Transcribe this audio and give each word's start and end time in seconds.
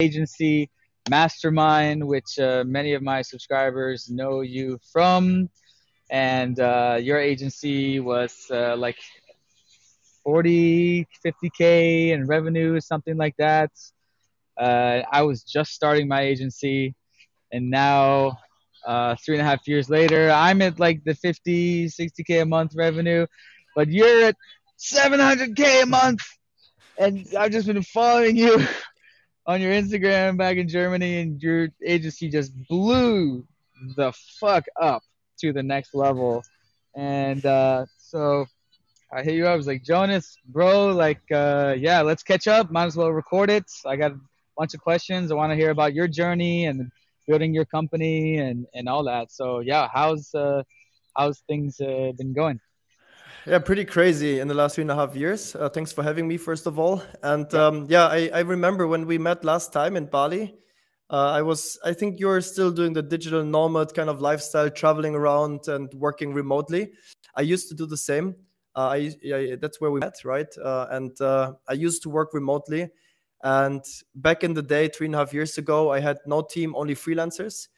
agency 0.00 0.70
Mastermind, 1.08 2.04
which 2.04 2.38
uh, 2.38 2.64
many 2.66 2.94
of 2.94 3.02
my 3.02 3.22
subscribers 3.22 4.10
know 4.10 4.40
you 4.40 4.78
from. 4.92 5.48
And 6.10 6.58
uh, 6.58 6.98
your 7.00 7.18
agency 7.18 8.00
was 8.00 8.34
uh, 8.50 8.76
like 8.76 8.96
40, 10.24 11.06
50K 11.24 12.10
in 12.10 12.26
revenue, 12.26 12.80
something 12.80 13.16
like 13.16 13.36
that. 13.38 13.70
Uh, 14.58 15.02
I 15.12 15.22
was 15.22 15.42
just 15.42 15.72
starting 15.72 16.08
my 16.08 16.22
agency. 16.22 16.94
And 17.52 17.70
now, 17.70 18.38
uh, 18.86 19.14
three 19.24 19.36
and 19.36 19.42
a 19.42 19.48
half 19.48 19.66
years 19.66 19.88
later, 19.88 20.30
I'm 20.30 20.60
at 20.62 20.80
like 20.80 21.04
the 21.04 21.14
50, 21.14 21.86
60K 21.86 22.42
a 22.42 22.44
month 22.44 22.72
revenue. 22.76 23.26
But 23.76 23.88
you're 23.90 24.24
at 24.24 24.36
700K 24.78 25.84
a 25.84 25.86
month. 25.86 26.20
And 26.98 27.26
I've 27.38 27.52
just 27.52 27.66
been 27.66 27.82
following 27.82 28.36
you 28.36 28.66
on 29.46 29.60
your 29.60 29.72
Instagram 29.72 30.36
back 30.36 30.56
in 30.56 30.68
Germany, 30.68 31.20
and 31.20 31.42
your 31.42 31.68
agency 31.84 32.28
just 32.28 32.52
blew 32.68 33.46
the 33.96 34.12
fuck 34.40 34.64
up 34.80 35.02
to 35.38 35.52
the 35.52 35.62
next 35.62 35.94
level. 35.94 36.42
And 36.96 37.44
uh, 37.44 37.86
so 37.98 38.46
I 39.12 39.22
hit 39.22 39.34
you 39.34 39.46
up. 39.46 39.52
I 39.52 39.56
was 39.56 39.66
like, 39.66 39.84
Jonas, 39.84 40.36
bro, 40.46 40.88
like, 40.88 41.22
uh, 41.30 41.74
yeah, 41.78 42.00
let's 42.00 42.22
catch 42.22 42.48
up. 42.48 42.70
Might 42.70 42.86
as 42.86 42.96
well 42.96 43.10
record 43.10 43.50
it. 43.50 43.64
I 43.84 43.96
got 43.96 44.12
a 44.12 44.20
bunch 44.56 44.74
of 44.74 44.80
questions. 44.80 45.30
I 45.30 45.34
want 45.34 45.52
to 45.52 45.56
hear 45.56 45.70
about 45.70 45.94
your 45.94 46.08
journey 46.08 46.66
and 46.66 46.90
building 47.26 47.54
your 47.54 47.64
company 47.64 48.38
and, 48.38 48.66
and 48.74 48.88
all 48.88 49.04
that. 49.04 49.32
So 49.32 49.60
yeah, 49.60 49.88
how's 49.92 50.34
uh, 50.34 50.62
how's 51.16 51.40
things 51.40 51.80
uh, 51.80 52.12
been 52.16 52.32
going? 52.32 52.60
Yeah, 53.46 53.58
pretty 53.58 53.84
crazy 53.84 54.40
in 54.40 54.48
the 54.48 54.54
last 54.54 54.74
three 54.74 54.82
and 54.82 54.90
a 54.90 54.94
half 54.94 55.14
years. 55.14 55.54
Uh, 55.54 55.68
thanks 55.68 55.92
for 55.92 56.02
having 56.02 56.26
me, 56.26 56.36
first 56.36 56.66
of 56.66 56.78
all. 56.78 57.02
And 57.22 57.46
yeah, 57.52 57.66
um, 57.66 57.86
yeah 57.88 58.06
I, 58.06 58.30
I, 58.32 58.40
remember 58.40 58.86
when 58.86 59.06
we 59.06 59.18
met 59.18 59.44
last 59.44 59.72
time 59.72 59.96
in 59.96 60.06
Bali. 60.06 60.54
Uh, 61.10 61.30
I 61.30 61.42
was, 61.42 61.78
I 61.84 61.92
think 61.92 62.18
you're 62.18 62.40
still 62.40 62.70
doing 62.70 62.94
the 62.94 63.02
digital 63.02 63.44
nomad 63.44 63.92
kind 63.94 64.08
of 64.08 64.20
lifestyle, 64.20 64.70
traveling 64.70 65.14
around 65.14 65.68
and 65.68 65.92
working 65.94 66.32
remotely. 66.32 66.92
I 67.36 67.42
used 67.42 67.68
to 67.68 67.74
do 67.74 67.84
the 67.84 67.98
same. 67.98 68.34
Uh, 68.74 68.88
I, 68.88 69.14
I, 69.32 69.56
that's 69.60 69.80
where 69.80 69.90
we 69.90 70.00
met, 70.00 70.24
right? 70.24 70.48
Uh, 70.62 70.86
and 70.90 71.20
uh, 71.20 71.52
I 71.68 71.74
used 71.74 72.02
to 72.04 72.10
work 72.10 72.32
remotely. 72.32 72.88
And 73.42 73.84
back 74.14 74.42
in 74.42 74.54
the 74.54 74.62
day, 74.62 74.88
three 74.88 75.06
and 75.06 75.14
a 75.14 75.18
half 75.18 75.34
years 75.34 75.58
ago, 75.58 75.92
I 75.92 76.00
had 76.00 76.16
no 76.26 76.40
team, 76.40 76.74
only 76.74 76.94
freelancers, 76.94 77.68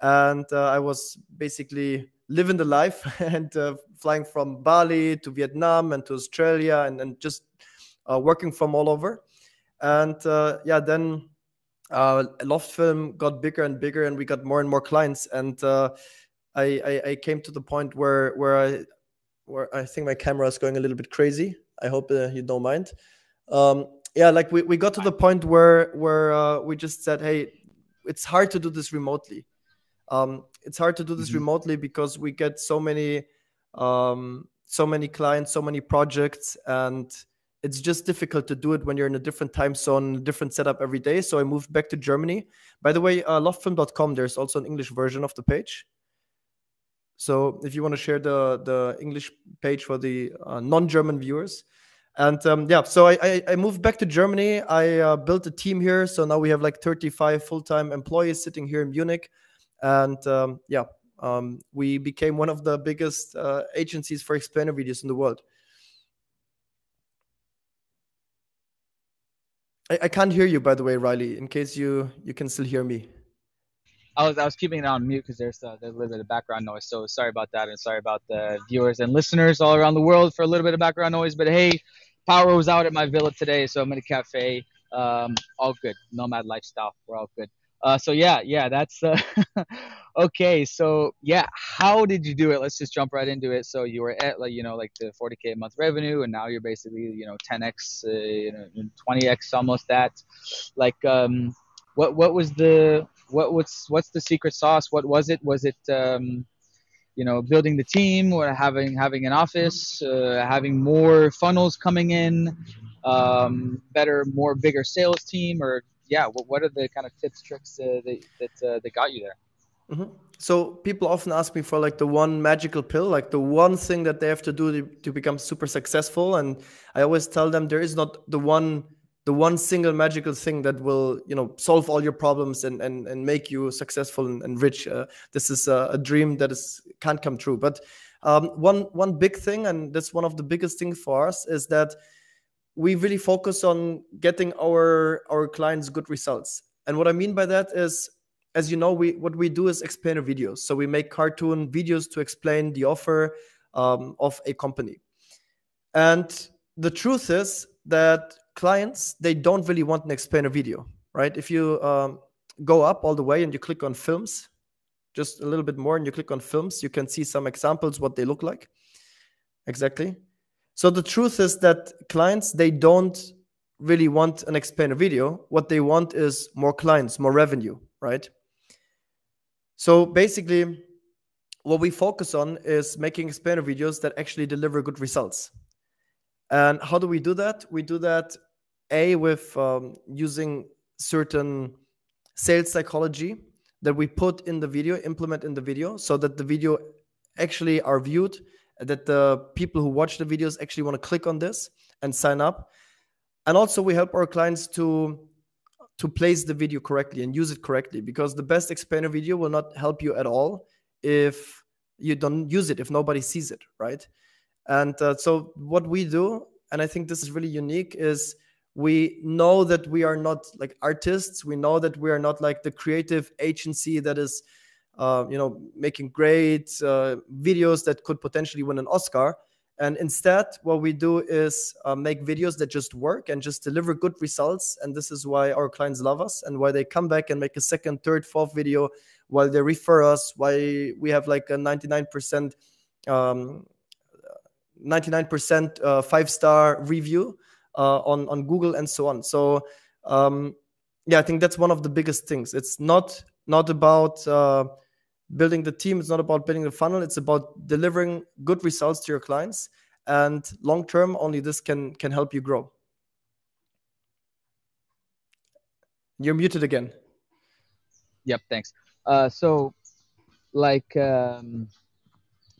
and 0.00 0.44
uh, 0.52 0.68
I 0.68 0.80
was 0.80 1.16
basically 1.38 2.10
living 2.28 2.56
the 2.56 2.64
life 2.64 3.04
and 3.20 3.56
uh, 3.56 3.76
flying 3.98 4.24
from 4.24 4.62
Bali 4.62 5.16
to 5.18 5.30
Vietnam 5.30 5.92
and 5.92 6.04
to 6.06 6.14
Australia 6.14 6.84
and, 6.86 7.00
and 7.00 7.20
just 7.20 7.44
uh, 8.10 8.18
working 8.18 8.52
from 8.52 8.74
all 8.74 8.88
over. 8.88 9.22
And 9.80 10.24
uh, 10.26 10.58
yeah, 10.64 10.80
then 10.80 11.28
uh, 11.90 12.24
Loft 12.44 12.70
Film 12.70 13.16
got 13.16 13.42
bigger 13.42 13.64
and 13.64 13.78
bigger, 13.78 14.04
and 14.04 14.16
we 14.16 14.24
got 14.24 14.44
more 14.44 14.60
and 14.60 14.68
more 14.68 14.80
clients. 14.80 15.26
And 15.32 15.62
uh, 15.62 15.90
I, 16.54 16.80
I, 16.84 17.10
I 17.10 17.16
came 17.16 17.40
to 17.42 17.50
the 17.50 17.60
point 17.60 17.94
where 17.94 18.32
where 18.36 18.58
I 18.58 18.84
where 19.46 19.74
I 19.74 19.84
think 19.84 20.06
my 20.06 20.14
camera 20.14 20.46
is 20.46 20.58
going 20.58 20.76
a 20.76 20.80
little 20.80 20.96
bit 20.96 21.10
crazy. 21.10 21.56
I 21.82 21.88
hope 21.88 22.10
uh, 22.10 22.28
you 22.28 22.42
don't 22.42 22.62
mind. 22.62 22.90
Um, 23.50 23.86
yeah, 24.14 24.30
like 24.30 24.52
we, 24.52 24.62
we 24.62 24.76
got 24.76 24.94
to 24.94 25.00
the 25.00 25.12
point 25.12 25.44
where 25.44 25.90
where 25.94 26.32
uh, 26.32 26.60
we 26.60 26.76
just 26.76 27.02
said, 27.02 27.20
hey, 27.20 27.52
it's 28.04 28.24
hard 28.24 28.50
to 28.52 28.58
do 28.58 28.70
this 28.70 28.92
remotely. 28.92 29.44
Um, 30.12 30.44
it's 30.62 30.76
hard 30.76 30.94
to 30.98 31.04
do 31.04 31.14
this 31.14 31.30
mm-hmm. 31.30 31.38
remotely 31.38 31.74
because 31.74 32.18
we 32.18 32.32
get 32.32 32.60
so 32.60 32.78
many 32.78 33.24
um, 33.74 34.46
so 34.66 34.86
many 34.86 35.08
clients, 35.08 35.50
so 35.50 35.62
many 35.62 35.80
projects, 35.80 36.56
and 36.66 37.10
it's 37.62 37.80
just 37.80 38.04
difficult 38.04 38.46
to 38.48 38.54
do 38.54 38.74
it 38.74 38.84
when 38.84 38.96
you're 38.96 39.06
in 39.06 39.14
a 39.14 39.18
different 39.26 39.54
time 39.54 39.74
zone, 39.74 40.16
a 40.16 40.20
different 40.20 40.52
setup 40.52 40.78
every 40.82 40.98
day. 40.98 41.22
So 41.22 41.38
I 41.38 41.44
moved 41.44 41.72
back 41.72 41.88
to 41.90 41.96
Germany. 41.96 42.46
By 42.82 42.92
the 42.92 43.00
way, 43.00 43.24
uh, 43.24 43.40
loftfilm.com, 43.40 44.14
there's 44.14 44.36
also 44.36 44.58
an 44.58 44.66
English 44.66 44.90
version 44.90 45.24
of 45.24 45.34
the 45.34 45.42
page. 45.42 45.86
So 47.16 47.60
if 47.64 47.74
you 47.74 47.82
want 47.82 47.92
to 47.92 48.00
share 48.00 48.18
the 48.18 48.60
the 48.64 48.98
English 49.00 49.32
page 49.62 49.84
for 49.84 49.96
the 49.96 50.32
uh, 50.44 50.60
non-German 50.60 51.20
viewers, 51.20 51.64
and 52.18 52.44
um, 52.46 52.68
yeah, 52.68 52.82
so 52.82 53.06
I, 53.06 53.18
I, 53.22 53.42
I 53.48 53.56
moved 53.56 53.80
back 53.80 53.96
to 53.98 54.06
Germany. 54.06 54.60
I 54.60 54.98
uh, 54.98 55.16
built 55.16 55.46
a 55.46 55.50
team 55.50 55.80
here, 55.80 56.06
so 56.06 56.26
now 56.26 56.38
we 56.38 56.50
have 56.50 56.60
like 56.60 56.82
35 56.82 57.42
full-time 57.42 57.92
employees 57.92 58.44
sitting 58.44 58.66
here 58.68 58.82
in 58.82 58.90
Munich 58.90 59.30
and 59.82 60.24
um, 60.26 60.60
yeah, 60.68 60.84
um, 61.18 61.60
we 61.72 61.98
became 61.98 62.36
one 62.36 62.48
of 62.48 62.64
the 62.64 62.78
biggest 62.78 63.36
uh, 63.36 63.62
agencies 63.76 64.22
for 64.22 64.36
explainer 64.36 64.72
videos 64.72 65.02
in 65.02 65.08
the 65.08 65.14
world. 65.14 65.40
I, 69.90 69.98
I 70.02 70.08
can't 70.08 70.32
hear 70.32 70.46
you, 70.46 70.60
by 70.60 70.74
the 70.74 70.84
way, 70.84 70.96
Riley. 70.96 71.36
In 71.36 71.48
case 71.48 71.76
you 71.76 72.10
you 72.24 72.34
can 72.34 72.48
still 72.48 72.64
hear 72.64 72.84
me. 72.84 73.08
I 74.16 74.28
was 74.28 74.36
I 74.36 74.44
was 74.44 74.56
keeping 74.56 74.80
it 74.80 74.84
on 74.84 75.06
mute 75.06 75.22
because 75.22 75.38
there's, 75.38 75.62
uh, 75.62 75.76
there's 75.80 75.94
a 75.94 75.98
little 75.98 76.12
bit 76.12 76.20
of 76.20 76.28
background 76.28 76.66
noise. 76.66 76.86
So 76.86 77.06
sorry 77.06 77.30
about 77.30 77.50
that, 77.52 77.68
and 77.68 77.78
sorry 77.78 77.98
about 77.98 78.22
the 78.28 78.58
viewers 78.68 79.00
and 79.00 79.12
listeners 79.12 79.60
all 79.60 79.74
around 79.74 79.94
the 79.94 80.02
world 80.02 80.34
for 80.34 80.42
a 80.42 80.46
little 80.46 80.64
bit 80.64 80.74
of 80.74 80.80
background 80.80 81.12
noise. 81.12 81.34
But 81.34 81.48
hey, 81.48 81.80
power 82.26 82.54
was 82.54 82.68
out 82.68 82.84
at 82.86 82.92
my 82.92 83.06
villa 83.06 83.32
today, 83.32 83.66
so 83.66 83.80
I'm 83.80 83.92
in 83.92 83.98
a 83.98 84.02
cafe. 84.02 84.64
Um, 84.92 85.34
all 85.58 85.74
good, 85.80 85.96
nomad 86.10 86.44
lifestyle. 86.44 86.94
We're 87.06 87.16
all 87.16 87.30
good. 87.38 87.48
Uh, 87.82 87.98
so 87.98 88.12
yeah, 88.12 88.40
yeah, 88.44 88.68
that's 88.68 89.02
uh, 89.02 89.18
okay. 90.18 90.64
So 90.64 91.14
yeah, 91.20 91.46
how 91.54 92.06
did 92.06 92.24
you 92.24 92.34
do 92.34 92.52
it? 92.52 92.60
Let's 92.60 92.78
just 92.78 92.92
jump 92.92 93.12
right 93.12 93.26
into 93.26 93.50
it. 93.50 93.66
So 93.66 93.84
you 93.84 94.02
were 94.02 94.16
at 94.22 94.38
like 94.38 94.52
you 94.52 94.62
know 94.62 94.76
like 94.76 94.92
the 95.00 95.12
40k 95.20 95.52
a 95.52 95.56
month 95.56 95.74
revenue, 95.76 96.22
and 96.22 96.30
now 96.30 96.46
you're 96.46 96.60
basically 96.60 97.02
you 97.02 97.26
know 97.26 97.36
10x, 97.50 98.04
uh, 98.04 98.10
you 98.10 98.52
know 98.52 98.90
20x 99.08 99.52
almost 99.52 99.88
that. 99.88 100.12
Like 100.76 101.02
um, 101.04 101.54
what 101.96 102.14
what 102.14 102.34
was 102.34 102.52
the 102.52 103.06
what 103.30 103.52
what's 103.52 103.90
what's 103.90 104.10
the 104.10 104.20
secret 104.20 104.54
sauce? 104.54 104.92
What 104.92 105.04
was 105.04 105.28
it? 105.28 105.40
Was 105.42 105.64
it 105.64 105.76
um, 105.90 106.44
you 107.16 107.24
know 107.24 107.42
building 107.42 107.76
the 107.76 107.84
team 107.84 108.32
or 108.32 108.52
having 108.54 108.96
having 108.96 109.26
an 109.26 109.32
office, 109.32 110.00
uh, 110.02 110.46
having 110.48 110.82
more 110.82 111.30
funnels 111.32 111.76
coming 111.76 112.10
in, 112.12 112.56
um, 113.04 113.82
better 113.92 114.24
more 114.34 114.54
bigger 114.54 114.84
sales 114.84 115.24
team, 115.24 115.62
or 115.62 115.82
yeah, 116.12 116.26
what, 116.26 116.44
what 116.46 116.62
are 116.62 116.68
the 116.68 116.88
kind 116.94 117.06
of 117.06 117.12
tips, 117.16 117.40
tricks 117.40 117.80
uh, 117.80 118.00
that 118.04 118.20
that, 118.40 118.56
uh, 118.68 118.78
that 118.82 118.92
got 118.92 119.12
you 119.14 119.20
there? 119.26 119.38
Mm-hmm. 119.90 120.12
So 120.38 120.54
people 120.88 121.08
often 121.08 121.32
ask 121.32 121.54
me 121.54 121.62
for 121.62 121.78
like 121.78 121.96
the 121.96 122.06
one 122.06 122.42
magical 122.42 122.82
pill, 122.82 123.08
like 123.08 123.30
the 123.30 123.40
one 123.40 123.76
thing 123.76 124.02
that 124.02 124.20
they 124.20 124.28
have 124.28 124.42
to 124.42 124.52
do 124.52 124.66
to, 124.72 124.82
to 125.04 125.12
become 125.12 125.38
super 125.38 125.66
successful, 125.66 126.36
and 126.36 126.62
I 126.94 127.00
always 127.02 127.26
tell 127.26 127.48
them 127.48 127.68
there 127.68 127.80
is 127.80 127.96
not 127.96 128.30
the 128.30 128.38
one 128.38 128.84
the 129.24 129.32
one 129.32 129.56
single 129.56 129.92
magical 129.92 130.34
thing 130.34 130.62
that 130.62 130.80
will 130.80 131.20
you 131.26 131.36
know 131.38 131.54
solve 131.56 131.88
all 131.88 132.02
your 132.02 132.16
problems 132.24 132.64
and 132.64 132.82
and, 132.82 133.06
and 133.06 133.24
make 133.24 133.50
you 133.50 133.70
successful 133.70 134.26
and, 134.26 134.42
and 134.42 134.60
rich 134.60 134.88
uh, 134.88 135.06
this 135.32 135.48
is 135.48 135.68
a, 135.68 135.90
a, 135.92 135.98
dream 135.98 136.36
that 136.38 136.50
is 136.50 136.80
can't 137.00 137.22
come 137.22 137.38
true 137.38 137.56
but 137.56 137.78
um, 138.24 138.46
one 138.68 138.80
one 139.02 139.12
big 139.16 139.36
thing 139.36 139.68
and 139.68 139.94
that's 139.94 140.12
one 140.12 140.24
of 140.24 140.36
the 140.36 140.42
biggest 140.42 140.76
things 140.76 140.98
for 140.98 141.28
us 141.28 141.46
is 141.46 141.68
that 141.68 141.94
we 142.76 142.94
really 142.94 143.18
focus 143.18 143.64
on 143.64 144.02
getting 144.20 144.52
our 144.60 145.22
our 145.30 145.46
clients 145.48 145.88
good 145.88 146.08
results. 146.08 146.62
And 146.86 146.96
what 146.98 147.06
i 147.08 147.12
mean 147.12 147.34
by 147.34 147.46
that 147.46 147.68
is 147.74 148.10
as 148.54 148.70
you 148.70 148.76
know 148.76 148.92
we 148.92 149.12
what 149.12 149.36
we 149.36 149.48
do 149.48 149.68
is 149.68 149.82
explainer 149.82 150.22
videos 150.22 150.58
so 150.58 150.74
we 150.74 150.86
make 150.86 151.10
cartoon 151.10 151.70
videos 151.70 152.10
to 152.10 152.20
explain 152.20 152.72
the 152.72 152.84
offer 152.84 153.36
um, 153.74 154.16
of 154.20 154.40
a 154.46 154.54
company. 154.54 155.00
And 155.94 156.48
the 156.76 156.90
truth 156.90 157.30
is 157.30 157.66
that 157.86 158.34
clients 158.56 159.14
they 159.14 159.34
don't 159.34 159.66
really 159.68 159.82
want 159.82 160.04
an 160.04 160.10
explainer 160.10 160.48
video 160.48 160.86
right? 161.14 161.36
If 161.36 161.50
you 161.50 161.82
um, 161.82 162.20
go 162.64 162.80
up 162.82 163.04
all 163.04 163.14
the 163.14 163.22
way 163.22 163.42
and 163.42 163.52
you 163.52 163.58
click 163.58 163.82
on 163.82 163.92
films 163.92 164.48
just 165.14 165.42
a 165.42 165.46
little 165.46 165.62
bit 165.62 165.76
more 165.76 165.96
and 165.96 166.06
you 166.06 166.12
click 166.12 166.30
on 166.30 166.40
films 166.40 166.82
you 166.82 166.88
can 166.88 167.06
see 167.06 167.24
some 167.24 167.46
examples 167.46 168.00
what 168.00 168.16
they 168.16 168.24
look 168.24 168.42
like. 168.42 168.68
Exactly 169.66 170.16
so 170.74 170.90
the 170.90 171.02
truth 171.02 171.40
is 171.40 171.58
that 171.58 171.92
clients 172.08 172.52
they 172.52 172.70
don't 172.70 173.18
really 173.78 174.08
want 174.08 174.44
an 174.44 174.56
explainer 174.56 174.94
video. 174.94 175.44
What 175.48 175.68
they 175.68 175.80
want 175.80 176.14
is 176.14 176.48
more 176.54 176.72
clients, 176.72 177.18
more 177.18 177.32
revenue, 177.32 177.78
right? 178.00 178.28
So 179.76 180.06
basically, 180.06 180.80
what 181.64 181.80
we 181.80 181.90
focus 181.90 182.34
on 182.34 182.58
is 182.64 182.96
making 182.96 183.28
explainer 183.28 183.62
videos 183.62 184.00
that 184.00 184.12
actually 184.16 184.46
deliver 184.46 184.82
good 184.82 185.00
results. 185.00 185.50
And 186.50 186.80
how 186.82 186.98
do 186.98 187.06
we 187.08 187.18
do 187.18 187.34
that? 187.34 187.64
We 187.70 187.82
do 187.82 187.98
that 187.98 188.36
a 188.90 189.16
with 189.16 189.56
um, 189.56 189.96
using 190.06 190.68
certain 190.98 191.74
sales 192.36 192.70
psychology 192.70 193.36
that 193.80 193.94
we 193.94 194.06
put 194.06 194.46
in 194.46 194.60
the 194.60 194.68
video, 194.68 194.96
implement 194.98 195.44
in 195.44 195.54
the 195.54 195.60
video, 195.60 195.96
so 195.96 196.16
that 196.18 196.36
the 196.36 196.44
video 196.44 196.78
actually 197.38 197.80
are 197.80 197.98
viewed 197.98 198.36
that 198.84 199.06
the 199.06 199.38
people 199.54 199.82
who 199.82 199.88
watch 199.88 200.18
the 200.18 200.24
videos 200.24 200.60
actually 200.60 200.82
want 200.84 200.94
to 200.94 201.08
click 201.08 201.26
on 201.26 201.38
this 201.38 201.70
and 202.02 202.14
sign 202.14 202.40
up. 202.40 202.70
And 203.46 203.56
also 203.56 203.82
we 203.82 203.94
help 203.94 204.14
our 204.14 204.26
clients 204.26 204.66
to 204.68 205.28
to 205.98 206.08
place 206.08 206.42
the 206.42 206.54
video 206.54 206.80
correctly 206.80 207.22
and 207.22 207.36
use 207.36 207.50
it 207.50 207.62
correctly 207.62 208.00
because 208.00 208.34
the 208.34 208.42
best 208.42 208.70
explainer 208.70 209.08
video 209.08 209.36
will 209.36 209.50
not 209.50 209.76
help 209.76 210.02
you 210.02 210.16
at 210.16 210.26
all 210.26 210.66
if 211.02 211.62
you 211.98 212.16
don't 212.16 212.50
use 212.50 212.70
it 212.70 212.80
if 212.80 212.90
nobody 212.90 213.20
sees 213.20 213.50
it 213.50 213.60
right? 213.78 214.06
And 214.66 215.00
uh, 215.02 215.16
so 215.16 215.52
what 215.56 215.86
we 215.86 216.04
do 216.04 216.46
and 216.70 216.80
i 216.80 216.86
think 216.86 217.08
this 217.08 217.22
is 217.22 217.30
really 217.30 217.48
unique 217.48 217.94
is 217.96 218.34
we 218.74 219.20
know 219.22 219.64
that 219.64 219.86
we 219.88 220.02
are 220.02 220.16
not 220.16 220.46
like 220.58 220.76
artists. 220.80 221.44
We 221.44 221.56
know 221.56 221.78
that 221.78 221.96
we 221.96 222.10
are 222.10 222.18
not 222.18 222.40
like 222.40 222.62
the 222.62 222.70
creative 222.70 223.30
agency 223.38 224.00
that 224.00 224.18
is 224.18 224.42
uh, 224.98 225.24
you 225.28 225.38
know 225.38 225.60
making 225.76 226.08
great 226.08 226.70
uh, 226.82 227.16
videos 227.40 227.84
that 227.84 228.02
could 228.04 228.20
potentially 228.20 228.62
win 228.62 228.78
an 228.78 228.86
oscar 228.86 229.36
and 229.78 229.96
instead 229.96 230.46
what 230.62 230.80
we 230.80 230.92
do 230.92 231.20
is 231.20 231.74
uh, 231.84 231.94
make 231.94 232.24
videos 232.24 232.56
that 232.58 232.68
just 232.68 232.94
work 232.94 233.28
and 233.28 233.40
just 233.42 233.62
deliver 233.62 233.94
good 233.94 234.14
results 234.20 234.78
and 234.82 234.94
this 234.94 235.10
is 235.10 235.26
why 235.26 235.50
our 235.52 235.68
clients 235.68 236.00
love 236.00 236.20
us 236.20 236.42
and 236.44 236.58
why 236.58 236.70
they 236.70 236.84
come 236.84 237.08
back 237.08 237.30
and 237.30 237.40
make 237.40 237.56
a 237.56 237.60
second 237.60 238.02
third 238.02 238.24
fourth 238.24 238.54
video 238.54 238.88
while 239.28 239.48
they 239.48 239.62
refer 239.62 240.02
us 240.02 240.32
why 240.36 240.92
we 241.00 241.10
have 241.10 241.26
like 241.26 241.48
a 241.50 241.54
99% 241.54 242.52
um, 243.08 243.66
99% 244.84 245.82
uh, 245.82 246.02
five 246.02 246.28
star 246.30 246.82
review 246.84 247.38
uh, 247.76 248.00
on 248.00 248.28
on 248.28 248.46
Google 248.46 248.74
and 248.74 248.88
so 248.88 249.06
on. 249.06 249.22
So 249.22 249.66
um, 250.04 250.54
yeah, 251.06 251.18
I 251.18 251.22
think 251.22 251.40
that's 251.40 251.58
one 251.58 251.70
of 251.70 251.82
the 251.82 251.88
biggest 251.88 252.28
things. 252.28 252.54
It's 252.54 252.78
not 252.80 253.22
not 253.46 253.70
about 253.70 254.26
uh, 254.26 254.66
building 255.36 255.62
the 255.62 255.72
team. 255.72 256.00
It's 256.00 256.08
not 256.08 256.20
about 256.20 256.46
building 256.46 256.62
the 256.62 256.70
funnel. 256.70 257.02
It's 257.02 257.16
about 257.16 257.66
delivering 257.66 258.24
good 258.44 258.64
results 258.64 259.00
to 259.04 259.12
your 259.12 259.20
clients. 259.20 259.68
And 260.06 260.44
long 260.62 260.86
term, 260.86 261.16
only 261.20 261.40
this 261.40 261.60
can 261.60 261.94
can 261.94 262.12
help 262.12 262.34
you 262.34 262.40
grow. 262.40 262.72
You're 266.18 266.34
muted 266.34 266.62
again. 266.62 266.92
Yep. 268.24 268.40
Thanks. 268.48 268.72
Uh, 269.06 269.28
so, 269.28 269.74
like, 270.52 270.96
um, 270.96 271.68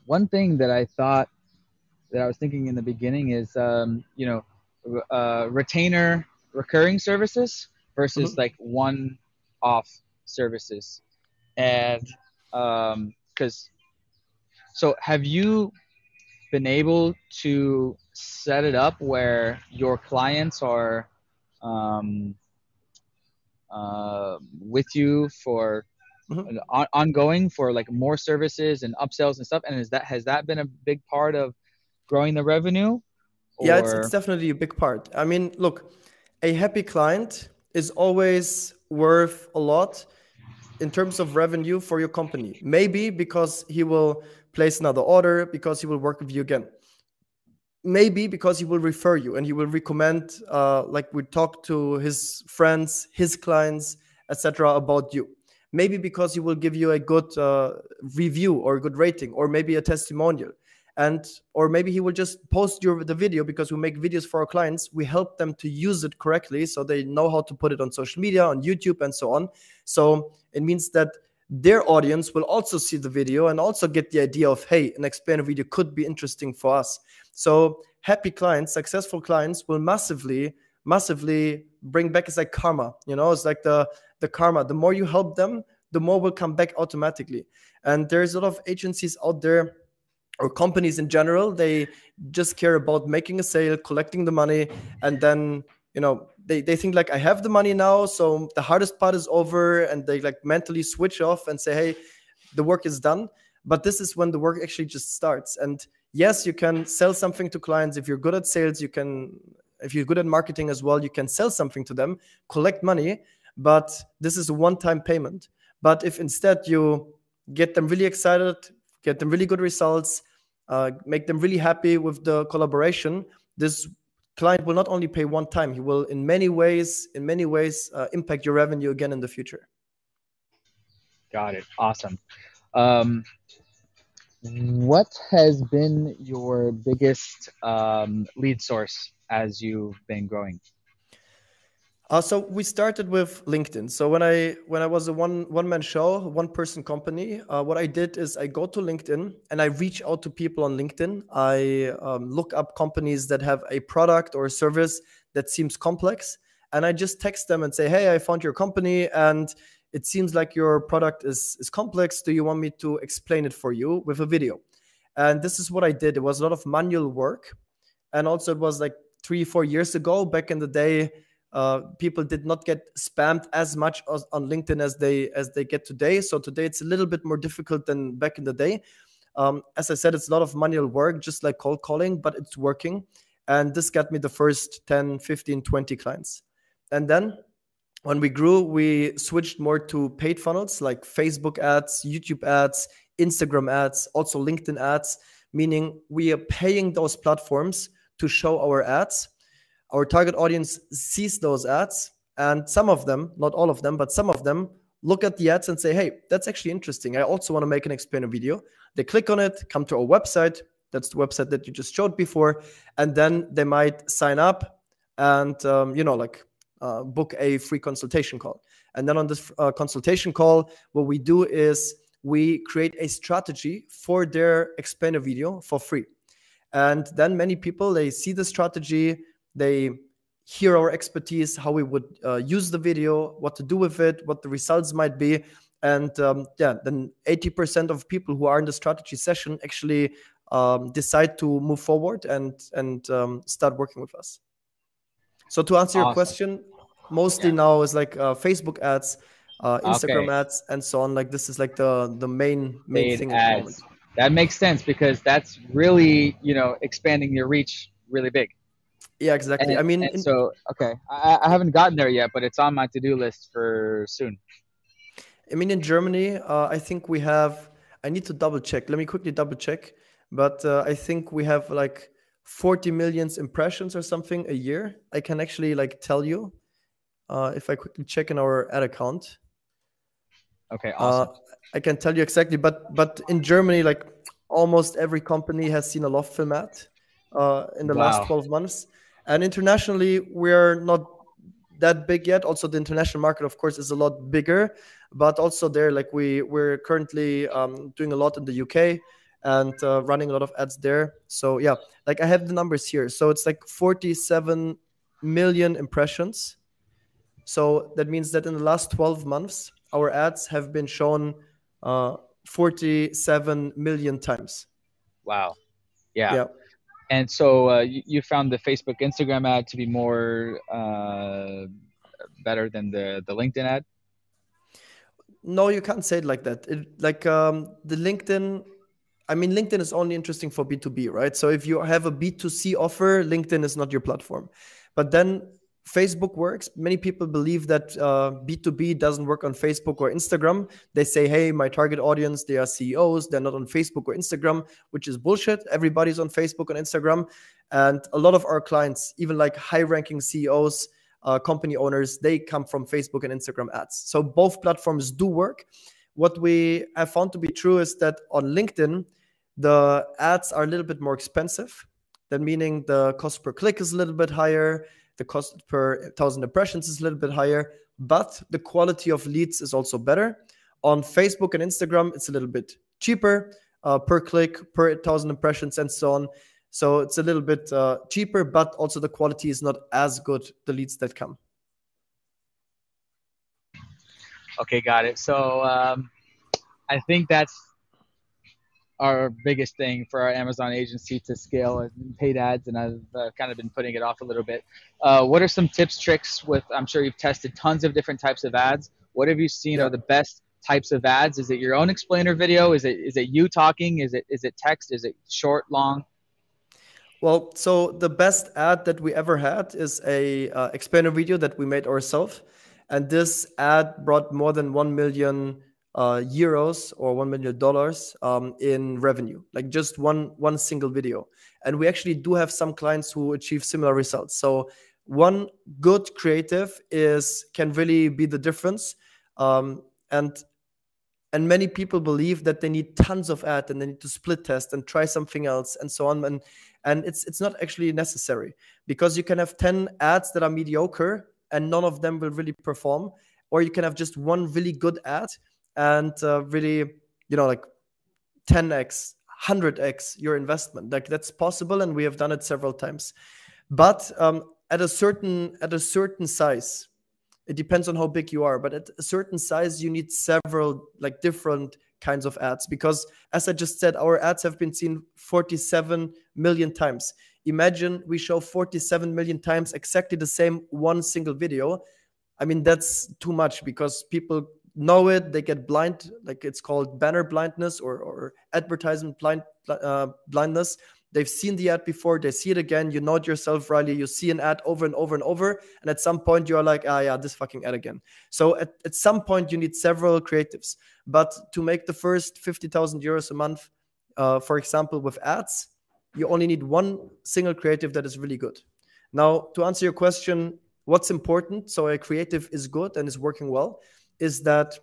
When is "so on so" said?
69.15-70.33, 375.91-377.01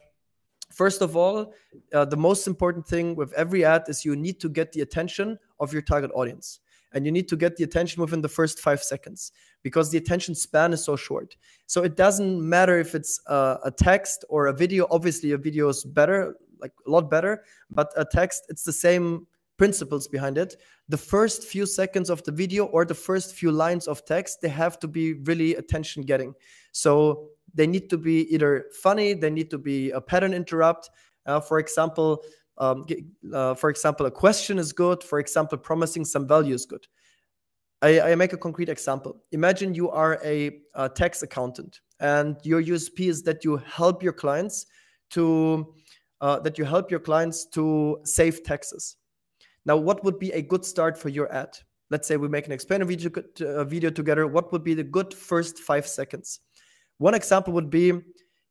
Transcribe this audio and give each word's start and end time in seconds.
first 0.71 1.01
of 1.01 1.15
all, 1.15 1.53
uh, 1.93 2.05
the 2.05 2.17
most 2.17 2.45
important 2.45 2.85
thing 2.85 3.15
with 3.15 3.31
every 3.33 3.63
ad 3.63 3.83
is 3.87 4.05
you 4.05 4.15
need 4.15 4.39
to 4.41 4.49
get 4.49 4.71
the 4.73 4.81
attention 4.81 5.39
of 5.59 5.73
your 5.73 5.81
target 5.81 6.11
audience. 6.13 6.59
And 6.91 7.05
you 7.05 7.11
need 7.11 7.27
to 7.29 7.37
get 7.37 7.55
the 7.55 7.63
attention 7.63 8.01
within 8.01 8.21
the 8.21 8.29
first 8.29 8.59
five 8.59 8.81
seconds 8.81 9.31
because 9.61 9.91
the 9.91 9.99
attention 9.99 10.33
span 10.33 10.73
is 10.73 10.83
so 10.83 10.95
short. 10.95 11.37
So 11.67 11.83
it 11.83 11.95
doesn't 11.95 12.41
matter 12.41 12.79
if 12.79 12.95
it's 12.95 13.21
uh, 13.27 13.57
a 13.63 13.71
text 13.71 14.25
or 14.27 14.47
a 14.47 14.53
video. 14.53 14.87
Obviously, 14.89 15.31
a 15.33 15.37
video 15.37 15.69
is 15.69 15.83
better, 15.83 16.35
like 16.59 16.73
a 16.87 16.89
lot 16.89 17.09
better, 17.09 17.43
but 17.69 17.93
a 17.95 18.05
text, 18.05 18.45
it's 18.49 18.63
the 18.63 18.73
same 18.73 19.27
principles 19.57 20.07
behind 20.07 20.39
it. 20.39 20.55
The 20.87 20.97
first 20.97 21.43
few 21.43 21.67
seconds 21.67 22.09
of 22.09 22.23
the 22.23 22.31
video 22.31 22.65
or 22.65 22.85
the 22.85 22.95
first 22.95 23.35
few 23.35 23.51
lines 23.51 23.87
of 23.87 24.03
text, 24.05 24.41
they 24.41 24.49
have 24.49 24.79
to 24.79 24.87
be 24.87 25.13
really 25.13 25.55
attention 25.55 26.01
getting. 26.03 26.33
So 26.71 27.29
they 27.53 27.67
need 27.67 27.89
to 27.89 27.97
be 27.97 28.33
either 28.33 28.65
funny, 28.81 29.13
they 29.13 29.29
need 29.29 29.49
to 29.51 29.57
be 29.57 29.91
a 29.91 30.01
pattern 30.01 30.33
interrupt. 30.33 30.89
Uh, 31.25 31.39
for 31.39 31.59
example, 31.59 32.23
um, 32.57 32.85
uh, 33.33 33.53
for 33.55 33.69
example, 33.69 34.05
a 34.05 34.11
question 34.11 34.59
is 34.59 34.73
good. 34.73 35.03
For 35.03 35.19
example, 35.19 35.57
promising 35.57 36.05
some 36.05 36.27
value 36.27 36.53
is 36.53 36.65
good. 36.65 36.85
I, 37.81 38.01
I 38.01 38.15
make 38.15 38.33
a 38.33 38.37
concrete 38.37 38.69
example. 38.69 39.21
Imagine 39.31 39.73
you 39.73 39.89
are 39.89 40.19
a, 40.23 40.59
a 40.75 40.89
tax 40.89 41.23
accountant, 41.23 41.79
and 41.99 42.35
your 42.43 42.61
USP 42.61 43.07
is 43.07 43.23
that 43.23 43.45
you 43.45 43.57
help 43.57 44.03
your 44.03 44.13
clients 44.13 44.65
to 45.11 45.73
uh, 46.21 46.39
that 46.39 46.57
you 46.57 46.65
help 46.65 46.91
your 46.91 46.99
clients 46.99 47.45
to 47.45 47.99
save 48.03 48.43
taxes. 48.43 48.97
Now, 49.65 49.77
what 49.77 50.03
would 50.03 50.19
be 50.19 50.31
a 50.33 50.41
good 50.41 50.65
start 50.65 50.97
for 50.97 51.07
your 51.07 51.31
ad? 51.33 51.57
Let's 51.89 52.07
say 52.07 52.17
we 52.17 52.27
make 52.27 52.45
an 52.45 52.51
explainer 52.51 52.85
video, 52.85 53.09
uh, 53.41 53.63
video 53.63 53.89
together. 53.89 54.27
What 54.27 54.51
would 54.51 54.63
be 54.63 54.73
the 54.73 54.83
good 54.83 55.13
first 55.13 55.59
five 55.59 55.87
seconds? 55.87 56.41
One 56.99 57.15
example 57.15 57.53
would 57.53 57.69
be 57.69 57.93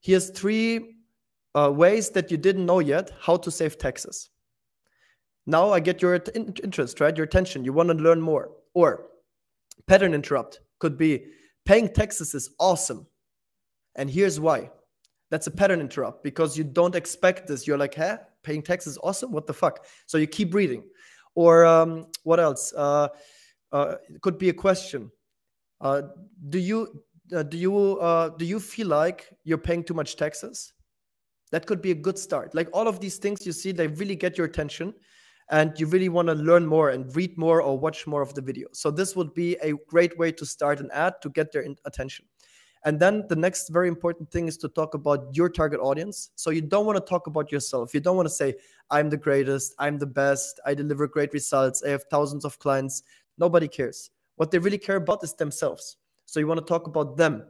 here's 0.01 0.31
three 0.31 0.97
uh, 1.55 1.71
ways 1.71 2.11
that 2.11 2.31
you 2.31 2.37
didn't 2.37 2.67
know 2.67 2.81
yet 2.81 3.13
how 3.21 3.37
to 3.37 3.51
save 3.51 3.79
taxes. 3.79 4.31
Now 5.47 5.71
I 5.71 5.81
get 5.81 6.03
your 6.03 6.15
interest, 6.37 7.01
right? 7.01 7.17
Your 7.17 7.25
attention. 7.25 7.65
You 7.65 7.73
want 7.73 7.89
to 7.89 7.95
learn 7.95 8.21
more. 8.21 8.51
Or 8.75 9.07
pattern 9.87 10.13
interrupt 10.13 10.61
could 10.79 10.99
be 10.99 11.25
paying 11.65 11.93
taxes 11.93 12.35
is 12.35 12.51
awesome. 12.59 13.07
And 13.97 14.11
here's 14.11 14.39
why. 14.39 14.71
That's 15.31 15.47
a 15.47 15.51
pattern 15.51 15.81
interrupt 15.81 16.23
because 16.23 16.57
you 16.57 16.65
don't 16.65 16.95
expect 16.95 17.47
this. 17.47 17.67
You're 17.67 17.79
like, 17.79 17.95
huh? 17.95 18.19
Paying 18.43 18.63
taxes 18.63 18.99
awesome? 19.03 19.33
What 19.33 19.47
the 19.47 19.53
fuck? 19.53 19.85
So 20.07 20.17
you 20.17 20.27
keep 20.27 20.55
reading. 20.55 20.85
Or 21.35 21.67
um, 21.67 22.07
what 22.25 22.41
else? 22.41 22.73
Uh, 22.75 23.09
uh, 23.73 23.97
it 24.09 24.23
could 24.23 24.39
be 24.39 24.49
a 24.49 24.55
question. 24.55 25.11
Uh, 25.81 26.03
do 26.49 26.59
you 26.59 27.03
uh, 27.35 27.43
do 27.43 27.57
you 27.57 27.99
uh, 27.99 28.31
do 28.31 28.45
you 28.45 28.61
feel 28.61 28.89
like 28.89 29.29
you're 29.45 29.59
paying 29.59 29.85
too 29.85 29.95
much 29.95 30.17
taxes? 30.17 30.73
That 31.51 31.67
could 31.67 31.81
be 31.81 31.91
a 31.91 31.95
good 31.95 32.19
start. 32.19 32.55
Like 32.55 32.69
all 32.73 32.89
of 32.89 33.01
these 33.01 33.17
things 33.17 33.47
you 33.47 33.53
see, 33.53 33.73
they 33.73 33.89
really 33.89 34.17
get 34.17 34.37
your 34.37 34.47
attention 34.47 34.95
and 35.51 35.79
you 35.81 35.87
really 35.87 36.09
want 36.09 36.29
to 36.29 36.35
learn 36.35 36.67
more 36.67 36.91
and 36.91 37.15
read 37.17 37.37
more 37.39 37.63
or 37.63 37.79
watch 37.79 38.07
more 38.07 38.21
of 38.21 38.35
the 38.35 38.43
video. 38.43 38.69
So 38.73 38.91
this 38.91 39.17
would 39.17 39.33
be 39.33 39.57
a 39.63 39.73
great 39.89 40.19
way 40.19 40.31
to 40.33 40.45
start 40.45 40.81
an 40.81 40.91
ad 40.93 41.15
to 41.23 41.31
get 41.31 41.53
their 41.53 41.65
attention. 41.87 42.27
And 42.85 43.01
then 43.01 43.25
the 43.29 43.37
next 43.37 43.71
very 43.71 43.89
important 43.89 44.31
thing 44.31 44.47
is 44.47 44.57
to 44.59 44.69
talk 44.69 44.95
about 44.95 45.29
your 45.33 45.49
target 45.49 45.81
audience. 45.81 46.31
So 46.37 46.51
you 46.51 46.61
don't 46.61 46.87
want 46.87 46.97
to 46.97 47.09
talk 47.09 47.27
about 47.27 47.51
yourself. 47.51 47.93
You 47.93 48.01
don't 48.01 48.17
want 48.17 48.29
to 48.29 48.35
say, 48.35 48.55
I'm 48.91 49.11
the 49.11 49.17
greatest, 49.17 49.75
I'm 49.79 49.99
the 49.99 50.07
best, 50.07 50.61
I 50.65 50.75
deliver 50.75 51.09
great 51.09 51.33
results, 51.33 51.83
I 51.83 51.89
have 51.91 52.05
thousands 52.11 52.45
of 52.45 52.59
clients. 52.59 53.03
Nobody 53.37 53.69
cares. 53.69 54.11
What 54.37 54.51
they 54.51 54.59
really 54.59 54.79
care 54.79 54.97
about 54.97 55.25
is 55.25 55.35
themselves. 55.35 55.97
So 56.29 56.41
you 56.41 56.47
want 56.47 56.61
to 56.61 56.67
talk 56.67 56.87
about 56.87 57.17
them. 57.17 57.43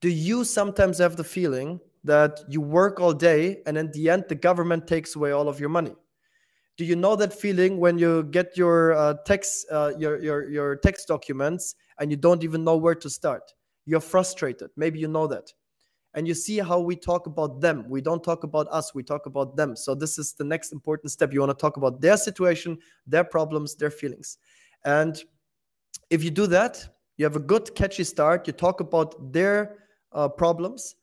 Do 0.00 0.08
you 0.08 0.44
sometimes 0.44 0.98
have 0.98 1.16
the 1.16 1.24
feeling 1.24 1.80
that 2.04 2.38
you 2.48 2.60
work 2.60 3.00
all 3.00 3.12
day 3.12 3.60
and 3.66 3.76
in 3.76 3.90
the 3.90 4.08
end 4.08 4.26
the 4.28 4.36
government 4.36 4.86
takes 4.86 5.16
away 5.16 5.32
all 5.32 5.48
of 5.48 5.58
your 5.58 5.68
money? 5.68 5.96
Do 6.76 6.84
you 6.84 6.94
know 6.94 7.16
that 7.16 7.32
feeling 7.32 7.78
when 7.78 7.98
you 7.98 8.22
get 8.22 8.56
your 8.56 8.92
uh, 8.92 9.14
text 9.26 9.66
uh, 9.72 9.94
your, 9.98 10.22
your 10.22 10.48
your 10.48 10.76
text 10.76 11.08
documents 11.08 11.74
and 11.98 12.08
you 12.08 12.16
don't 12.16 12.44
even 12.44 12.62
know 12.62 12.76
where 12.76 12.94
to 12.94 13.10
start? 13.10 13.52
You're 13.84 13.98
frustrated. 13.98 14.70
Maybe 14.76 15.00
you 15.00 15.08
know 15.08 15.26
that. 15.26 15.52
And 16.14 16.28
you 16.28 16.34
see 16.34 16.58
how 16.58 16.78
we 16.78 16.94
talk 16.94 17.26
about 17.26 17.60
them. 17.60 17.84
We 17.88 18.00
don't 18.00 18.22
talk 18.22 18.44
about 18.44 18.68
us 18.70 18.94
we 18.94 19.02
talk 19.02 19.26
about 19.26 19.56
them. 19.56 19.74
So 19.74 19.96
this 19.96 20.18
is 20.18 20.34
the 20.34 20.44
next 20.44 20.70
important 20.70 21.10
step. 21.10 21.32
You 21.32 21.40
want 21.40 21.50
to 21.50 21.60
talk 21.60 21.76
about 21.76 22.00
their 22.00 22.16
situation 22.16 22.78
their 23.08 23.24
problems 23.24 23.74
their 23.74 23.90
feelings. 23.90 24.38
And 24.84 25.20
if 26.10 26.22
you 26.22 26.30
do 26.30 26.46
that 26.46 26.88
you 27.18 27.26
have 27.26 27.36
a 27.36 27.40
good 27.40 27.74
catchy 27.74 28.04
start 28.04 28.46
you 28.46 28.52
talk 28.54 28.80
about 28.80 29.32
their 29.32 29.76
uh, 30.12 30.28
problems 30.28 30.94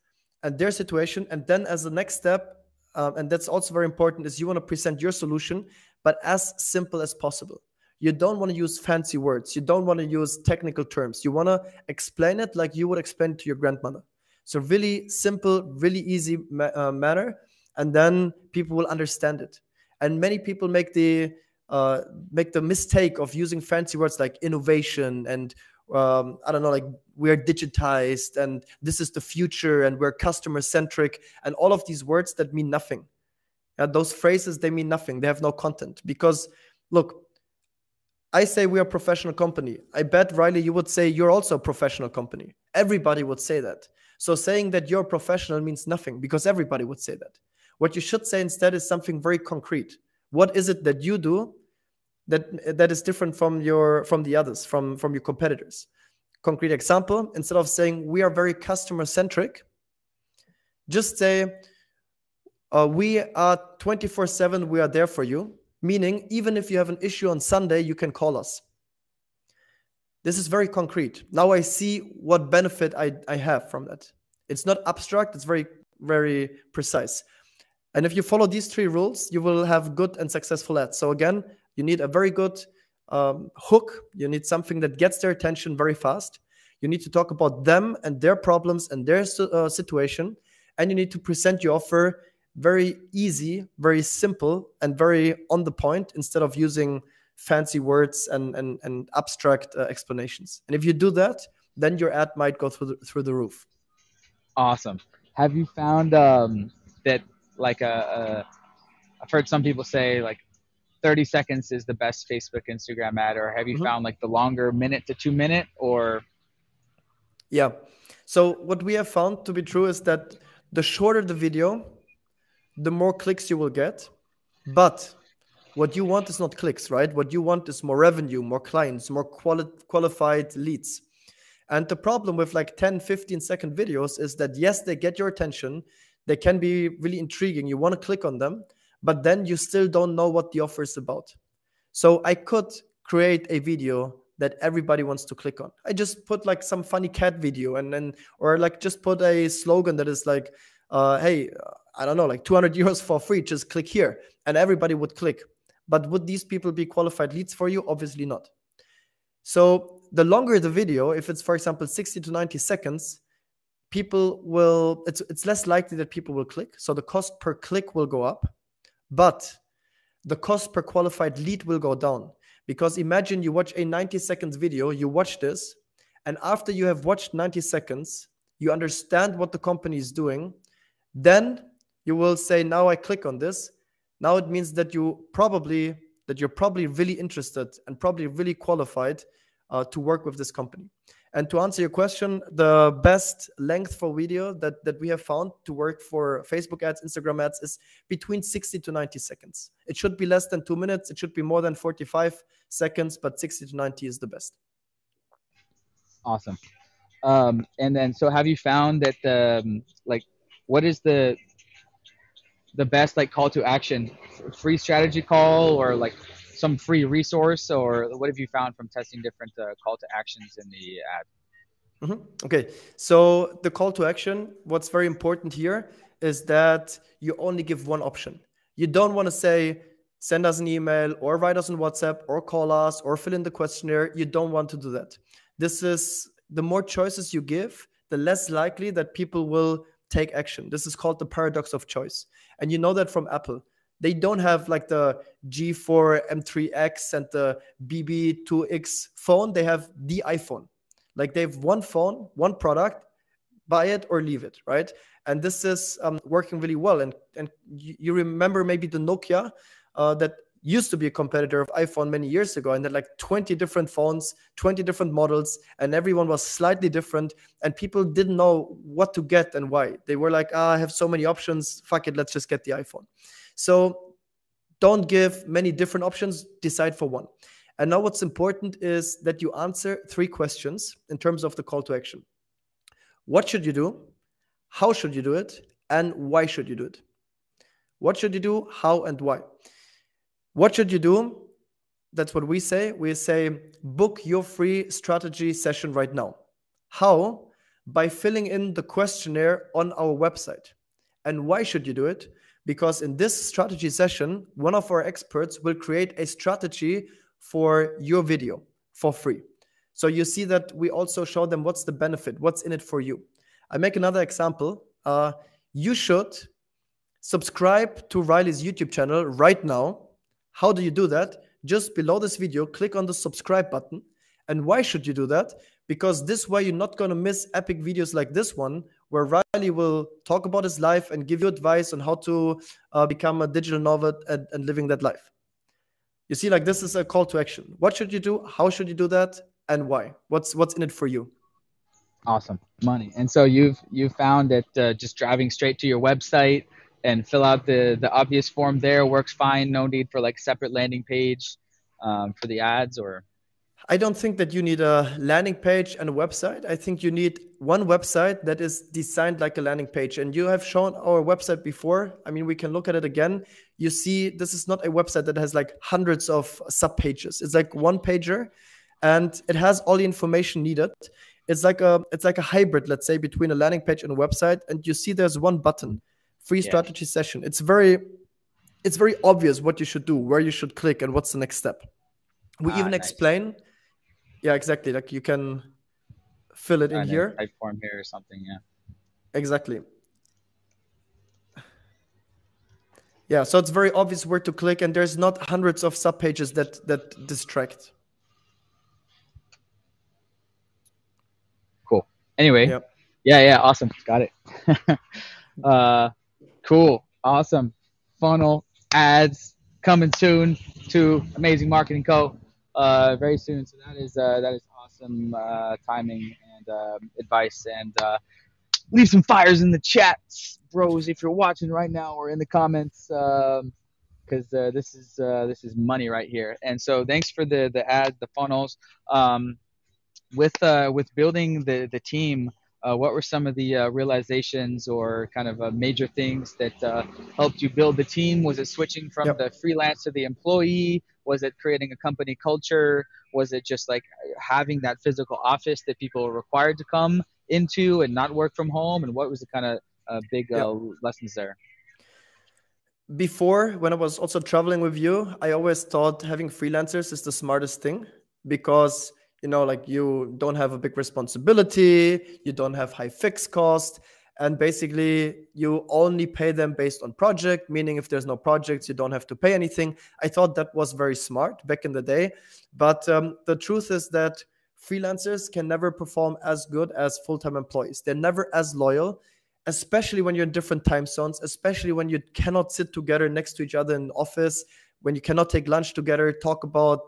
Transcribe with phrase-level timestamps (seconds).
[0.43, 1.27] and their situation.
[1.31, 4.57] And then as the next step, um, and that's also very important, is you want
[4.57, 5.65] to present your solution,
[6.03, 7.61] but as simple as possible.
[7.99, 9.55] You don't want to use fancy words.
[9.55, 11.25] You don't want to use technical terms.
[11.25, 14.03] You want to explain it like you would explain it to your grandmother.
[14.43, 17.37] So really simple, really easy ma- uh, manner,
[17.77, 19.59] and then people will understand it.
[20.01, 21.33] And many people make the
[21.69, 22.01] uh,
[22.31, 25.55] make the mistake of using fancy words like innovation and
[25.93, 30.61] um, I don't know, like we're digitized and this is the future and we're customer
[30.61, 33.05] centric and all of these words that mean nothing.
[33.77, 35.19] Yeah, those phrases they mean nothing.
[35.19, 36.49] They have no content because
[36.91, 37.23] look,
[38.33, 39.77] I say we are a professional company.
[39.93, 42.53] I bet Riley, you would say you're also a professional company.
[42.73, 43.87] Everybody would say that.
[44.17, 47.37] So saying that you're professional means nothing because everybody would say that.
[47.77, 49.97] What you should say instead is something very concrete.
[50.31, 51.53] What is it that you do
[52.27, 55.87] that that is different from your from the others from from your competitors.
[56.41, 59.63] Concrete example instead of saying we are very customer centric
[60.89, 61.45] just say
[62.71, 65.55] uh, we are 24 7 we are there for you.
[65.81, 68.61] Meaning even if you have an issue on sunday you can call us.
[70.23, 71.23] This is very concrete.
[71.31, 74.11] Now i see what benefit i, I have from that.
[74.49, 75.65] It's not abstract it's very
[76.01, 77.23] very precise.
[77.93, 80.97] And if you follow these three rules you will have good and successful ads.
[80.97, 81.43] So again
[81.75, 82.59] you need a very good
[83.09, 84.01] um, hook.
[84.13, 86.39] You need something that gets their attention very fast.
[86.81, 90.35] You need to talk about them and their problems and their uh, situation.
[90.77, 92.21] And you need to present your offer
[92.57, 97.01] very easy, very simple, and very on the point instead of using
[97.35, 100.61] fancy words and, and, and abstract uh, explanations.
[100.67, 101.41] And if you do that,
[101.75, 103.67] then your ad might go through the, through the roof.
[104.55, 104.99] Awesome.
[105.33, 106.71] Have you found um,
[107.03, 107.21] that,
[107.57, 108.47] like, a, a,
[109.21, 110.44] I've heard some people say, like,
[111.05, 113.83] 30 seconds is the best Facebook, Instagram ad, or have you mm-hmm.
[113.83, 116.23] found like the longer minute to two minute or?
[117.51, 117.69] Yeah.
[118.25, 120.35] So what we have found to be true is that
[120.73, 121.85] the shorter the video,
[122.77, 124.09] the more clicks you will get.
[124.73, 125.13] But
[125.75, 127.13] what you want is not clicks, right?
[127.13, 131.03] What you want is more revenue, more clients, more quali- qualified leads.
[131.69, 135.27] And the problem with like 10, 15 second videos is that yes, they get your
[135.27, 135.83] attention.
[136.25, 137.67] They can be really intriguing.
[137.67, 138.63] You want to click on them,
[139.05, 141.31] but then you still don't know what the offer is about.
[141.91, 145.71] So I could create a video that everybody wants to click on.
[145.85, 149.47] I just put like some funny cat video and then, or like just put a
[149.47, 150.51] slogan that is like,
[150.89, 151.51] uh, hey,
[151.95, 154.19] I don't know, like 200 euros for free, just click here.
[154.47, 155.41] And everybody would click.
[155.87, 157.87] But would these people be qualified leads for you?
[157.87, 158.49] Obviously not.
[159.43, 163.21] So the longer the video, if it's, for example, 60 to 90 seconds,
[163.91, 166.73] people will, it's, it's less likely that people will click.
[166.79, 168.47] So the cost per click will go up
[169.11, 169.51] but
[170.23, 172.31] the cost per qualified lead will go down
[172.67, 175.75] because imagine you watch a 90 seconds video, you watch this,
[176.25, 178.27] and after you have watched 90 seconds,
[178.59, 180.53] you understand what the company is doing,
[181.13, 181.59] then
[182.05, 183.69] you will say, Now I click on this.
[184.19, 185.95] Now it means that you probably
[186.27, 189.21] that you're probably really interested and probably really qualified
[189.69, 190.89] uh, to work with this company.
[191.35, 195.51] And to answer your question, the best length for video that, that we have found
[195.65, 199.71] to work for Facebook ads, Instagram ads is between 60 to 90 seconds.
[199.85, 201.11] It should be less than two minutes.
[201.11, 204.53] It should be more than 45 seconds, but 60 to 90 is the best.
[206.25, 206.57] Awesome.
[207.21, 210.23] Um, and then, so have you found that, um, like,
[210.67, 211.37] what is the
[212.75, 214.11] the best like call to action?
[214.57, 216.15] Free strategy call or like
[216.57, 220.57] some free resource or what have you found from testing different uh, call to actions
[220.61, 221.25] in the ad?
[222.01, 222.45] Mm-hmm.
[222.45, 222.67] okay.
[222.97, 225.89] So the call to action what's very important here
[226.21, 228.39] is that you only give one option.
[228.75, 229.81] You don't want to say
[230.19, 233.43] send us an email or write us on whatsapp or call us or fill in
[233.43, 234.11] the questionnaire.
[234.15, 235.17] You don't want to do that.
[235.57, 240.69] This is the more choices you give the less likely that people will take action.
[240.69, 242.27] This is called the paradox of choice.
[242.59, 243.63] And you know that from apple
[244.05, 249.51] they don't have like the G4 M3X and the BB2X phone.
[249.51, 250.67] They have the iPhone.
[251.15, 253.03] Like they have one phone, one product,
[253.67, 254.91] buy it or leave it, right?
[255.25, 257.01] And this is um, working really well.
[257.01, 259.49] And and you, remember maybe the Nokia
[259.95, 263.07] uh, that used to be a competitor of iPhone many years ago, and had like
[263.17, 268.77] 20 different phones, 20 different models, and everyone was slightly different, and people didn't know
[268.83, 269.95] what to get and why.
[270.05, 271.81] They were like, ah, I have so many options.
[271.85, 273.05] Fuck it, let's just get the iPhone.
[273.55, 274.15] So
[274.79, 277.25] don't give many different options, decide for one.
[277.79, 281.81] And now what's important is that you answer three questions in terms of the call
[281.83, 282.23] to action.
[283.25, 284.01] What should you do?
[284.69, 285.53] How should you do it?
[285.89, 287.01] And why should you do it?
[287.99, 288.67] What should you do?
[288.71, 289.39] How and why?
[290.53, 291.47] What should you do?
[292.13, 292.91] That's what we say.
[292.93, 296.35] We say book your free strategy session right now.
[296.89, 297.47] How?
[297.87, 300.73] By filling in the questionnaire on our website.
[301.25, 302.29] And why should you do it?
[302.65, 307.07] Because in this strategy session, one of our experts will create a strategy
[307.39, 308.61] for your video
[308.93, 309.41] for free.
[309.93, 313.01] So you see that we also show them what's the benefit, what's in it for
[313.01, 313.21] you.
[313.71, 314.83] I make another example.
[315.05, 315.33] Uh,
[315.73, 316.35] you should
[317.21, 320.09] subscribe to Riley's YouTube channel right now.
[320.51, 321.37] How do you do that?
[321.65, 324.01] Just below this video, click on the subscribe button.
[324.47, 325.53] And why should you do that?
[325.87, 329.69] Because this way you're not going to miss epic videos like this one where Riley
[329.69, 332.59] will talk about his life and give you advice on how to
[332.91, 335.31] uh, become a digital nomad and, and living that life.
[336.29, 337.75] You see, like this is a call to action.
[337.79, 338.45] What should you do?
[338.45, 339.39] How should you do that?
[339.69, 340.13] And why?
[340.27, 341.31] What's what's in it for you?
[342.27, 343.11] Awesome, money.
[343.15, 346.65] And so you've you found that uh, just driving straight to your website
[347.03, 349.71] and fill out the the obvious form there works fine.
[349.71, 351.57] No need for like separate landing page
[352.01, 353.23] um, for the ads or
[353.87, 356.65] I don't think that you need a landing page and a website.
[356.65, 360.17] I think you need one website that is designed like a landing page.
[360.17, 362.17] And you have shown our website before.
[362.25, 363.43] I mean, we can look at it again.
[363.77, 367.41] You see, this is not a website that has like hundreds of sub pages.
[367.41, 368.49] It's like one pager
[369.03, 370.91] and it has all the information needed.
[371.47, 374.15] It's like a it's like a hybrid, let's say, between a landing page and a
[374.15, 374.61] website.
[374.67, 376.01] And you see there's one button,
[376.43, 376.69] free yeah.
[376.69, 377.43] strategy session.
[377.43, 377.99] It's very
[378.83, 381.57] it's very obvious what you should do, where you should click, and what's the next
[381.57, 381.83] step.
[382.59, 383.01] We ah, even nice.
[383.01, 383.55] explain
[384.45, 384.93] yeah, exactly.
[384.93, 385.63] Like you can
[386.53, 387.31] fill it in here.
[387.31, 388.39] Type form here or something.
[388.45, 388.57] Yeah.
[389.33, 389.81] Exactly.
[393.27, 396.53] Yeah, so it's very obvious where to click, and there's not hundreds of sub pages
[396.53, 397.91] that that distract.
[401.89, 402.05] Cool.
[402.37, 402.87] Anyway, yep.
[403.23, 403.89] yeah, yeah, awesome.
[404.05, 404.31] Got it.
[405.63, 406.11] uh,
[406.67, 407.73] cool, awesome.
[408.19, 410.55] Funnel ads coming soon
[410.89, 412.37] to Amazing Marketing Co
[412.75, 413.65] uh, very soon.
[413.65, 417.65] So that is uh, that is awesome uh, timing and um, advice.
[417.79, 418.17] And uh,
[418.91, 420.19] leave some fires in the chat,
[420.71, 425.19] bros, if you're watching right now or in the comments, because um, uh, this is
[425.19, 426.57] uh, this is money right here.
[426.63, 428.77] And so thanks for the the ads, the funnels.
[429.09, 429.57] Um,
[430.35, 430.55] with
[430.91, 432.51] with building the the team.
[432.83, 436.73] Uh, what were some of the uh, realizations or kind of uh, major things that
[437.35, 438.43] helped you build the team?
[438.43, 439.39] Was it switching from yep.
[439.39, 441.01] the freelance to the employee?
[441.25, 443.05] Was it creating a company culture?
[443.33, 444.03] Was it just like
[444.39, 448.69] having that physical office that people are required to come into and not work from
[448.69, 449.03] home?
[449.03, 451.57] And what was the kind of uh, big uh, lessons there?
[453.15, 457.31] Before, when I was also traveling with you, I always thought having freelancers is the
[457.31, 458.05] smartest thing
[458.47, 459.11] because
[459.45, 463.99] you know like you don't have a big responsibility you don't have high fixed cost
[464.39, 468.93] and basically you only pay them based on project meaning if there's no projects you
[468.93, 472.31] don't have to pay anything i thought that was very smart back in the day
[472.75, 474.43] but um, the truth is that
[474.81, 479.21] freelancers can never perform as good as full-time employees they're never as loyal
[479.67, 483.63] especially when you're in different time zones especially when you cannot sit together next to
[483.63, 484.65] each other in office
[485.01, 486.99] when you cannot take lunch together talk about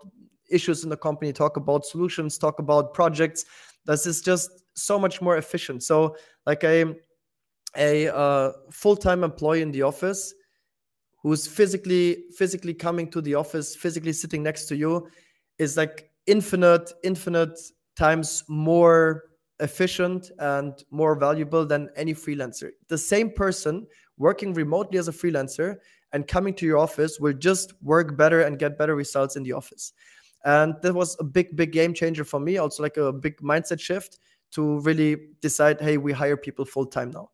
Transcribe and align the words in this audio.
issues 0.49 0.83
in 0.83 0.89
the 0.89 0.97
company, 0.97 1.33
talk 1.33 1.57
about 1.57 1.85
solutions, 1.85 2.37
talk 2.37 2.59
about 2.59 2.93
projects. 2.93 3.45
This 3.85 4.05
is 4.05 4.21
just 4.21 4.49
so 4.73 4.99
much 4.99 5.21
more 5.21 5.37
efficient. 5.37 5.83
So, 5.83 6.15
like 6.45 6.63
a 6.63 6.95
a 7.77 8.13
uh, 8.13 8.51
full-time 8.71 9.23
employee 9.23 9.61
in 9.61 9.71
the 9.71 9.83
office 9.83 10.33
who's 11.21 11.47
physically 11.47 12.25
physically 12.35 12.73
coming 12.73 13.09
to 13.11 13.21
the 13.21 13.35
office, 13.35 13.75
physically 13.75 14.13
sitting 14.13 14.43
next 14.43 14.65
to 14.65 14.75
you, 14.75 15.07
is 15.57 15.77
like 15.77 16.09
infinite, 16.25 16.91
infinite 17.03 17.57
times 17.95 18.43
more 18.47 19.23
efficient 19.59 20.31
and 20.39 20.83
more 20.91 21.15
valuable 21.15 21.65
than 21.65 21.89
any 21.95 22.13
freelancer. 22.13 22.69
The 22.89 22.97
same 22.97 23.31
person 23.31 23.87
working 24.17 24.53
remotely 24.53 24.99
as 24.99 25.07
a 25.07 25.11
freelancer 25.11 25.77
and 26.13 26.27
coming 26.27 26.53
to 26.55 26.65
your 26.65 26.77
office 26.77 27.19
will 27.19 27.33
just 27.33 27.73
work 27.81 28.15
better 28.17 28.41
and 28.41 28.59
get 28.59 28.77
better 28.77 28.95
results 28.95 29.35
in 29.35 29.43
the 29.43 29.53
office. 29.53 29.93
And 30.45 30.75
that 30.81 30.93
was 30.93 31.17
a 31.19 31.23
big, 31.23 31.55
big 31.55 31.71
game 31.71 31.93
changer 31.93 32.23
for 32.23 32.39
me. 32.39 32.57
Also, 32.57 32.83
like 32.83 32.97
a 32.97 33.11
big 33.11 33.37
mindset 33.41 33.79
shift 33.79 34.19
to 34.51 34.79
really 34.81 35.17
decide, 35.41 35.81
hey, 35.81 35.97
we 35.97 36.13
hire 36.13 36.37
people 36.37 36.63
full 36.63 36.85
time 36.85 37.11
now. 37.11 37.31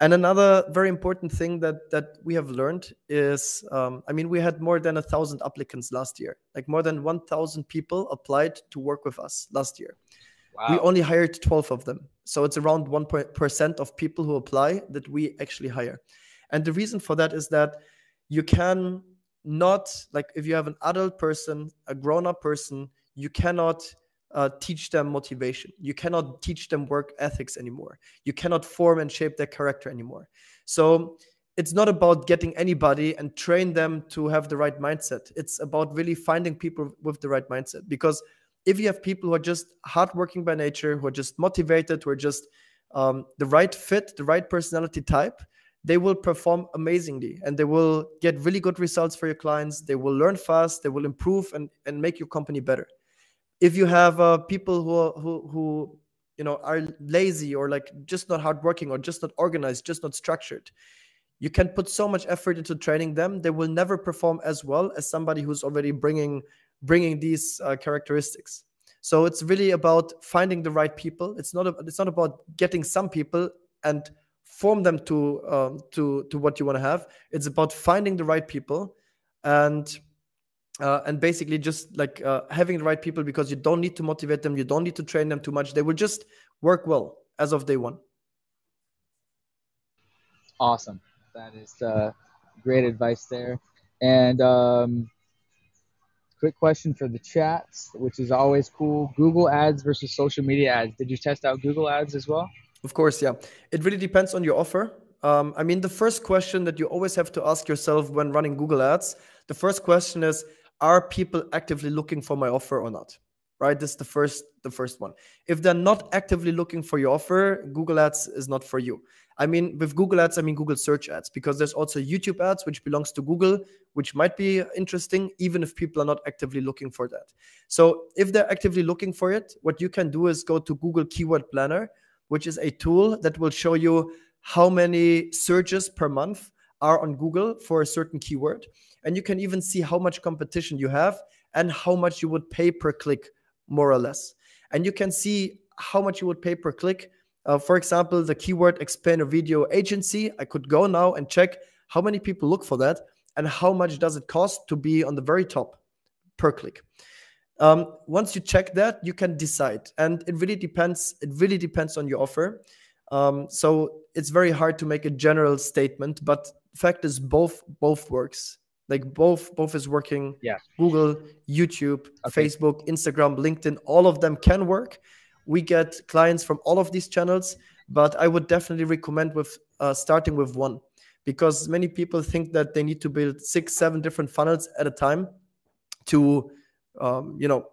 And 0.00 0.12
another 0.12 0.64
very 0.70 0.88
important 0.88 1.30
thing 1.30 1.60
that 1.60 1.90
that 1.90 2.18
we 2.24 2.34
have 2.34 2.50
learned 2.50 2.92
is, 3.08 3.64
um, 3.70 4.02
I 4.08 4.12
mean, 4.12 4.28
we 4.28 4.40
had 4.40 4.60
more 4.60 4.80
than 4.80 4.96
a 4.96 5.02
thousand 5.02 5.40
applicants 5.46 5.92
last 5.92 6.18
year. 6.18 6.36
Like 6.54 6.68
more 6.68 6.82
than 6.82 7.04
one 7.04 7.20
thousand 7.26 7.68
people 7.68 8.10
applied 8.10 8.60
to 8.70 8.80
work 8.80 9.04
with 9.04 9.18
us 9.18 9.46
last 9.52 9.78
year. 9.78 9.96
Wow. 10.56 10.66
We 10.70 10.78
only 10.80 11.00
hired 11.00 11.40
twelve 11.40 11.70
of 11.70 11.84
them, 11.84 12.00
so 12.24 12.44
it's 12.44 12.56
around 12.56 12.88
one 12.88 13.06
percent 13.06 13.80
of 13.80 13.96
people 13.96 14.24
who 14.24 14.36
apply 14.36 14.82
that 14.90 15.08
we 15.08 15.36
actually 15.40 15.68
hire. 15.68 16.00
And 16.50 16.64
the 16.64 16.72
reason 16.72 17.00
for 17.00 17.16
that 17.16 17.32
is 17.32 17.48
that 17.48 17.76
you 18.28 18.42
can 18.42 19.02
not 19.44 19.88
like 20.12 20.26
if 20.34 20.46
you 20.46 20.54
have 20.54 20.66
an 20.66 20.76
adult 20.82 21.18
person, 21.18 21.70
a 21.86 21.94
grown-up 21.94 22.40
person, 22.40 22.88
you 23.14 23.30
cannot 23.30 23.82
uh, 24.34 24.50
teach 24.60 24.90
them 24.90 25.10
motivation. 25.10 25.70
You 25.80 25.94
cannot 25.94 26.42
teach 26.42 26.68
them 26.68 26.86
work 26.86 27.12
ethics 27.18 27.56
anymore. 27.56 27.98
You 28.24 28.32
cannot 28.32 28.64
form 28.64 28.98
and 28.98 29.10
shape 29.10 29.36
their 29.36 29.46
character 29.46 29.88
anymore. 29.88 30.28
So 30.64 31.18
it's 31.56 31.72
not 31.72 31.88
about 31.88 32.26
getting 32.26 32.56
anybody 32.56 33.16
and 33.16 33.36
train 33.36 33.72
them 33.72 34.04
to 34.10 34.26
have 34.26 34.48
the 34.48 34.56
right 34.56 34.78
mindset. 34.80 35.30
It's 35.36 35.60
about 35.60 35.94
really 35.94 36.14
finding 36.14 36.56
people 36.56 36.90
with 37.00 37.20
the 37.20 37.28
right 37.28 37.48
mindset. 37.48 37.82
Because 37.86 38.20
if 38.66 38.80
you 38.80 38.86
have 38.86 39.02
people 39.02 39.28
who 39.28 39.34
are 39.34 39.38
just 39.38 39.66
hardworking 39.86 40.42
by 40.42 40.56
nature, 40.56 40.96
who 40.96 41.06
are 41.06 41.12
just 41.12 41.38
motivated, 41.38 42.02
who 42.02 42.10
are 42.10 42.16
just 42.16 42.48
um, 42.92 43.26
the 43.38 43.46
right 43.46 43.72
fit, 43.72 44.16
the 44.16 44.24
right 44.24 44.48
personality 44.50 45.00
type, 45.00 45.40
they 45.84 45.98
will 45.98 46.14
perform 46.14 46.66
amazingly 46.74 47.38
and 47.42 47.56
they 47.56 47.64
will 47.64 48.08
get 48.20 48.40
really 48.40 48.58
good 48.58 48.80
results 48.80 49.14
for 49.14 49.26
your 49.26 49.34
clients. 49.34 49.82
They 49.82 49.94
will 49.94 50.16
learn 50.16 50.36
fast, 50.36 50.82
they 50.82 50.88
will 50.88 51.04
improve 51.04 51.52
and, 51.52 51.68
and 51.86 52.00
make 52.00 52.18
your 52.18 52.28
company 52.28 52.58
better 52.58 52.88
if 53.60 53.76
you 53.76 53.86
have 53.86 54.20
uh, 54.20 54.38
people 54.38 54.82
who 54.82 54.94
are, 54.94 55.12
who 55.12 55.48
who 55.48 55.98
you 56.36 56.44
know 56.44 56.56
are 56.62 56.82
lazy 57.00 57.54
or 57.54 57.68
like 57.68 57.90
just 58.04 58.28
not 58.28 58.40
hardworking 58.40 58.90
or 58.90 58.98
just 58.98 59.22
not 59.22 59.30
organized 59.36 59.86
just 59.86 60.02
not 60.02 60.14
structured 60.14 60.70
you 61.38 61.50
can 61.50 61.68
put 61.68 61.88
so 61.88 62.08
much 62.08 62.26
effort 62.28 62.58
into 62.58 62.74
training 62.74 63.14
them 63.14 63.40
they 63.40 63.50
will 63.50 63.68
never 63.68 63.96
perform 63.96 64.40
as 64.44 64.64
well 64.64 64.92
as 64.96 65.08
somebody 65.08 65.42
who's 65.42 65.62
already 65.62 65.90
bringing 65.90 66.42
bringing 66.84 67.18
these 67.18 67.60
uh, 67.64 67.76
characteristics. 67.76 68.64
So 69.00 69.26
it's 69.26 69.42
really 69.42 69.72
about 69.72 70.12
finding 70.22 70.62
the 70.62 70.70
right 70.70 70.94
people. 70.94 71.36
It's 71.38 71.52
not 71.52 71.66
a, 71.66 71.74
it's 71.80 71.98
not 71.98 72.08
about 72.08 72.40
getting 72.56 72.84
some 72.84 73.08
people 73.08 73.50
and 73.82 74.08
form 74.44 74.82
them 74.82 74.98
to 75.00 75.46
um, 75.48 75.80
to 75.92 76.24
to 76.30 76.38
what 76.38 76.58
you 76.60 76.66
want 76.66 76.76
to 76.76 76.80
have. 76.80 77.06
It's 77.30 77.46
about 77.46 77.72
finding 77.72 78.16
the 78.16 78.24
right 78.24 78.46
people 78.46 78.94
and 79.42 79.98
uh, 80.80 81.00
and 81.06 81.20
basically 81.20 81.58
just 81.58 81.96
like 81.96 82.22
uh, 82.24 82.42
having 82.50 82.78
the 82.78 82.84
right 82.84 83.00
people 83.00 83.22
because 83.22 83.50
you 83.50 83.56
don't 83.56 83.80
need 83.80 83.96
to 83.96 84.02
motivate 84.02 84.42
them 84.42 84.56
you 84.56 84.64
don't 84.64 84.84
need 84.84 84.96
to 84.96 85.02
train 85.02 85.28
them 85.28 85.40
too 85.40 85.52
much. 85.52 85.74
They 85.74 85.82
will 85.82 85.94
just 85.94 86.24
work 86.62 86.86
well 86.86 87.18
as 87.38 87.52
of 87.52 87.66
day 87.66 87.76
one. 87.76 87.98
Awesome. 90.58 91.00
That 91.34 91.54
is 91.54 91.74
uh, 91.82 92.12
great 92.62 92.84
advice 92.84 93.26
there. 93.26 93.60
And 94.00 94.40
um, 94.40 95.10
quick 96.38 96.56
question 96.58 96.94
for 96.94 97.08
the 97.08 97.18
chats 97.18 97.90
which 97.94 98.18
is 98.18 98.30
always 98.30 98.68
cool. 98.68 99.12
Google 99.16 99.48
ads 99.48 99.82
versus 99.82 100.14
social 100.14 100.44
media 100.44 100.72
ads. 100.74 100.96
Did 100.96 101.10
you 101.10 101.16
test 101.16 101.44
out 101.44 101.60
google 101.60 101.88
ads 101.88 102.14
as 102.14 102.26
well? 102.26 102.48
Of 102.82 102.94
course 102.94 103.22
yeah. 103.22 103.32
It 103.70 103.84
really 103.84 103.96
depends 103.96 104.34
on 104.34 104.44
your 104.44 104.58
offer. 104.58 104.92
Um, 105.22 105.54
i 105.56 105.62
mean 105.62 105.80
the 105.80 105.88
first 105.88 106.22
question 106.22 106.64
that 106.64 106.78
you 106.78 106.86
always 106.86 107.14
have 107.14 107.32
to 107.32 107.40
ask 107.46 107.66
yourself 107.66 108.10
when 108.10 108.30
running 108.30 108.58
google 108.58 108.82
ads 108.82 109.16
the 109.46 109.54
first 109.54 109.82
question 109.82 110.22
is 110.22 110.44
are 110.84 111.00
people 111.08 111.42
actively 111.54 111.88
looking 111.88 112.20
for 112.20 112.36
my 112.36 112.48
offer 112.48 112.78
or 112.78 112.90
not 112.90 113.16
right? 113.60 113.78
This 113.80 113.92
is 113.92 113.96
the 113.96 114.04
first 114.04 114.44
the 114.62 114.70
first 114.70 115.00
one. 115.00 115.12
If 115.46 115.62
they're 115.62 115.82
not 115.90 116.08
actively 116.12 116.52
looking 116.52 116.82
for 116.82 116.98
your 116.98 117.14
offer 117.14 117.70
google 117.72 117.98
ads 117.98 118.26
is 118.26 118.48
not 118.48 118.62
for 118.64 118.78
you. 118.78 119.02
I 119.38 119.46
mean 119.46 119.78
with 119.78 119.96
google 119.96 120.20
ads 120.20 120.38
i 120.38 120.42
mean 120.42 120.54
google 120.54 120.76
search 120.76 121.08
ads 121.08 121.28
because 121.28 121.58
there's 121.58 121.72
also 121.72 121.98
youtube 121.98 122.40
ads 122.48 122.64
which 122.66 122.84
belongs 122.84 123.10
to 123.12 123.22
google 123.30 123.58
which 123.94 124.14
might 124.14 124.36
be 124.36 124.62
interesting 124.76 125.30
even 125.38 125.62
if 125.66 125.74
people 125.74 126.02
are 126.02 126.04
not 126.12 126.20
actively 126.26 126.60
looking 126.60 126.90
for 126.90 127.08
that. 127.08 127.26
So 127.68 127.82
if 128.16 128.32
they're 128.32 128.50
actively 128.56 128.84
looking 128.90 129.12
for 129.12 129.32
it 129.32 129.54
what 129.62 129.80
you 129.80 129.88
can 129.88 130.10
do 130.10 130.26
is 130.32 130.44
go 130.44 130.58
to 130.58 130.74
google 130.84 131.06
keyword 131.06 131.50
planner 131.50 131.90
which 132.28 132.46
is 132.46 132.58
a 132.58 132.70
tool 132.70 133.18
that 133.22 133.38
will 133.38 133.54
show 133.62 133.74
you 133.74 134.12
how 134.54 134.68
many 134.68 135.32
searches 135.32 135.88
per 135.88 136.08
month 136.08 136.50
are 136.80 137.00
on 137.04 137.16
google 137.16 137.58
for 137.66 137.82
a 137.82 137.86
certain 137.86 138.20
keyword 138.20 138.66
and 139.04 139.16
you 139.16 139.22
can 139.22 139.38
even 139.38 139.60
see 139.60 139.80
how 139.80 139.98
much 139.98 140.22
competition 140.22 140.78
you 140.78 140.88
have 140.88 141.20
and 141.54 141.70
how 141.70 141.94
much 141.94 142.22
you 142.22 142.28
would 142.28 142.48
pay 142.50 142.70
per 142.70 142.92
click 142.92 143.28
more 143.68 143.90
or 143.90 143.98
less. 143.98 144.34
And 144.72 144.84
you 144.84 144.92
can 144.92 145.12
see 145.12 145.60
how 145.78 146.00
much 146.00 146.20
you 146.20 146.26
would 146.26 146.42
pay 146.42 146.54
per 146.54 146.72
click. 146.72 147.10
Uh, 147.46 147.58
for 147.58 147.76
example 147.76 148.22
the 148.22 148.34
keyword 148.34 148.80
explainer 148.80 149.24
video 149.24 149.66
agency. 149.70 150.30
I 150.38 150.44
could 150.44 150.68
go 150.68 150.86
now 150.86 151.14
and 151.14 151.28
check 151.28 151.58
how 151.88 152.00
many 152.00 152.18
people 152.18 152.48
look 152.48 152.64
for 152.64 152.78
that 152.78 153.00
and 153.36 153.46
how 153.46 153.72
much 153.72 153.98
does 153.98 154.16
it 154.16 154.26
cost 154.26 154.68
to 154.68 154.76
be 154.76 155.04
on 155.04 155.14
the 155.14 155.22
very 155.22 155.44
top 155.44 155.76
per 156.36 156.50
click. 156.50 156.82
Um, 157.60 157.94
once 158.06 158.34
you 158.34 158.40
check 158.40 158.74
that 158.74 158.98
you 159.04 159.14
can 159.14 159.36
decide. 159.36 159.90
And 159.98 160.24
it 160.26 160.34
really 160.36 160.56
depends 160.56 161.14
it 161.20 161.30
really 161.34 161.58
depends 161.58 161.96
on 161.96 162.08
your 162.08 162.20
offer. 162.20 162.62
Um, 163.12 163.46
so 163.50 164.00
it's 164.14 164.30
very 164.30 164.50
hard 164.50 164.78
to 164.78 164.86
make 164.86 165.04
a 165.04 165.10
general 165.10 165.58
statement 165.58 166.24
but 166.24 166.48
fact 166.74 167.04
is 167.04 167.20
both 167.20 167.62
both 167.80 168.10
works 168.10 168.58
like 168.88 169.14
both 169.14 169.54
both 169.56 169.74
is 169.74 169.88
working. 169.88 170.36
Yeah. 170.42 170.58
Google 170.78 171.16
youtube 171.48 172.08
okay. 172.26 172.44
facebook 172.44 172.86
instagram 172.88 173.36
linkedin 173.36 173.76
all 173.84 174.06
of 174.06 174.20
them 174.20 174.36
can 174.36 174.66
work. 174.66 174.98
We 175.46 175.60
get 175.60 175.94
clients 176.08 176.42
from 176.42 176.58
all 176.64 176.78
of 176.78 176.90
these 176.90 177.08
channels 177.08 177.56
but 177.88 178.16
i 178.16 178.26
would 178.26 178.46
definitely 178.46 178.84
recommend 178.84 179.34
with 179.34 179.58
uh, 179.80 179.92
starting 179.92 180.36
with 180.36 180.56
one 180.56 180.80
because 181.24 181.68
many 181.68 181.88
people 181.88 182.22
think 182.22 182.52
that 182.52 182.74
they 182.74 182.82
need 182.82 183.00
to 183.00 183.08
build 183.08 183.40
six 183.40 183.74
seven 183.74 184.00
different 184.00 184.30
funnels 184.30 184.68
at 184.78 184.86
a 184.86 184.90
time 184.90 185.28
to 186.06 186.50
um, 187.00 187.36
you 187.38 187.48
know 187.48 187.66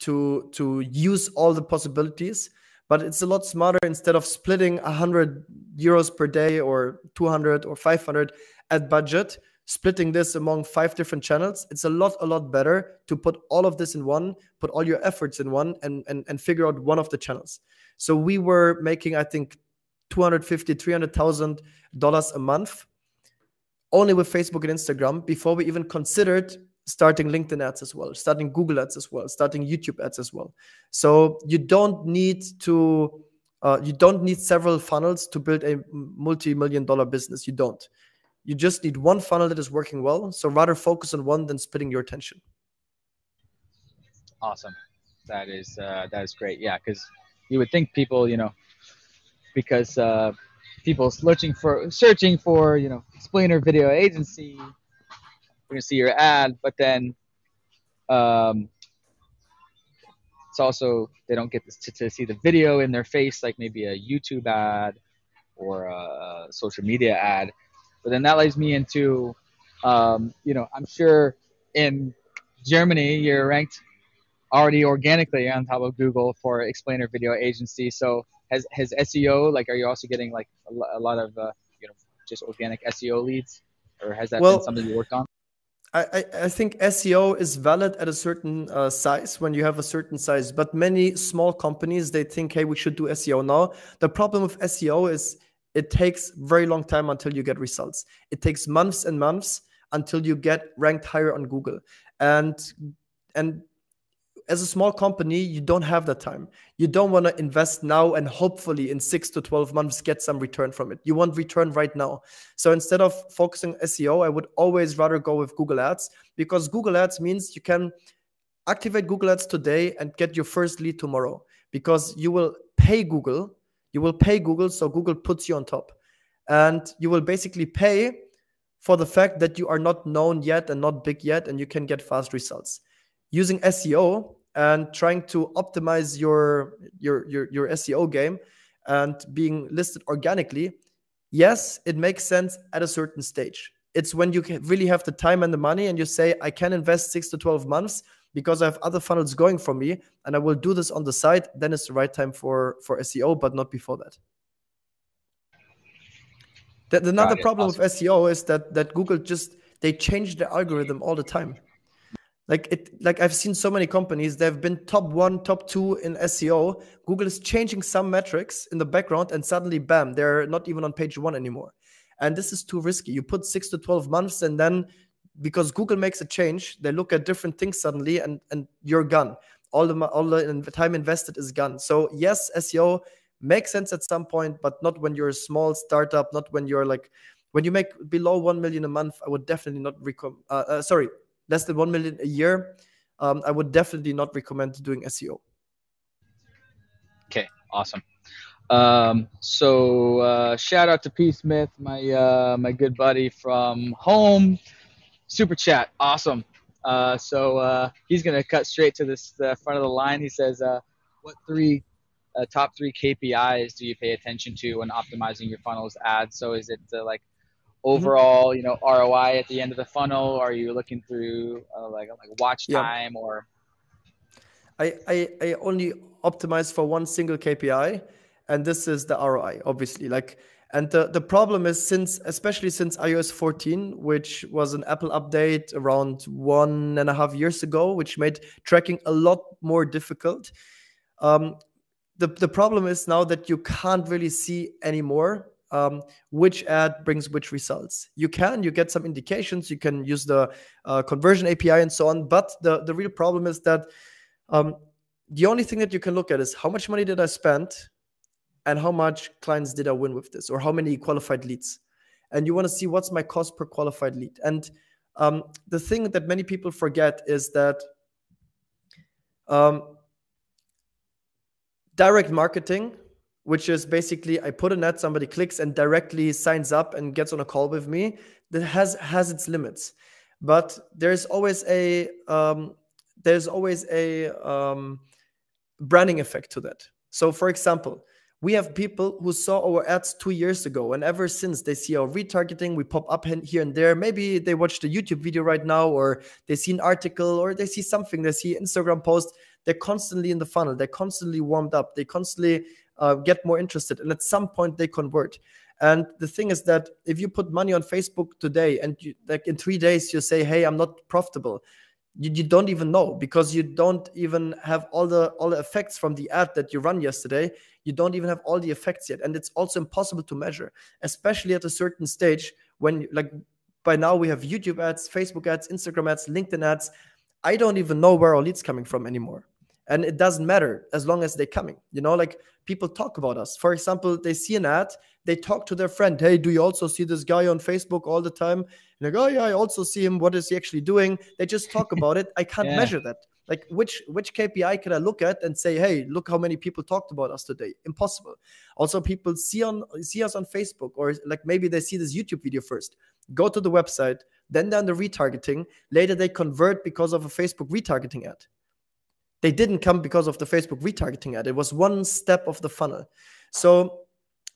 to 0.00 0.48
to 0.52 0.80
use 0.80 1.28
all 1.30 1.52
the 1.52 1.62
possibilities. 1.62 2.50
But 2.88 3.02
it's 3.02 3.22
a 3.22 3.26
lot 3.26 3.46
smarter 3.46 3.78
instead 3.82 4.14
of 4.14 4.26
splitting 4.26 4.76
100 4.76 5.46
euros 5.78 6.14
per 6.14 6.26
day 6.26 6.60
or 6.60 7.00
200 7.14 7.64
or 7.64 7.76
500 7.76 8.32
at 8.70 8.90
budget 8.90 9.38
splitting 9.66 10.12
this 10.12 10.34
among 10.34 10.62
five 10.64 10.94
different 10.94 11.24
channels 11.24 11.66
it's 11.70 11.84
a 11.84 11.90
lot 11.90 12.12
a 12.20 12.26
lot 12.26 12.52
better 12.52 12.98
to 13.06 13.16
put 13.16 13.40
all 13.50 13.64
of 13.64 13.78
this 13.78 13.94
in 13.94 14.04
one 14.04 14.34
put 14.60 14.70
all 14.70 14.86
your 14.86 15.04
efforts 15.06 15.40
in 15.40 15.50
one 15.50 15.74
and 15.82 16.04
and, 16.08 16.24
and 16.28 16.40
figure 16.40 16.66
out 16.66 16.78
one 16.78 16.98
of 16.98 17.08
the 17.10 17.18
channels. 17.18 17.60
So 17.96 18.14
we 18.16 18.38
were 18.38 18.78
making 18.82 19.16
i 19.16 19.24
think 19.24 19.56
250 20.10 20.74
300000 20.74 21.62
dollars 21.98 22.32
a 22.32 22.38
month 22.38 22.84
only 23.92 24.12
with 24.12 24.30
facebook 24.30 24.68
and 24.68 24.78
instagram 24.78 25.24
before 25.24 25.54
we 25.54 25.64
even 25.64 25.84
considered 25.84 26.54
starting 26.86 27.28
linkedin 27.28 27.66
ads 27.66 27.80
as 27.80 27.94
well 27.94 28.14
starting 28.14 28.52
google 28.52 28.78
ads 28.78 28.96
as 28.96 29.10
well 29.10 29.28
starting 29.28 29.64
youtube 29.66 30.04
ads 30.04 30.18
as 30.18 30.32
well. 30.32 30.52
So 30.90 31.38
you 31.46 31.58
don't 31.58 32.06
need 32.06 32.42
to 32.60 33.24
uh, 33.64 33.80
you 33.82 33.94
don't 33.94 34.22
need 34.22 34.38
several 34.38 34.78
funnels 34.78 35.26
to 35.28 35.40
build 35.40 35.64
a 35.64 35.78
multi-million 35.90 36.84
dollar 36.84 37.06
business. 37.06 37.46
You 37.46 37.54
don't 37.54 37.88
you 38.44 38.54
just 38.54 38.84
need 38.84 38.96
one 38.96 39.20
funnel 39.20 39.48
that 39.48 39.58
is 39.58 39.70
working 39.70 40.02
well. 40.02 40.30
So 40.30 40.48
rather 40.48 40.74
focus 40.74 41.14
on 41.14 41.24
one 41.24 41.46
than 41.46 41.58
splitting 41.58 41.90
your 41.90 42.00
attention. 42.00 42.40
Awesome. 44.40 44.74
That 45.26 45.48
is 45.48 45.78
uh, 45.78 46.06
that 46.12 46.22
is 46.22 46.34
great. 46.34 46.60
Yeah, 46.60 46.76
because 46.78 47.02
you 47.48 47.58
would 47.58 47.70
think 47.70 47.94
people, 47.94 48.28
you 48.28 48.36
know, 48.36 48.52
because 49.54 49.96
uh, 49.96 50.32
people 50.84 51.10
searching 51.10 51.54
for 51.54 51.90
searching 51.90 52.36
for 52.36 52.76
you 52.76 52.90
know 52.90 53.02
explainer 53.14 53.58
video 53.58 53.90
agency, 53.90 54.56
you're 54.58 54.74
gonna 55.70 55.80
see 55.80 55.96
your 55.96 56.12
ad, 56.20 56.58
but 56.62 56.74
then 56.78 57.14
um, 58.10 58.68
it's 60.50 60.60
also 60.60 61.08
they 61.26 61.34
don't 61.34 61.50
get 61.50 61.62
to, 61.68 61.92
to 61.92 62.10
see 62.10 62.26
the 62.26 62.36
video 62.44 62.80
in 62.80 62.92
their 62.92 63.04
face 63.04 63.42
like 63.42 63.58
maybe 63.58 63.86
a 63.86 63.98
YouTube 63.98 64.46
ad 64.46 64.96
or 65.56 65.86
a 65.86 66.48
social 66.50 66.84
media 66.84 67.16
ad 67.16 67.50
but 68.04 68.10
then 68.10 68.22
that 68.22 68.38
leads 68.38 68.56
me 68.56 68.74
into, 68.74 69.34
um, 69.82 70.32
you 70.44 70.54
know, 70.54 70.68
I'm 70.74 70.86
sure 70.86 71.34
in 71.74 72.14
Germany 72.64 73.16
you're 73.16 73.46
ranked 73.46 73.80
already 74.52 74.84
organically 74.84 75.50
on 75.50 75.66
top 75.66 75.82
of 75.82 75.96
Google 75.96 76.36
for 76.40 76.62
explainer 76.62 77.08
video 77.08 77.34
agency. 77.34 77.90
So 77.90 78.26
has 78.50 78.66
has 78.70 78.92
SEO 78.98 79.52
like 79.52 79.68
are 79.68 79.74
you 79.74 79.86
also 79.88 80.06
getting 80.06 80.30
like 80.30 80.48
a, 80.70 81.00
lot 81.00 81.18
of 81.18 81.36
uh, 81.36 81.50
you 81.80 81.88
know 81.88 81.94
just 82.28 82.42
organic 82.42 82.84
SEO 82.86 83.24
leads, 83.24 83.62
or 84.02 84.12
has 84.12 84.30
that 84.30 84.40
well, 84.40 84.58
been 84.58 84.64
something 84.64 84.86
you 84.86 84.96
worked 84.96 85.12
on? 85.12 85.26
I, 85.94 86.24
I 86.34 86.48
think 86.48 86.76
SEO 86.80 87.38
is 87.38 87.54
valid 87.54 87.94
at 87.96 88.08
a 88.08 88.12
certain 88.12 88.68
uh, 88.68 88.90
size 88.90 89.40
when 89.40 89.54
you 89.54 89.62
have 89.62 89.78
a 89.78 89.82
certain 89.82 90.18
size, 90.18 90.50
but 90.50 90.74
many 90.74 91.14
small 91.14 91.52
companies 91.52 92.10
they 92.10 92.24
think, 92.24 92.52
hey, 92.52 92.64
we 92.64 92.74
should 92.74 92.96
do 92.96 93.04
SEO 93.04 93.44
now. 93.46 93.74
The 94.00 94.08
problem 94.08 94.42
with 94.42 94.58
SEO 94.58 95.08
is 95.08 95.38
it 95.74 95.90
takes 95.90 96.30
very 96.36 96.66
long 96.66 96.84
time 96.84 97.10
until 97.10 97.34
you 97.34 97.42
get 97.42 97.58
results. 97.58 98.04
It 98.30 98.40
takes 98.40 98.66
months 98.66 99.04
and 99.04 99.18
months 99.18 99.62
until 99.92 100.24
you 100.24 100.36
get 100.36 100.70
ranked 100.76 101.04
higher 101.04 101.34
on 101.34 101.44
Google, 101.44 101.78
and 102.20 102.56
and 103.34 103.62
as 104.48 104.60
a 104.60 104.66
small 104.66 104.92
company, 104.92 105.38
you 105.38 105.60
don't 105.60 105.82
have 105.82 106.04
that 106.06 106.20
time. 106.20 106.48
You 106.76 106.86
don't 106.86 107.10
want 107.10 107.26
to 107.26 107.38
invest 107.38 107.82
now 107.82 108.14
and 108.14 108.28
hopefully 108.28 108.90
in 108.90 109.00
six 109.00 109.30
to 109.30 109.40
12 109.40 109.72
months 109.72 110.02
get 110.02 110.20
some 110.20 110.38
return 110.38 110.70
from 110.70 110.92
it. 110.92 110.98
You 111.04 111.14
want 111.14 111.36
return 111.36 111.72
right 111.72 111.94
now. 111.96 112.20
So 112.56 112.72
instead 112.72 113.00
of 113.00 113.14
focusing 113.32 113.74
SEO, 113.82 114.24
I 114.24 114.28
would 114.28 114.46
always 114.56 114.98
rather 114.98 115.18
go 115.18 115.36
with 115.36 115.56
Google 115.56 115.80
Ads 115.80 116.10
because 116.36 116.68
Google 116.68 116.96
Ads 116.96 117.20
means 117.20 117.56
you 117.56 117.62
can 117.62 117.90
activate 118.66 119.06
Google 119.06 119.30
Ads 119.30 119.46
today 119.46 119.94
and 119.98 120.14
get 120.16 120.36
your 120.36 120.44
first 120.44 120.80
lead 120.80 120.98
tomorrow 120.98 121.42
because 121.70 122.14
you 122.16 122.30
will 122.30 122.54
pay 122.76 123.02
Google. 123.02 123.54
You 123.94 124.02
will 124.02 124.12
pay 124.12 124.38
Google, 124.38 124.68
so 124.68 124.88
Google 124.88 125.14
puts 125.14 125.48
you 125.48 125.56
on 125.56 125.64
top. 125.64 125.92
And 126.48 126.82
you 126.98 127.08
will 127.08 127.22
basically 127.22 127.64
pay 127.64 128.18
for 128.80 128.98
the 128.98 129.06
fact 129.06 129.40
that 129.40 129.58
you 129.58 129.66
are 129.68 129.78
not 129.78 130.04
known 130.04 130.42
yet 130.42 130.68
and 130.68 130.78
not 130.82 131.04
big 131.04 131.24
yet, 131.24 131.48
and 131.48 131.58
you 131.58 131.64
can 131.64 131.86
get 131.86 132.02
fast 132.02 132.34
results 132.34 132.80
using 133.34 133.58
SEO 133.60 134.34
and 134.54 134.92
trying 134.94 135.22
to 135.22 135.50
optimize 135.56 136.18
your 136.18 136.74
your 137.00 137.28
your, 137.28 137.48
your 137.50 137.68
SEO 137.70 138.10
game 138.10 138.38
and 138.86 139.16
being 139.32 139.68
listed 139.70 140.02
organically, 140.08 140.72
yes, 141.30 141.80
it 141.86 141.96
makes 141.96 142.22
sense 142.22 142.58
at 142.72 142.82
a 142.82 142.86
certain 142.86 143.22
stage. 143.22 143.72
It's 143.94 144.14
when 144.14 144.32
you 144.32 144.42
really 144.62 144.86
have 144.86 145.02
the 145.04 145.12
time 145.12 145.42
and 145.42 145.52
the 145.52 145.58
money 145.58 145.86
and 145.86 145.98
you 145.98 146.04
say, 146.04 146.34
I 146.42 146.50
can 146.50 146.72
invest 146.72 147.12
six 147.12 147.28
to 147.30 147.38
12 147.38 147.66
months 147.66 148.02
because 148.34 148.60
I 148.60 148.66
have 148.66 148.78
other 148.82 149.00
funnels 149.00 149.32
going 149.34 149.58
for 149.58 149.72
me 149.72 150.00
and 150.26 150.36
I 150.36 150.38
will 150.38 150.56
do 150.56 150.74
this 150.74 150.90
on 150.90 151.04
the 151.04 151.12
side, 151.12 151.48
then 151.54 151.72
it's 151.72 151.86
the 151.86 151.92
right 151.92 152.12
time 152.12 152.32
for, 152.32 152.76
for 152.84 152.98
SEO, 152.98 153.40
but 153.40 153.54
not 153.54 153.70
before 153.70 153.96
that. 153.98 154.18
The, 156.90 157.08
another 157.08 157.36
problem 157.36 157.68
awesome. 157.68 157.82
with 157.82 157.92
SEO 157.92 158.30
is 158.30 158.42
that, 158.44 158.74
that 158.74 158.92
Google 158.92 159.18
just, 159.18 159.56
they 159.80 159.92
change 159.92 160.36
the 160.36 160.52
algorithm 160.52 161.02
all 161.02 161.14
the 161.14 161.22
time. 161.22 161.56
Like 162.46 162.68
it 162.70 162.90
like 163.00 163.20
i've 163.22 163.34
seen 163.34 163.54
so 163.54 163.70
many 163.70 163.86
companies 163.86 164.36
they've 164.36 164.60
been 164.60 164.84
top 164.84 165.04
one 165.04 165.42
top 165.44 165.66
two 165.66 165.96
in 166.04 166.14
seo 166.16 166.82
google 167.06 167.26
is 167.26 167.38
changing 167.38 167.80
some 167.80 168.10
metrics 168.10 168.68
in 168.70 168.76
the 168.76 168.84
background 168.84 169.32
and 169.32 169.42
suddenly 169.42 169.78
bam 169.78 170.12
they're 170.12 170.46
not 170.46 170.68
even 170.68 170.84
on 170.84 170.92
page 170.92 171.16
one 171.16 171.34
anymore. 171.34 171.72
And 172.20 172.36
this 172.36 172.52
is 172.52 172.62
too 172.62 172.80
risky. 172.80 173.12
You 173.12 173.22
put 173.22 173.44
six 173.44 173.68
to 173.70 173.78
12 173.78 174.08
months 174.08 174.42
and 174.42 174.58
then 174.58 174.86
because 175.40 175.72
google 175.72 175.96
makes 175.96 176.20
a 176.20 176.24
change 176.24 176.78
they 176.80 176.92
look 176.92 177.12
at 177.12 177.24
different 177.24 177.58
things 177.58 177.80
suddenly 177.80 178.20
and 178.20 178.40
and 178.50 178.66
you're 178.84 179.04
gone 179.04 179.36
all 179.72 179.86
the 179.86 180.04
all 180.06 180.24
the 180.24 180.70
time 180.72 180.94
invested 180.94 181.36
is 181.36 181.50
gone 181.50 181.78
so 181.78 182.08
yes 182.12 182.50
seo 182.56 183.00
makes 183.40 183.72
sense 183.72 183.92
at 183.92 184.02
some 184.02 184.24
point 184.24 184.56
but 184.62 184.82
not 184.82 185.00
when 185.00 185.14
you're 185.14 185.28
a 185.28 185.34
small 185.34 185.74
startup 185.74 186.32
not 186.32 186.50
when 186.52 186.66
you're 186.66 186.86
like 186.86 187.10
when 187.52 187.64
you 187.64 187.70
make 187.70 187.86
below 188.08 188.38
1 188.38 188.60
million 188.60 188.84
a 188.84 188.88
month 188.88 189.14
i 189.26 189.28
would 189.28 189.44
definitely 189.46 189.80
not 189.80 189.94
recommend 190.00 190.42
uh, 190.50 190.64
uh, 190.68 190.82
sorry 190.82 191.08
less 191.48 191.64
than 191.64 191.76
1 191.76 191.90
million 191.90 192.18
a 192.22 192.26
year, 192.26 192.76
um, 193.18 193.42
I 193.46 193.50
would 193.50 193.72
definitely 193.72 194.12
not 194.12 194.34
recommend 194.34 194.82
doing 194.82 195.02
SEO. 195.02 195.38
Okay, 197.26 197.48
awesome. 197.72 198.02
Um, 198.70 199.28
so 199.40 200.20
uh, 200.20 200.56
shout 200.56 200.88
out 200.88 201.02
to 201.02 201.10
P 201.10 201.30
Smith, 201.32 201.68
my 201.78 202.00
uh, 202.10 202.56
my 202.58 202.72
good 202.72 202.96
buddy 202.96 203.28
from 203.28 203.94
home. 203.98 204.58
Super 205.26 205.54
chat, 205.54 205.90
awesome. 205.98 206.44
Uh, 206.84 207.16
so 207.16 207.58
uh, 207.58 207.90
he's 208.08 208.22
gonna 208.22 208.44
cut 208.44 208.66
straight 208.66 208.94
to 208.96 209.04
this 209.04 209.32
the 209.32 209.56
front 209.56 209.78
of 209.78 209.82
the 209.82 209.88
line. 209.88 210.20
He 210.20 210.28
says, 210.28 210.60
uh, 210.60 210.80
"What 211.22 211.34
three 211.46 211.82
uh, 212.36 212.44
top 212.52 212.76
three 212.76 212.92
KPIs 212.92 213.74
do 213.74 213.86
you 213.86 213.96
pay 213.96 214.12
attention 214.12 214.54
to 214.56 214.74
when 214.76 214.90
optimizing 214.90 215.48
your 215.48 215.58
funnels 215.60 215.96
ads? 216.04 216.36
So 216.38 216.52
is 216.52 216.68
it 216.68 216.80
uh, 216.92 217.04
like 217.04 217.22
Mm-hmm. 217.84 218.06
overall, 218.06 218.54
you 218.54 218.62
know, 218.62 218.78
ROI 218.82 219.38
at 219.38 219.48
the 219.48 219.60
end 219.60 219.70
of 219.70 219.76
the 219.76 219.84
funnel? 219.84 220.38
Are 220.40 220.52
you 220.52 220.72
looking 220.72 221.02
through 221.06 221.62
uh, 221.76 221.88
like 221.88 222.08
like 222.08 222.40
watch 222.40 222.66
time 222.68 223.12
yeah. 223.14 223.20
or? 223.20 223.46
I, 224.78 224.94
I 225.06 225.28
I 225.42 225.54
only 225.60 225.92
optimize 226.24 226.72
for 226.72 226.86
one 226.86 227.04
single 227.06 227.36
KPI, 227.36 228.02
and 228.48 228.64
this 228.64 228.88
is 228.88 229.04
the 229.04 229.16
ROI. 229.16 229.60
Obviously, 229.66 230.08
like, 230.08 230.38
and 230.74 230.90
the 230.90 231.08
the 231.08 231.20
problem 231.20 231.64
is 231.64 231.84
since 231.84 232.20
especially 232.26 232.68
since 232.68 232.96
iOS 232.98 233.32
14, 233.32 233.96
which 233.96 234.44
was 234.50 234.74
an 234.74 234.84
Apple 234.86 235.10
update 235.10 235.72
around 235.74 236.24
one 236.24 236.98
and 236.98 237.08
a 237.08 237.14
half 237.14 237.34
years 237.34 237.62
ago, 237.62 237.92
which 237.92 238.18
made 238.18 238.40
tracking 238.64 238.98
a 239.06 239.12
lot 239.12 239.38
more 239.62 239.86
difficult. 239.86 240.52
Um, 241.20 241.54
the 242.18 242.26
the 242.26 242.48
problem 242.48 242.86
is 242.86 243.08
now 243.08 243.24
that 243.24 243.48
you 243.48 243.58
can't 243.58 244.06
really 244.08 244.28
see 244.28 244.72
anymore 244.82 245.48
um, 245.74 246.02
which 246.30 246.64
ad 246.64 247.04
brings 247.04 247.28
which 247.28 247.50
results. 247.50 248.08
You 248.14 248.28
can, 248.28 248.62
you 248.62 248.70
get 248.70 248.90
some 248.90 249.04
indications, 249.04 249.70
you 249.70 249.78
can 249.78 250.04
use 250.04 250.24
the 250.24 250.50
uh, 250.84 251.02
conversion 251.02 251.48
API 251.48 251.70
and 251.82 251.92
so 251.92 252.08
on. 252.08 252.28
But 252.28 252.50
the, 252.62 252.84
the 252.84 252.94
real 252.94 253.10
problem 253.10 253.46
is 253.46 253.60
that 253.62 253.86
um, 254.48 254.76
the 255.28 255.46
only 255.46 255.64
thing 255.64 255.80
that 255.80 255.92
you 255.92 255.98
can 255.98 256.14
look 256.14 256.30
at 256.30 256.40
is 256.40 256.54
how 256.54 256.68
much 256.68 256.88
money 256.88 257.04
did 257.04 257.18
I 257.18 257.26
spend 257.26 257.72
and 258.66 258.78
how 258.78 258.92
much 258.92 259.30
clients 259.40 259.74
did 259.74 259.88
I 259.88 259.92
win 259.92 260.14
with 260.14 260.30
this 260.32 260.50
or 260.50 260.58
how 260.58 260.72
many 260.72 260.96
qualified 260.96 261.44
leads. 261.44 261.80
And 262.32 262.46
you 262.46 262.54
want 262.54 262.64
to 262.64 262.68
see 262.68 262.86
what's 262.86 263.12
my 263.12 263.22
cost 263.22 263.56
per 263.56 263.66
qualified 263.66 264.16
lead. 264.16 264.38
And 264.42 264.70
um, 265.16 265.44
the 265.68 265.78
thing 265.78 266.10
that 266.10 266.26
many 266.26 266.42
people 266.42 266.70
forget 266.70 267.20
is 267.26 267.52
that 267.52 267.80
um, 269.48 269.96
direct 271.96 272.30
marketing 272.30 272.96
which 273.44 273.68
is 273.68 273.86
basically 273.86 274.40
I 274.42 274.50
put 274.50 274.72
an 274.72 274.82
ad, 274.82 274.98
somebody 274.98 275.26
clicks 275.26 275.60
and 275.60 275.74
directly 275.74 276.32
signs 276.32 276.72
up 276.72 276.94
and 276.94 277.14
gets 277.14 277.32
on 277.32 277.40
a 277.40 277.44
call 277.44 277.68
with 277.68 277.86
me. 277.86 278.18
That 278.50 278.62
has 278.62 278.94
has 278.96 279.30
its 279.30 279.48
limits, 279.48 279.92
but 280.40 280.78
there's 280.94 281.24
always 281.26 281.64
a 281.68 282.08
um, 282.28 282.74
there's 283.22 283.46
always 283.46 283.86
a 283.90 284.30
um, 284.46 285.00
branding 285.80 286.20
effect 286.20 286.50
to 286.52 286.60
that. 286.62 286.82
So, 287.10 287.32
for 287.32 287.48
example, 287.48 288.04
we 288.40 288.52
have 288.52 288.74
people 288.74 289.18
who 289.22 289.32
saw 289.32 289.64
our 289.64 289.88
ads 289.88 290.14
two 290.14 290.30
years 290.30 290.66
ago, 290.66 290.92
and 290.92 291.02
ever 291.02 291.28
since 291.28 291.62
they 291.62 291.74
see 291.74 291.96
our 291.96 292.06
retargeting, 292.06 292.76
we 292.76 292.84
pop 292.84 293.06
up 293.10 293.24
here 293.24 293.62
and 293.62 293.74
there. 293.74 293.94
Maybe 293.94 294.38
they 294.38 294.54
watched 294.54 294.84
a 294.84 294.88
YouTube 294.88 295.20
video 295.20 295.42
right 295.42 295.64
now, 295.64 295.88
or 295.88 296.22
they 296.46 296.56
see 296.56 296.72
an 296.72 296.80
article, 296.80 297.38
or 297.38 297.54
they 297.54 297.66
see 297.66 297.82
something, 297.82 298.22
they 298.22 298.32
see 298.32 298.56
Instagram 298.60 299.02
post. 299.02 299.32
They're 299.64 299.74
constantly 299.74 300.30
in 300.30 300.38
the 300.38 300.46
funnel. 300.46 300.76
They're 300.76 300.86
constantly 300.86 301.40
warmed 301.40 301.74
up. 301.74 301.94
They 301.96 302.04
constantly 302.04 302.66
uh, 302.98 303.14
get 303.14 303.44
more 303.46 303.58
interested, 303.58 304.00
and 304.00 304.12
at 304.12 304.22
some 304.22 304.48
point 304.48 304.76
they 304.76 304.88
convert. 304.88 305.38
And 305.80 306.06
the 306.18 306.28
thing 306.28 306.50
is 306.50 306.62
that 306.64 306.88
if 307.04 307.18
you 307.18 307.28
put 307.28 307.50
money 307.50 307.72
on 307.72 307.82
Facebook 307.82 308.38
today, 308.40 308.78
and 308.80 308.96
you, 309.00 309.14
like 309.26 309.46
in 309.46 309.56
three 309.56 309.78
days 309.78 310.12
you 310.12 310.20
say, 310.20 310.44
"Hey, 310.44 310.64
I'm 310.64 310.76
not 310.76 311.00
profitable," 311.08 311.62
you, 312.18 312.30
you 312.32 312.44
don't 312.44 312.68
even 312.68 312.90
know 312.90 313.14
because 313.14 313.54
you 313.54 313.62
don't 313.62 314.08
even 314.14 314.54
have 314.62 314.86
all 314.92 315.06
the 315.06 315.28
all 315.38 315.50
the 315.50 315.58
effects 315.58 315.98
from 315.98 316.14
the 316.14 316.30
ad 316.30 316.50
that 316.54 316.72
you 316.72 316.80
run 316.80 317.00
yesterday. 317.00 317.50
You 317.84 317.92
don't 317.92 318.14
even 318.14 318.28
have 318.28 318.40
all 318.44 318.60
the 318.60 318.70
effects 318.70 319.10
yet, 319.10 319.20
and 319.22 319.36
it's 319.36 319.50
also 319.54 319.80
impossible 319.80 320.22
to 320.24 320.34
measure, 320.34 320.72
especially 321.02 321.54
at 321.54 321.64
a 321.64 321.70
certain 321.70 322.06
stage 322.06 322.52
when 322.78 323.06
like 323.12 323.32
by 323.82 323.96
now 323.96 324.16
we 324.16 324.28
have 324.28 324.42
YouTube 324.42 324.78
ads, 324.78 325.08
Facebook 325.08 325.46
ads, 325.46 325.68
Instagram 325.68 326.10
ads, 326.10 326.26
LinkedIn 326.26 326.64
ads. 326.64 326.90
I 327.42 327.56
don't 327.56 327.76
even 327.76 328.00
know 328.00 328.14
where 328.14 328.34
our 328.34 328.42
leads 328.42 328.62
coming 328.62 328.84
from 328.84 329.06
anymore 329.06 329.44
and 329.88 330.04
it 330.04 330.16
doesn't 330.16 330.46
matter 330.46 330.86
as 330.92 331.06
long 331.06 331.22
as 331.22 331.34
they're 331.34 331.46
coming 331.46 331.76
you 331.92 332.00
know 332.00 332.14
like 332.14 332.38
people 332.64 332.88
talk 332.88 333.18
about 333.18 333.36
us 333.36 333.56
for 333.56 333.72
example 333.72 334.18
they 334.20 334.34
see 334.34 334.56
an 334.56 334.64
ad 334.64 334.88
they 335.24 335.36
talk 335.36 335.66
to 335.66 335.74
their 335.74 335.88
friend 335.88 336.20
hey 336.20 336.36
do 336.36 336.50
you 336.50 336.62
also 336.62 336.86
see 336.86 337.04
this 337.04 337.24
guy 337.24 337.46
on 337.46 337.58
facebook 337.58 338.06
all 338.06 338.22
the 338.22 338.30
time? 338.30 338.60
And 338.60 338.66
like 339.00 339.14
oh 339.14 339.26
yeah 339.26 339.44
i 339.44 339.52
also 339.52 339.84
see 339.84 340.04
him. 340.04 340.18
What 340.18 340.34
is 340.34 340.48
he 340.48 340.56
actually 340.56 340.80
doing? 340.80 341.18
They 341.38 341.46
just 341.46 341.70
talk 341.70 341.92
about 341.98 342.16
it. 342.16 342.28
I 342.36 342.44
can't 342.44 342.68
yeah. 342.68 342.76
measure 342.76 343.00
that. 343.00 343.16
Like 343.48 343.66
which 343.70 344.02
which 344.08 344.32
kpi 344.34 344.80
can 344.80 344.92
i 344.92 344.98
look 344.98 345.20
at 345.22 345.42
and 345.42 345.56
say 345.56 345.76
hey 345.76 346.06
look 346.08 346.28
how 346.28 346.38
many 346.38 346.56
people 346.56 346.82
talked 346.82 347.12
about 347.12 347.30
us 347.30 347.44
today? 347.44 347.74
Impossible. 347.84 348.34
Also 348.76 349.00
people 349.00 349.36
see 349.36 349.62
on 349.62 349.82
see 350.02 350.22
us 350.22 350.34
on 350.34 350.46
facebook 350.46 350.92
or 350.96 351.14
like 351.26 351.40
maybe 351.44 351.68
they 351.68 351.80
see 351.80 351.96
this 351.96 352.16
youtube 352.16 352.42
video 352.42 352.60
first. 352.60 352.96
Go 353.32 353.48
to 353.48 353.60
the 353.60 353.70
website 353.70 354.20
then 354.50 354.68
they're 354.68 354.80
on 354.80 354.86
the 354.86 354.92
retargeting. 354.92 355.64
Later 355.90 356.14
they 356.14 356.28
convert 356.28 356.84
because 356.84 357.12
of 357.12 357.24
a 357.24 357.28
facebook 357.28 357.70
retargeting 357.70 358.26
ad. 358.26 358.44
They 359.44 359.52
didn't 359.52 359.80
come 359.80 360.00
because 360.00 360.26
of 360.26 360.38
the 360.38 360.46
Facebook 360.46 360.80
retargeting 360.80 361.38
ad. 361.38 361.46
It 361.46 361.54
was 361.54 361.70
one 361.70 362.02
step 362.06 362.48
of 362.48 362.62
the 362.62 362.70
funnel. 362.70 363.04
So 363.52 364.03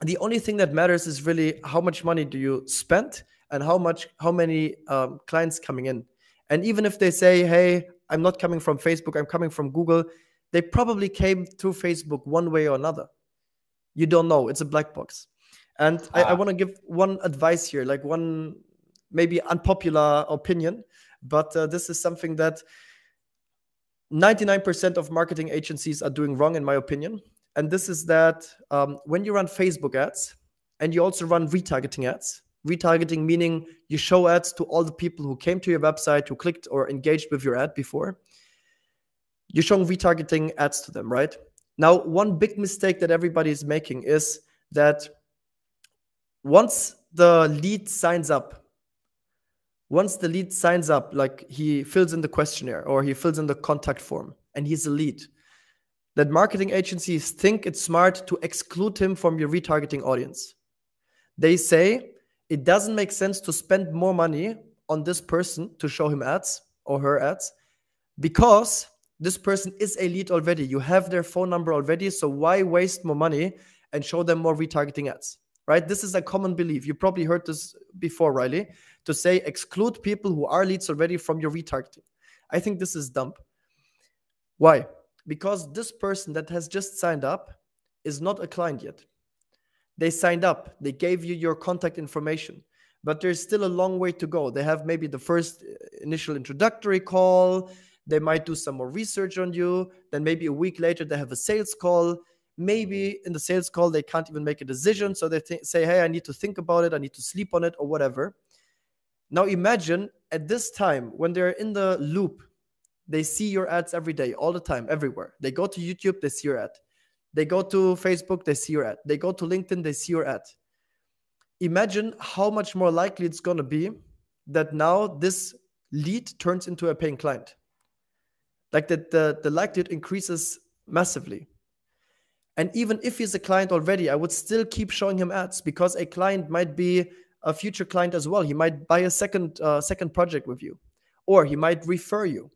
the 0.01 0.17
only 0.17 0.39
thing 0.39 0.57
that 0.57 0.73
matters 0.73 1.07
is 1.07 1.25
really 1.25 1.59
how 1.63 1.81
much 1.81 2.03
money 2.03 2.25
do 2.25 2.37
you 2.37 2.63
spend 2.65 3.23
and 3.51 3.63
how 3.63 3.77
much 3.77 4.07
how 4.19 4.31
many 4.31 4.75
um, 4.87 5.19
clients 5.27 5.59
coming 5.59 5.87
in. 5.87 6.05
And 6.49 6.63
even 6.63 6.85
if 6.85 6.99
they 6.99 7.11
say, 7.11 7.45
"Hey, 7.45 7.87
I'm 8.09 8.21
not 8.21 8.39
coming 8.39 8.59
from 8.59 8.77
Facebook, 8.77 9.17
I'm 9.17 9.25
coming 9.25 9.49
from 9.49 9.71
Google. 9.71 10.03
They 10.51 10.61
probably 10.61 11.09
came 11.09 11.45
through 11.45 11.73
Facebook 11.73 12.25
one 12.25 12.51
way 12.51 12.67
or 12.67 12.75
another. 12.75 13.07
You 13.93 14.07
don't 14.07 14.27
know. 14.27 14.47
It's 14.47 14.61
a 14.61 14.65
black 14.65 14.93
box. 14.93 15.27
And 15.77 16.01
ah. 16.13 16.19
I, 16.19 16.21
I 16.21 16.31
ah. 16.31 16.35
want 16.35 16.49
to 16.49 16.55
give 16.55 16.79
one 16.83 17.19
advice 17.23 17.67
here, 17.67 17.85
like 17.85 18.03
one 18.03 18.55
maybe 19.11 19.41
unpopular 19.41 20.25
opinion, 20.29 20.83
but 21.23 21.55
uh, 21.55 21.67
this 21.67 21.89
is 21.89 22.01
something 22.01 22.35
that 22.35 22.61
99% 24.11 24.97
of 24.97 25.11
marketing 25.11 25.49
agencies 25.49 26.01
are 26.01 26.09
doing 26.09 26.35
wrong, 26.35 26.55
in 26.55 26.63
my 26.63 26.75
opinion. 26.75 27.19
And 27.59 27.69
this 27.69 27.89
is 27.89 28.05
that 28.05 28.47
um, 28.71 28.99
when 29.03 29.25
you 29.25 29.33
run 29.33 29.45
Facebook 29.45 29.93
ads 29.93 30.33
and 30.79 30.95
you 30.95 31.03
also 31.03 31.25
run 31.25 31.49
retargeting 31.49 32.09
ads, 32.09 32.41
retargeting 32.65 33.25
meaning 33.25 33.65
you 33.89 33.97
show 33.97 34.29
ads 34.29 34.53
to 34.53 34.63
all 34.63 34.81
the 34.81 34.93
people 34.93 35.25
who 35.25 35.35
came 35.35 35.59
to 35.59 35.69
your 35.69 35.81
website, 35.81 36.29
who 36.29 36.37
clicked 36.37 36.69
or 36.71 36.89
engaged 36.89 37.27
with 37.31 37.43
your 37.43 37.57
ad 37.57 37.73
before, 37.73 38.17
you're 39.49 39.61
showing 39.61 39.85
retargeting 39.85 40.53
ads 40.57 40.79
to 40.83 40.91
them, 40.93 41.11
right? 41.11 41.35
Now, 41.77 42.01
one 42.03 42.39
big 42.39 42.57
mistake 42.57 42.97
that 43.01 43.11
everybody 43.11 43.51
is 43.51 43.65
making 43.65 44.03
is 44.03 44.39
that 44.71 45.09
once 46.45 46.95
the 47.11 47.49
lead 47.61 47.89
signs 47.89 48.31
up, 48.31 48.63
once 49.89 50.15
the 50.15 50.29
lead 50.29 50.53
signs 50.53 50.89
up, 50.89 51.09
like 51.11 51.45
he 51.49 51.83
fills 51.83 52.13
in 52.13 52.21
the 52.21 52.29
questionnaire 52.29 52.87
or 52.87 53.03
he 53.03 53.13
fills 53.13 53.37
in 53.37 53.47
the 53.47 53.55
contact 53.55 53.99
form 53.99 54.33
and 54.55 54.65
he's 54.65 54.85
a 54.85 54.91
lead, 54.91 55.21
that 56.19 56.29
marketing 56.29 56.71
agencies 56.71 57.31
think 57.31 57.65
it's 57.65 57.81
smart 57.81 58.27
to 58.27 58.37
exclude 58.41 58.97
him 58.97 59.15
from 59.15 59.39
your 59.39 59.47
retargeting 59.47 60.03
audience. 60.03 60.55
They 61.37 61.55
say 61.55 62.11
it 62.49 62.65
doesn't 62.65 62.93
make 62.93 63.13
sense 63.13 63.39
to 63.39 63.53
spend 63.53 63.93
more 63.93 64.13
money 64.13 64.57
on 64.89 65.05
this 65.05 65.21
person 65.21 65.73
to 65.79 65.87
show 65.87 66.09
him 66.09 66.21
ads 66.21 66.61
or 66.83 66.99
her 66.99 67.21
ads 67.21 67.53
because 68.19 68.85
this 69.21 69.37
person 69.37 69.71
is 69.79 69.95
a 69.97 70.09
lead 70.09 70.29
already. 70.29 70.65
You 70.65 70.79
have 70.79 71.09
their 71.09 71.23
phone 71.23 71.49
number 71.49 71.73
already. 71.73 72.09
So 72.09 72.27
why 72.27 72.63
waste 72.63 73.05
more 73.05 73.15
money 73.15 73.53
and 73.93 74.03
show 74.03 74.21
them 74.21 74.39
more 74.39 74.57
retargeting 74.57 75.09
ads? 75.09 75.37
Right? 75.67 75.87
This 75.87 76.03
is 76.03 76.15
a 76.15 76.21
common 76.21 76.53
belief. 76.53 76.85
You 76.85 76.95
probably 76.95 77.23
heard 77.23 77.45
this 77.45 77.73
before, 77.97 78.33
Riley 78.33 78.67
to 79.05 79.13
say 79.13 79.37
exclude 79.37 80.03
people 80.03 80.35
who 80.35 80.45
are 80.47 80.65
leads 80.65 80.89
already 80.89 81.15
from 81.15 81.39
your 81.39 81.51
retargeting. 81.51 82.03
I 82.51 82.59
think 82.59 82.77
this 82.77 82.93
is 82.93 83.09
dumb. 83.09 83.31
Why? 84.57 84.85
Because 85.29 85.71
this 85.71 85.91
person 85.91 86.33
that 86.33 86.49
has 86.49 86.67
just 86.67 86.97
signed 86.99 87.23
up 87.23 87.51
is 88.03 88.19
not 88.19 88.43
a 88.43 88.47
client 88.47 88.81
yet. 88.81 89.05
They 89.95 90.09
signed 90.09 90.43
up, 90.43 90.75
they 90.81 90.91
gave 90.91 91.23
you 91.23 91.35
your 91.35 91.55
contact 91.55 91.99
information, 91.99 92.63
but 93.03 93.21
there's 93.21 93.41
still 93.41 93.63
a 93.65 93.75
long 93.81 93.99
way 93.99 94.11
to 94.13 94.25
go. 94.25 94.49
They 94.49 94.63
have 94.63 94.87
maybe 94.87 95.05
the 95.05 95.19
first 95.19 95.61
uh, 95.61 95.75
initial 96.01 96.35
introductory 96.35 96.99
call, 96.99 97.69
they 98.07 98.19
might 98.19 98.43
do 98.43 98.55
some 98.55 98.75
more 98.75 98.89
research 98.89 99.37
on 99.37 99.53
you, 99.53 99.91
then 100.11 100.23
maybe 100.23 100.47
a 100.47 100.53
week 100.53 100.79
later 100.79 101.05
they 101.05 101.17
have 101.17 101.31
a 101.31 101.35
sales 101.35 101.75
call. 101.79 102.17
Maybe 102.57 103.19
in 103.25 103.33
the 103.33 103.39
sales 103.39 103.69
call 103.69 103.91
they 103.91 104.01
can't 104.01 104.27
even 104.29 104.43
make 104.43 104.61
a 104.61 104.65
decision, 104.65 105.13
so 105.13 105.29
they 105.29 105.41
th- 105.41 105.63
say, 105.63 105.85
"Hey, 105.85 106.01
I 106.01 106.07
need 106.07 106.25
to 106.25 106.33
think 106.33 106.57
about 106.57 106.85
it, 106.85 106.93
I 106.93 106.97
need 106.97 107.13
to 107.13 107.21
sleep 107.21 107.53
on 107.53 107.63
it 107.63 107.75
or 107.77 107.87
whatever." 107.87 108.35
Now 109.29 109.43
imagine 109.43 110.09
at 110.31 110.47
this 110.47 110.71
time 110.71 111.11
when 111.15 111.33
they're 111.33 111.51
in 111.51 111.71
the 111.71 111.97
loop, 111.99 112.41
they 113.09 113.23
see 113.23 113.49
your 113.49 113.67
ads 113.69 113.93
every 113.93 114.13
day, 114.13 114.33
all 114.35 114.53
the 114.53 114.59
time, 114.59 114.87
everywhere. 114.89 115.33
They 115.41 115.51
go 115.51 115.65
to 115.65 115.81
YouTube, 115.81 116.21
they 116.21 116.29
see 116.29 116.47
your 116.47 116.59
ad. 116.59 116.69
They 117.33 117.43
go 117.43 117.61
to 117.63 117.95
Facebook, 117.95 118.43
they 118.43 118.53
see 118.53 118.73
your 118.73 118.85
ad. 118.85 118.97
They 119.05 119.17
go 119.17 119.31
to 119.31 119.45
LinkedIn, 119.45 119.83
they 119.83 119.93
see 119.93 120.13
your 120.13 120.25
ad. 120.25 120.41
Imagine 121.59 122.13
how 122.19 122.49
much 122.49 122.75
more 122.75 122.91
likely 122.91 123.25
it's 123.25 123.39
going 123.39 123.57
to 123.57 123.63
be 123.63 123.89
that 124.47 124.73
now 124.73 125.07
this 125.07 125.55
lead 125.91 126.31
turns 126.39 126.67
into 126.67 126.89
a 126.89 126.95
paying 126.95 127.17
client. 127.17 127.55
Like 128.71 128.87
that 128.87 129.09
the, 129.09 129.39
the 129.41 129.49
likelihood 129.49 129.91
increases 129.91 130.59
massively. 130.87 131.47
And 132.57 132.69
even 132.75 132.99
if 133.03 133.17
he's 133.17 133.33
a 133.33 133.39
client 133.39 133.71
already, 133.71 134.09
I 134.09 134.15
would 134.15 134.31
still 134.31 134.65
keep 134.65 134.91
showing 134.91 135.17
him 135.17 135.31
ads 135.31 135.61
because 135.61 135.95
a 135.95 136.05
client 136.05 136.49
might 136.49 136.75
be 136.75 137.09
a 137.43 137.53
future 137.53 137.85
client 137.85 138.13
as 138.13 138.27
well. 138.27 138.41
He 138.41 138.53
might 138.53 138.87
buy 138.87 138.99
a 138.99 139.09
second 139.09 139.59
uh, 139.61 139.81
second 139.81 140.13
project 140.13 140.45
with 140.45 140.61
you, 140.61 140.77
or 141.25 141.45
he 141.45 141.55
might 141.55 141.85
refer 141.87 142.25
you. 142.25 142.51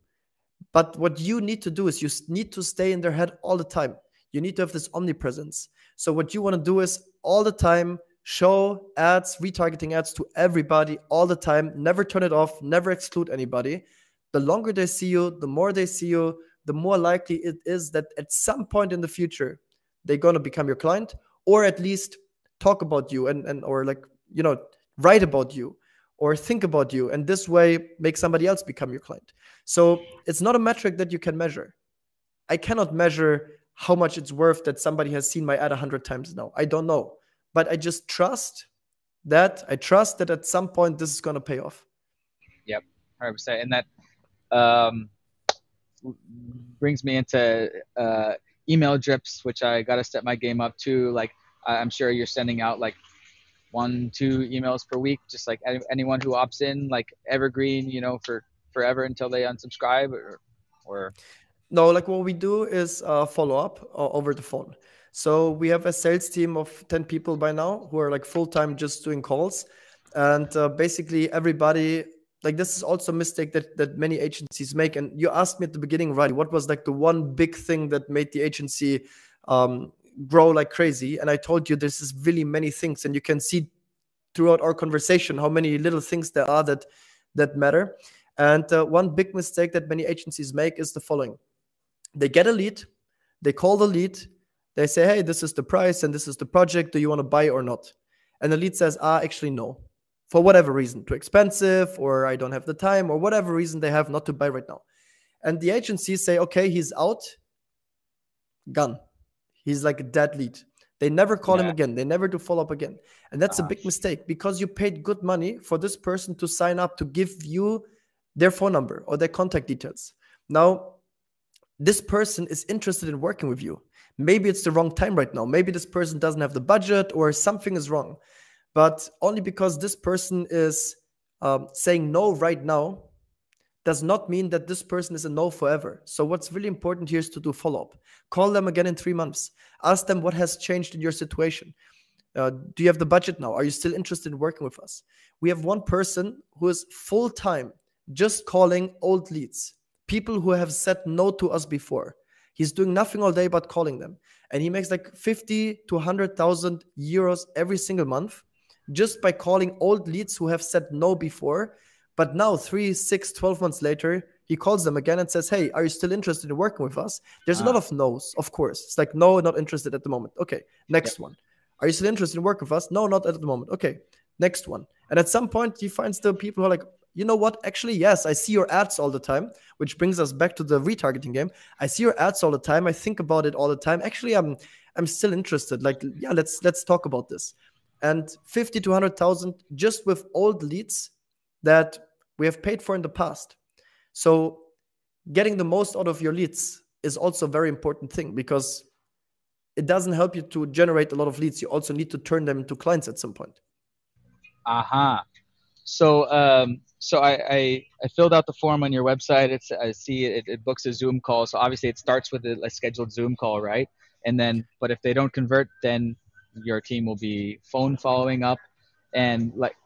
But 0.74 0.98
what 0.98 1.18
you 1.18 1.40
need 1.40 1.62
to 1.62 1.70
do 1.70 1.88
is 1.88 2.02
you 2.02 2.10
need 2.28 2.52
to 2.52 2.62
stay 2.62 2.92
in 2.92 3.00
their 3.00 3.12
head 3.12 3.38
all 3.42 3.56
the 3.56 3.64
time. 3.64 3.96
You 4.32 4.42
need 4.42 4.56
to 4.56 4.62
have 4.62 4.72
this 4.72 4.90
omnipresence. 4.92 5.68
So 5.96 6.12
what 6.12 6.34
you 6.34 6.42
want 6.42 6.56
to 6.56 6.62
do 6.62 6.80
is 6.80 7.02
all 7.22 7.42
the 7.42 7.52
time 7.52 7.98
show 8.24 8.88
ads, 8.96 9.36
retargeting 9.40 9.92
ads 9.92 10.12
to 10.14 10.26
everybody 10.34 10.98
all 11.10 11.26
the 11.26 11.36
time. 11.36 11.72
Never 11.76 12.04
turn 12.04 12.24
it 12.24 12.32
off. 12.32 12.60
Never 12.60 12.90
exclude 12.90 13.30
anybody. 13.30 13.84
The 14.32 14.40
longer 14.40 14.72
they 14.72 14.86
see 14.86 15.06
you, 15.06 15.38
the 15.40 15.46
more 15.46 15.72
they 15.72 15.86
see 15.86 16.08
you, 16.08 16.36
the 16.64 16.72
more 16.72 16.98
likely 16.98 17.36
it 17.36 17.56
is 17.66 17.90
that 17.92 18.06
at 18.18 18.32
some 18.32 18.66
point 18.66 18.92
in 18.92 19.00
the 19.00 19.08
future 19.08 19.60
they're 20.04 20.16
gonna 20.16 20.40
become 20.40 20.66
your 20.66 20.76
client, 20.76 21.14
or 21.46 21.64
at 21.64 21.78
least 21.78 22.16
talk 22.58 22.82
about 22.82 23.12
you 23.12 23.28
and 23.28 23.44
and 23.46 23.62
or 23.64 23.84
like 23.84 24.02
you 24.32 24.42
know 24.42 24.56
write 24.98 25.22
about 25.22 25.54
you 25.54 25.76
or 26.18 26.34
think 26.36 26.64
about 26.64 26.92
you 26.92 27.10
and 27.10 27.26
this 27.26 27.48
way 27.48 27.90
make 27.98 28.16
somebody 28.16 28.46
else 28.46 28.62
become 28.62 28.90
your 28.90 29.00
client 29.00 29.32
so 29.64 30.02
it's 30.26 30.40
not 30.40 30.56
a 30.56 30.58
metric 30.58 30.98
that 30.98 31.12
you 31.12 31.18
can 31.18 31.36
measure. 31.36 31.74
I 32.48 32.56
cannot 32.56 32.94
measure 32.94 33.50
how 33.74 33.94
much 33.94 34.18
it's 34.18 34.32
worth 34.32 34.64
that 34.64 34.78
somebody 34.78 35.10
has 35.12 35.30
seen 35.30 35.44
my 35.44 35.56
ad 35.56 35.70
100 35.70 36.04
times 36.04 36.34
now. 36.34 36.52
I 36.56 36.64
don't 36.64 36.86
know. 36.86 37.14
But 37.54 37.70
i 37.70 37.76
just 37.76 38.08
trust 38.08 38.66
that 39.26 39.62
i 39.68 39.76
trust 39.76 40.18
that 40.18 40.28
at 40.28 40.44
some 40.44 40.68
point 40.68 40.98
this 40.98 41.14
is 41.14 41.20
going 41.20 41.34
to 41.34 41.40
pay 41.40 41.58
off. 41.58 41.84
Yep 42.66 42.82
100% 43.22 43.62
and 43.62 43.72
that 43.72 43.86
um, 44.50 45.08
brings 46.80 47.04
me 47.04 47.16
into 47.16 47.70
uh, 47.96 48.32
email 48.68 48.98
drips 48.98 49.44
which 49.44 49.62
i 49.62 49.82
got 49.82 49.96
to 49.96 50.04
step 50.04 50.24
my 50.24 50.34
game 50.34 50.60
up 50.60 50.76
to 50.78 51.10
like 51.12 51.30
i'm 51.66 51.90
sure 51.90 52.10
you're 52.10 52.26
sending 52.26 52.60
out 52.60 52.80
like 52.80 52.96
one, 53.74 54.08
two 54.14 54.48
emails 54.50 54.86
per 54.86 54.98
week, 54.98 55.18
just 55.28 55.48
like 55.48 55.60
anyone 55.90 56.20
who 56.20 56.30
opts 56.30 56.62
in, 56.62 56.86
like 56.88 57.12
evergreen, 57.28 57.90
you 57.90 58.00
know, 58.00 58.20
for 58.24 58.44
forever 58.74 59.04
until 59.04 59.30
they 59.30 59.42
unsubscribe 59.42 60.12
or, 60.12 60.40
or. 60.84 61.14
No, 61.70 61.88
like 61.90 62.08
what 62.08 62.20
we 62.20 62.34
do 62.34 62.64
is 62.64 63.02
uh, 63.06 63.24
follow 63.24 63.56
up 63.56 63.88
uh, 63.94 64.08
over 64.10 64.34
the 64.34 64.42
phone. 64.42 64.76
So 65.12 65.52
we 65.52 65.68
have 65.68 65.86
a 65.86 65.92
sales 65.92 66.28
team 66.28 66.56
of 66.56 66.84
10 66.88 67.04
people 67.04 67.36
by 67.36 67.52
now 67.52 67.88
who 67.90 67.98
are 67.98 68.10
like 68.10 68.26
full 68.26 68.46
time 68.46 68.76
just 68.76 69.02
doing 69.04 69.22
calls. 69.22 69.64
And 70.14 70.54
uh, 70.56 70.68
basically, 70.68 71.32
everybody, 71.32 72.04
like, 72.42 72.56
this 72.56 72.76
is 72.76 72.82
also 72.82 73.12
a 73.12 73.14
mistake 73.14 73.52
that, 73.52 73.76
that 73.78 73.96
many 73.96 74.18
agencies 74.18 74.74
make. 74.74 74.96
And 74.96 75.18
you 75.18 75.30
asked 75.30 75.60
me 75.60 75.64
at 75.64 75.72
the 75.72 75.78
beginning, 75.78 76.14
right? 76.14 76.30
What 76.30 76.52
was 76.52 76.68
like 76.68 76.84
the 76.84 76.92
one 76.92 77.34
big 77.34 77.56
thing 77.56 77.88
that 77.88 78.10
made 78.10 78.32
the 78.32 78.42
agency 78.42 79.04
um, 79.48 79.92
grow 80.26 80.48
like 80.48 80.70
crazy 80.70 81.18
and 81.18 81.28
i 81.28 81.36
told 81.36 81.68
you 81.68 81.76
this 81.76 82.00
is 82.00 82.14
really 82.22 82.44
many 82.44 82.70
things 82.70 83.04
and 83.04 83.14
you 83.14 83.20
can 83.20 83.40
see 83.40 83.68
throughout 84.34 84.60
our 84.60 84.74
conversation 84.74 85.38
how 85.38 85.48
many 85.48 85.78
little 85.78 86.00
things 86.00 86.30
there 86.30 86.48
are 86.48 86.62
that 86.62 86.84
that 87.34 87.56
matter 87.56 87.96
and 88.38 88.70
uh, 88.72 88.84
one 88.84 89.14
big 89.14 89.34
mistake 89.34 89.72
that 89.72 89.88
many 89.88 90.04
agencies 90.04 90.52
make 90.54 90.78
is 90.78 90.92
the 90.92 91.00
following 91.00 91.36
they 92.14 92.28
get 92.28 92.46
a 92.46 92.52
lead 92.52 92.82
they 93.42 93.52
call 93.52 93.76
the 93.76 93.86
lead 93.86 94.18
they 94.76 94.86
say 94.86 95.06
hey 95.06 95.22
this 95.22 95.42
is 95.42 95.52
the 95.52 95.62
price 95.62 96.02
and 96.02 96.12
this 96.12 96.26
is 96.26 96.36
the 96.36 96.46
project 96.46 96.92
do 96.92 96.98
you 96.98 97.08
want 97.08 97.18
to 97.18 97.24
buy 97.24 97.48
or 97.48 97.62
not 97.62 97.92
and 98.40 98.52
the 98.52 98.56
lead 98.56 98.76
says 98.76 98.98
ah 99.00 99.20
actually 99.22 99.50
no 99.50 99.78
for 100.28 100.42
whatever 100.42 100.72
reason 100.72 101.04
too 101.04 101.14
expensive 101.14 101.94
or 101.98 102.26
i 102.26 102.34
don't 102.34 102.52
have 102.52 102.66
the 102.66 102.74
time 102.74 103.10
or 103.10 103.18
whatever 103.18 103.54
reason 103.54 103.80
they 103.80 103.90
have 103.90 104.10
not 104.10 104.26
to 104.26 104.32
buy 104.32 104.48
right 104.48 104.68
now 104.68 104.80
and 105.44 105.60
the 105.60 105.70
agencies 105.70 106.24
say 106.24 106.38
okay 106.38 106.68
he's 106.68 106.92
out 106.96 107.22
gone 108.72 108.98
He's 109.64 109.82
like 109.82 110.00
a 110.00 110.04
dead 110.04 110.36
lead. 110.36 110.58
They 111.00 111.10
never 111.10 111.36
call 111.36 111.56
yeah. 111.56 111.64
him 111.64 111.70
again. 111.70 111.94
They 111.94 112.04
never 112.04 112.28
do 112.28 112.38
follow 112.38 112.62
up 112.62 112.70
again. 112.70 112.98
And 113.32 113.40
that's 113.40 113.58
Gosh. 113.58 113.64
a 113.64 113.68
big 113.68 113.84
mistake 113.84 114.26
because 114.26 114.60
you 114.60 114.66
paid 114.66 115.02
good 115.02 115.22
money 115.22 115.58
for 115.58 115.78
this 115.78 115.96
person 115.96 116.34
to 116.36 116.46
sign 116.46 116.78
up 116.78 116.96
to 116.98 117.04
give 117.04 117.30
you 117.42 117.84
their 118.36 118.50
phone 118.50 118.72
number 118.72 119.04
or 119.06 119.16
their 119.16 119.28
contact 119.28 119.66
details. 119.66 120.12
Now, 120.48 120.94
this 121.78 122.00
person 122.00 122.46
is 122.48 122.66
interested 122.68 123.08
in 123.08 123.20
working 123.20 123.48
with 123.48 123.62
you. 123.62 123.82
Maybe 124.18 124.48
it's 124.48 124.62
the 124.62 124.70
wrong 124.70 124.94
time 124.94 125.16
right 125.16 125.32
now. 125.34 125.44
Maybe 125.44 125.72
this 125.72 125.86
person 125.86 126.18
doesn't 126.18 126.40
have 126.40 126.54
the 126.54 126.60
budget 126.60 127.12
or 127.14 127.32
something 127.32 127.76
is 127.76 127.90
wrong. 127.90 128.16
But 128.74 129.08
only 129.22 129.40
because 129.40 129.78
this 129.78 129.96
person 129.96 130.46
is 130.50 130.96
um, 131.42 131.68
saying 131.72 132.10
no 132.10 132.34
right 132.34 132.62
now 132.64 133.04
does 133.84 134.02
not 134.02 134.30
mean 134.30 134.48
that 134.50 134.66
this 134.66 134.82
person 134.82 135.14
is 135.14 135.24
a 135.24 135.28
no 135.28 135.50
forever. 135.50 136.02
So, 136.04 136.24
what's 136.24 136.52
really 136.52 136.68
important 136.68 137.10
here 137.10 137.18
is 137.18 137.28
to 137.30 137.40
do 137.40 137.52
follow 137.52 137.82
up. 137.82 137.98
Call 138.30 138.50
them 138.50 138.66
again 138.66 138.86
in 138.86 138.94
three 138.94 139.12
months. 139.12 139.50
Ask 139.82 140.06
them 140.06 140.22
what 140.22 140.34
has 140.34 140.56
changed 140.56 140.94
in 140.94 141.00
your 141.00 141.12
situation. 141.12 141.74
Uh, 142.34 142.50
do 142.74 142.82
you 142.82 142.88
have 142.88 142.98
the 142.98 143.06
budget 143.06 143.38
now? 143.38 143.52
Are 143.52 143.62
you 143.62 143.70
still 143.70 143.94
interested 143.94 144.32
in 144.32 144.38
working 144.38 144.64
with 144.64 144.78
us? 144.80 145.02
We 145.40 145.48
have 145.50 145.64
one 145.64 145.82
person 145.82 146.42
who 146.58 146.68
is 146.68 146.86
full 146.90 147.30
time 147.30 147.72
just 148.12 148.46
calling 148.46 148.94
old 149.00 149.30
leads, 149.30 149.74
people 150.06 150.40
who 150.40 150.50
have 150.50 150.72
said 150.72 150.98
no 151.06 151.30
to 151.32 151.50
us 151.50 151.66
before. 151.66 152.16
He's 152.54 152.72
doing 152.72 152.94
nothing 152.94 153.22
all 153.22 153.32
day 153.32 153.48
but 153.48 153.68
calling 153.68 153.98
them. 153.98 154.16
And 154.52 154.62
he 154.62 154.70
makes 154.70 154.90
like 154.90 155.14
50 155.16 155.80
to 155.88 155.94
100,000 155.96 156.84
euros 156.98 157.46
every 157.56 157.78
single 157.78 158.06
month 158.06 158.42
just 158.92 159.20
by 159.20 159.32
calling 159.32 159.76
old 159.80 160.06
leads 160.06 160.36
who 160.36 160.46
have 160.48 160.62
said 160.62 160.86
no 160.90 161.14
before 161.14 161.76
But 162.16 162.36
now, 162.36 162.56
three, 162.56 162.94
six, 162.94 163.32
12 163.32 163.60
months 163.60 163.82
later, 163.82 164.28
he 164.44 164.56
calls 164.56 164.84
them 164.84 164.96
again 164.96 165.18
and 165.18 165.30
says, 165.30 165.48
Hey, 165.48 165.70
are 165.72 165.82
you 165.82 165.88
still 165.88 166.12
interested 166.12 166.50
in 166.50 166.56
working 166.56 166.84
with 166.84 166.96
us? 166.96 167.20
There's 167.44 167.60
a 167.60 167.64
lot 167.64 167.74
ah. 167.74 167.78
of 167.78 167.90
no's, 167.90 168.34
of 168.38 168.52
course. 168.52 168.84
It's 168.84 168.98
like, 168.98 169.14
No, 169.14 169.40
not 169.40 169.58
interested 169.58 169.94
at 169.94 170.04
the 170.04 170.10
moment. 170.10 170.34
Okay, 170.38 170.62
next 170.88 171.18
one. 171.18 171.36
Are 171.80 171.88
you 171.88 171.92
still 171.92 172.08
interested 172.08 172.38
in 172.38 172.44
working 172.44 172.66
with 172.66 172.72
us? 172.72 172.90
No, 172.90 173.06
not 173.06 173.26
at 173.26 173.40
the 173.40 173.46
moment. 173.46 173.70
Okay, 173.72 173.98
next 174.38 174.68
one. 174.68 174.86
And 175.10 175.18
at 175.18 175.28
some 175.28 175.48
point, 175.48 175.76
he 175.80 175.88
finds 175.88 176.20
the 176.20 176.32
people 176.32 176.62
who 176.62 176.66
are 176.66 176.70
like, 176.70 176.84
you 177.14 177.24
know 177.24 177.36
what? 177.36 177.58
Actually, 177.64 177.94
yes, 177.94 178.26
I 178.26 178.32
see 178.32 178.52
your 178.52 178.70
ads 178.72 178.98
all 178.98 179.10
the 179.10 179.20
time, 179.20 179.52
which 179.78 179.96
brings 179.98 180.18
us 180.18 180.32
back 180.32 180.56
to 180.56 180.64
the 180.64 180.80
retargeting 180.80 181.32
game. 181.32 181.50
I 181.78 181.86
see 181.86 182.02
your 182.02 182.20
ads 182.20 182.42
all 182.42 182.50
the 182.50 182.58
time. 182.58 182.86
I 182.86 182.92
think 182.92 183.20
about 183.20 183.46
it 183.46 183.54
all 183.54 183.68
the 183.68 183.76
time. 183.76 184.02
Actually, 184.02 184.34
I'm 184.34 184.56
I'm 184.96 185.06
still 185.06 185.32
interested. 185.32 185.82
Like, 185.82 186.02
yeah, 186.18 186.32
let's 186.32 186.62
let's 186.62 186.84
talk 186.84 187.06
about 187.06 187.28
this. 187.28 187.54
And 188.02 188.28
50 188.44 188.80
to 188.80 188.90
100,000 188.90 189.54
just 189.74 190.04
with 190.04 190.26
old 190.34 190.62
leads 190.62 191.10
that 191.62 191.96
we 192.38 192.46
have 192.46 192.62
paid 192.62 192.82
for 192.82 192.94
in 192.94 193.00
the 193.00 193.08
past. 193.08 193.56
So 194.12 194.58
getting 195.32 195.56
the 195.56 195.64
most 195.64 195.96
out 195.96 196.06
of 196.06 196.20
your 196.20 196.34
leads 196.34 196.82
is 197.02 197.16
also 197.16 197.46
a 197.46 197.48
very 197.48 197.68
important 197.68 198.12
thing 198.12 198.34
because 198.34 198.84
it 199.76 199.86
doesn't 199.86 200.12
help 200.12 200.36
you 200.36 200.42
to 200.42 200.66
generate 200.66 201.12
a 201.12 201.14
lot 201.14 201.28
of 201.28 201.38
leads. 201.38 201.62
You 201.62 201.68
also 201.68 201.94
need 201.94 202.10
to 202.10 202.18
turn 202.18 202.44
them 202.44 202.58
into 202.58 202.76
clients 202.76 203.08
at 203.08 203.18
some 203.18 203.32
point. 203.32 203.60
Uh-huh. 204.66 205.20
So 205.84 206.30
um, 206.30 206.80
so 207.04 207.18
I, 207.18 207.32
I, 207.50 207.86
I 208.02 208.08
filled 208.08 208.32
out 208.32 208.46
the 208.46 208.54
form 208.54 208.82
on 208.82 208.90
your 208.90 209.04
website. 209.04 209.50
It's 209.50 209.70
I 209.70 209.92
see 209.92 210.24
it, 210.24 210.44
it 210.46 210.64
books 210.64 210.86
a 210.86 210.92
Zoom 210.92 211.20
call. 211.20 211.46
So 211.46 211.58
obviously 211.58 211.90
it 211.90 211.98
starts 211.98 212.32
with 212.32 212.46
a, 212.46 212.58
a 212.64 212.70
scheduled 212.70 213.12
Zoom 213.12 213.36
call, 213.36 213.60
right? 213.60 213.88
And 214.24 214.40
then 214.40 214.66
but 214.80 214.90
if 214.90 215.02
they 215.02 215.12
don't 215.12 215.32
convert, 215.32 215.68
then 215.82 216.16
your 216.64 216.80
team 216.80 217.04
will 217.04 217.16
be 217.16 217.58
phone 217.62 217.98
following 217.98 218.42
up, 218.42 218.58
and 219.14 219.52
like 219.54 219.76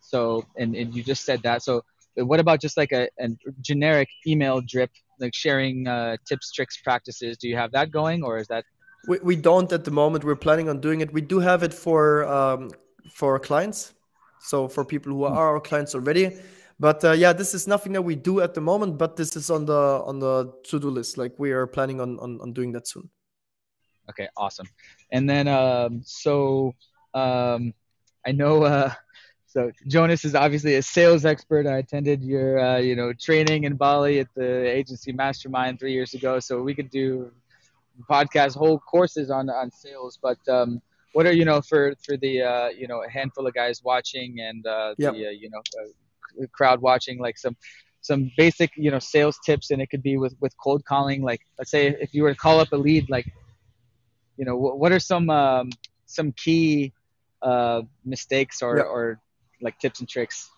so 0.00 0.44
and, 0.58 0.76
and 0.76 0.94
you 0.94 1.02
just 1.02 1.24
said 1.24 1.42
that. 1.44 1.62
So 1.62 1.82
what 2.16 2.40
about 2.40 2.60
just 2.60 2.76
like 2.76 2.92
a, 2.92 3.08
a 3.18 3.28
generic 3.62 4.08
email 4.26 4.60
drip, 4.60 4.90
like 5.18 5.34
sharing 5.34 5.88
uh, 5.88 6.18
tips, 6.28 6.52
tricks, 6.52 6.76
practices? 6.76 7.38
Do 7.38 7.48
you 7.48 7.56
have 7.56 7.72
that 7.72 7.90
going, 7.90 8.22
or 8.22 8.36
is 8.36 8.48
that? 8.48 8.64
We, 9.08 9.18
we 9.22 9.36
don't 9.36 9.72
at 9.72 9.84
the 9.84 9.90
moment. 9.90 10.24
We're 10.24 10.36
planning 10.36 10.68
on 10.68 10.80
doing 10.80 11.00
it. 11.00 11.10
We 11.10 11.22
do 11.22 11.38
have 11.38 11.62
it 11.62 11.72
for 11.72 12.26
um, 12.26 12.70
for 13.14 13.38
clients 13.38 13.94
so 14.40 14.68
for 14.68 14.84
people 14.84 15.12
who 15.12 15.24
are 15.24 15.54
our 15.54 15.60
clients 15.60 15.94
already 15.94 16.30
but 16.78 17.04
uh, 17.04 17.12
yeah 17.12 17.32
this 17.32 17.54
is 17.54 17.66
nothing 17.66 17.92
that 17.92 18.02
we 18.02 18.14
do 18.14 18.40
at 18.40 18.54
the 18.54 18.60
moment 18.60 18.98
but 18.98 19.16
this 19.16 19.36
is 19.36 19.50
on 19.50 19.64
the 19.64 20.02
on 20.04 20.18
the 20.18 20.52
to-do 20.64 20.90
list. 20.90 21.18
Like 21.18 21.34
we 21.38 21.52
are 21.52 21.66
planning 21.66 22.00
on 22.00 22.18
on, 22.18 22.40
on 22.40 22.52
doing 22.52 22.72
that 22.72 22.86
soon. 22.86 23.10
Okay 24.10 24.28
awesome. 24.36 24.66
And 25.10 25.28
then 25.28 25.48
um, 25.48 26.02
so 26.04 26.74
um, 27.14 27.72
i 28.26 28.32
know 28.32 28.64
uh, 28.64 28.92
so 29.46 29.70
jonas 29.86 30.24
is 30.24 30.34
obviously 30.34 30.74
a 30.76 30.82
sales 30.82 31.24
expert. 31.24 31.66
I 31.66 31.78
attended 31.78 32.22
your 32.22 32.58
uh, 32.58 32.78
you 32.78 32.96
know 32.96 33.12
training 33.12 33.64
in 33.64 33.76
bali 33.76 34.20
at 34.20 34.28
the 34.34 34.66
agency 34.66 35.12
mastermind 35.12 35.80
three 35.80 35.92
years 35.92 36.14
ago. 36.14 36.40
So 36.40 36.62
we 36.62 36.74
could 36.74 36.90
do 36.90 37.32
podcast 38.10 38.56
whole 38.56 38.78
courses 38.78 39.30
on 39.30 39.48
on 39.48 39.70
sales. 39.70 40.18
But 40.22 40.38
um, 40.48 40.82
what 41.16 41.24
are 41.24 41.32
you 41.32 41.46
know 41.46 41.62
for 41.62 41.94
for 42.04 42.18
the 42.18 42.42
uh, 42.42 42.68
you 42.68 42.86
know 42.86 43.02
a 43.02 43.10
handful 43.10 43.46
of 43.46 43.54
guys 43.54 43.82
watching 43.82 44.40
and 44.40 44.66
uh, 44.66 44.94
yep. 44.98 45.14
the 45.14 45.28
uh, 45.28 45.30
you 45.30 45.48
know 45.48 45.60
uh, 45.80 45.88
crowd 46.52 46.80
watching 46.80 47.18
like 47.18 47.38
some 47.38 47.56
some 48.00 48.30
basic 48.36 48.70
you 48.76 48.90
know 48.90 48.98
sales 48.98 49.38
tips 49.44 49.70
and 49.70 49.82
it 49.82 49.88
could 49.88 50.02
be 50.02 50.16
with 50.16 50.34
with 50.40 50.52
cold 50.62 50.84
calling 50.84 51.22
like 51.22 51.40
let's 51.58 51.70
say 51.70 51.88
if 52.00 52.14
you 52.14 52.22
were 52.22 52.32
to 52.32 52.38
call 52.38 52.60
up 52.60 52.72
a 52.72 52.76
lead 52.76 53.08
like 53.10 53.26
you 54.36 54.44
know 54.44 54.56
what, 54.56 54.78
what 54.78 54.92
are 54.92 55.00
some 55.00 55.28
um, 55.30 55.70
some 56.06 56.32
key 56.32 56.92
uh, 57.42 57.82
mistakes 58.04 58.62
or 58.62 58.78
yep. 58.78 58.86
or 58.86 59.20
like 59.60 59.78
tips 59.78 60.00
and 60.00 60.08
tricks 60.08 60.50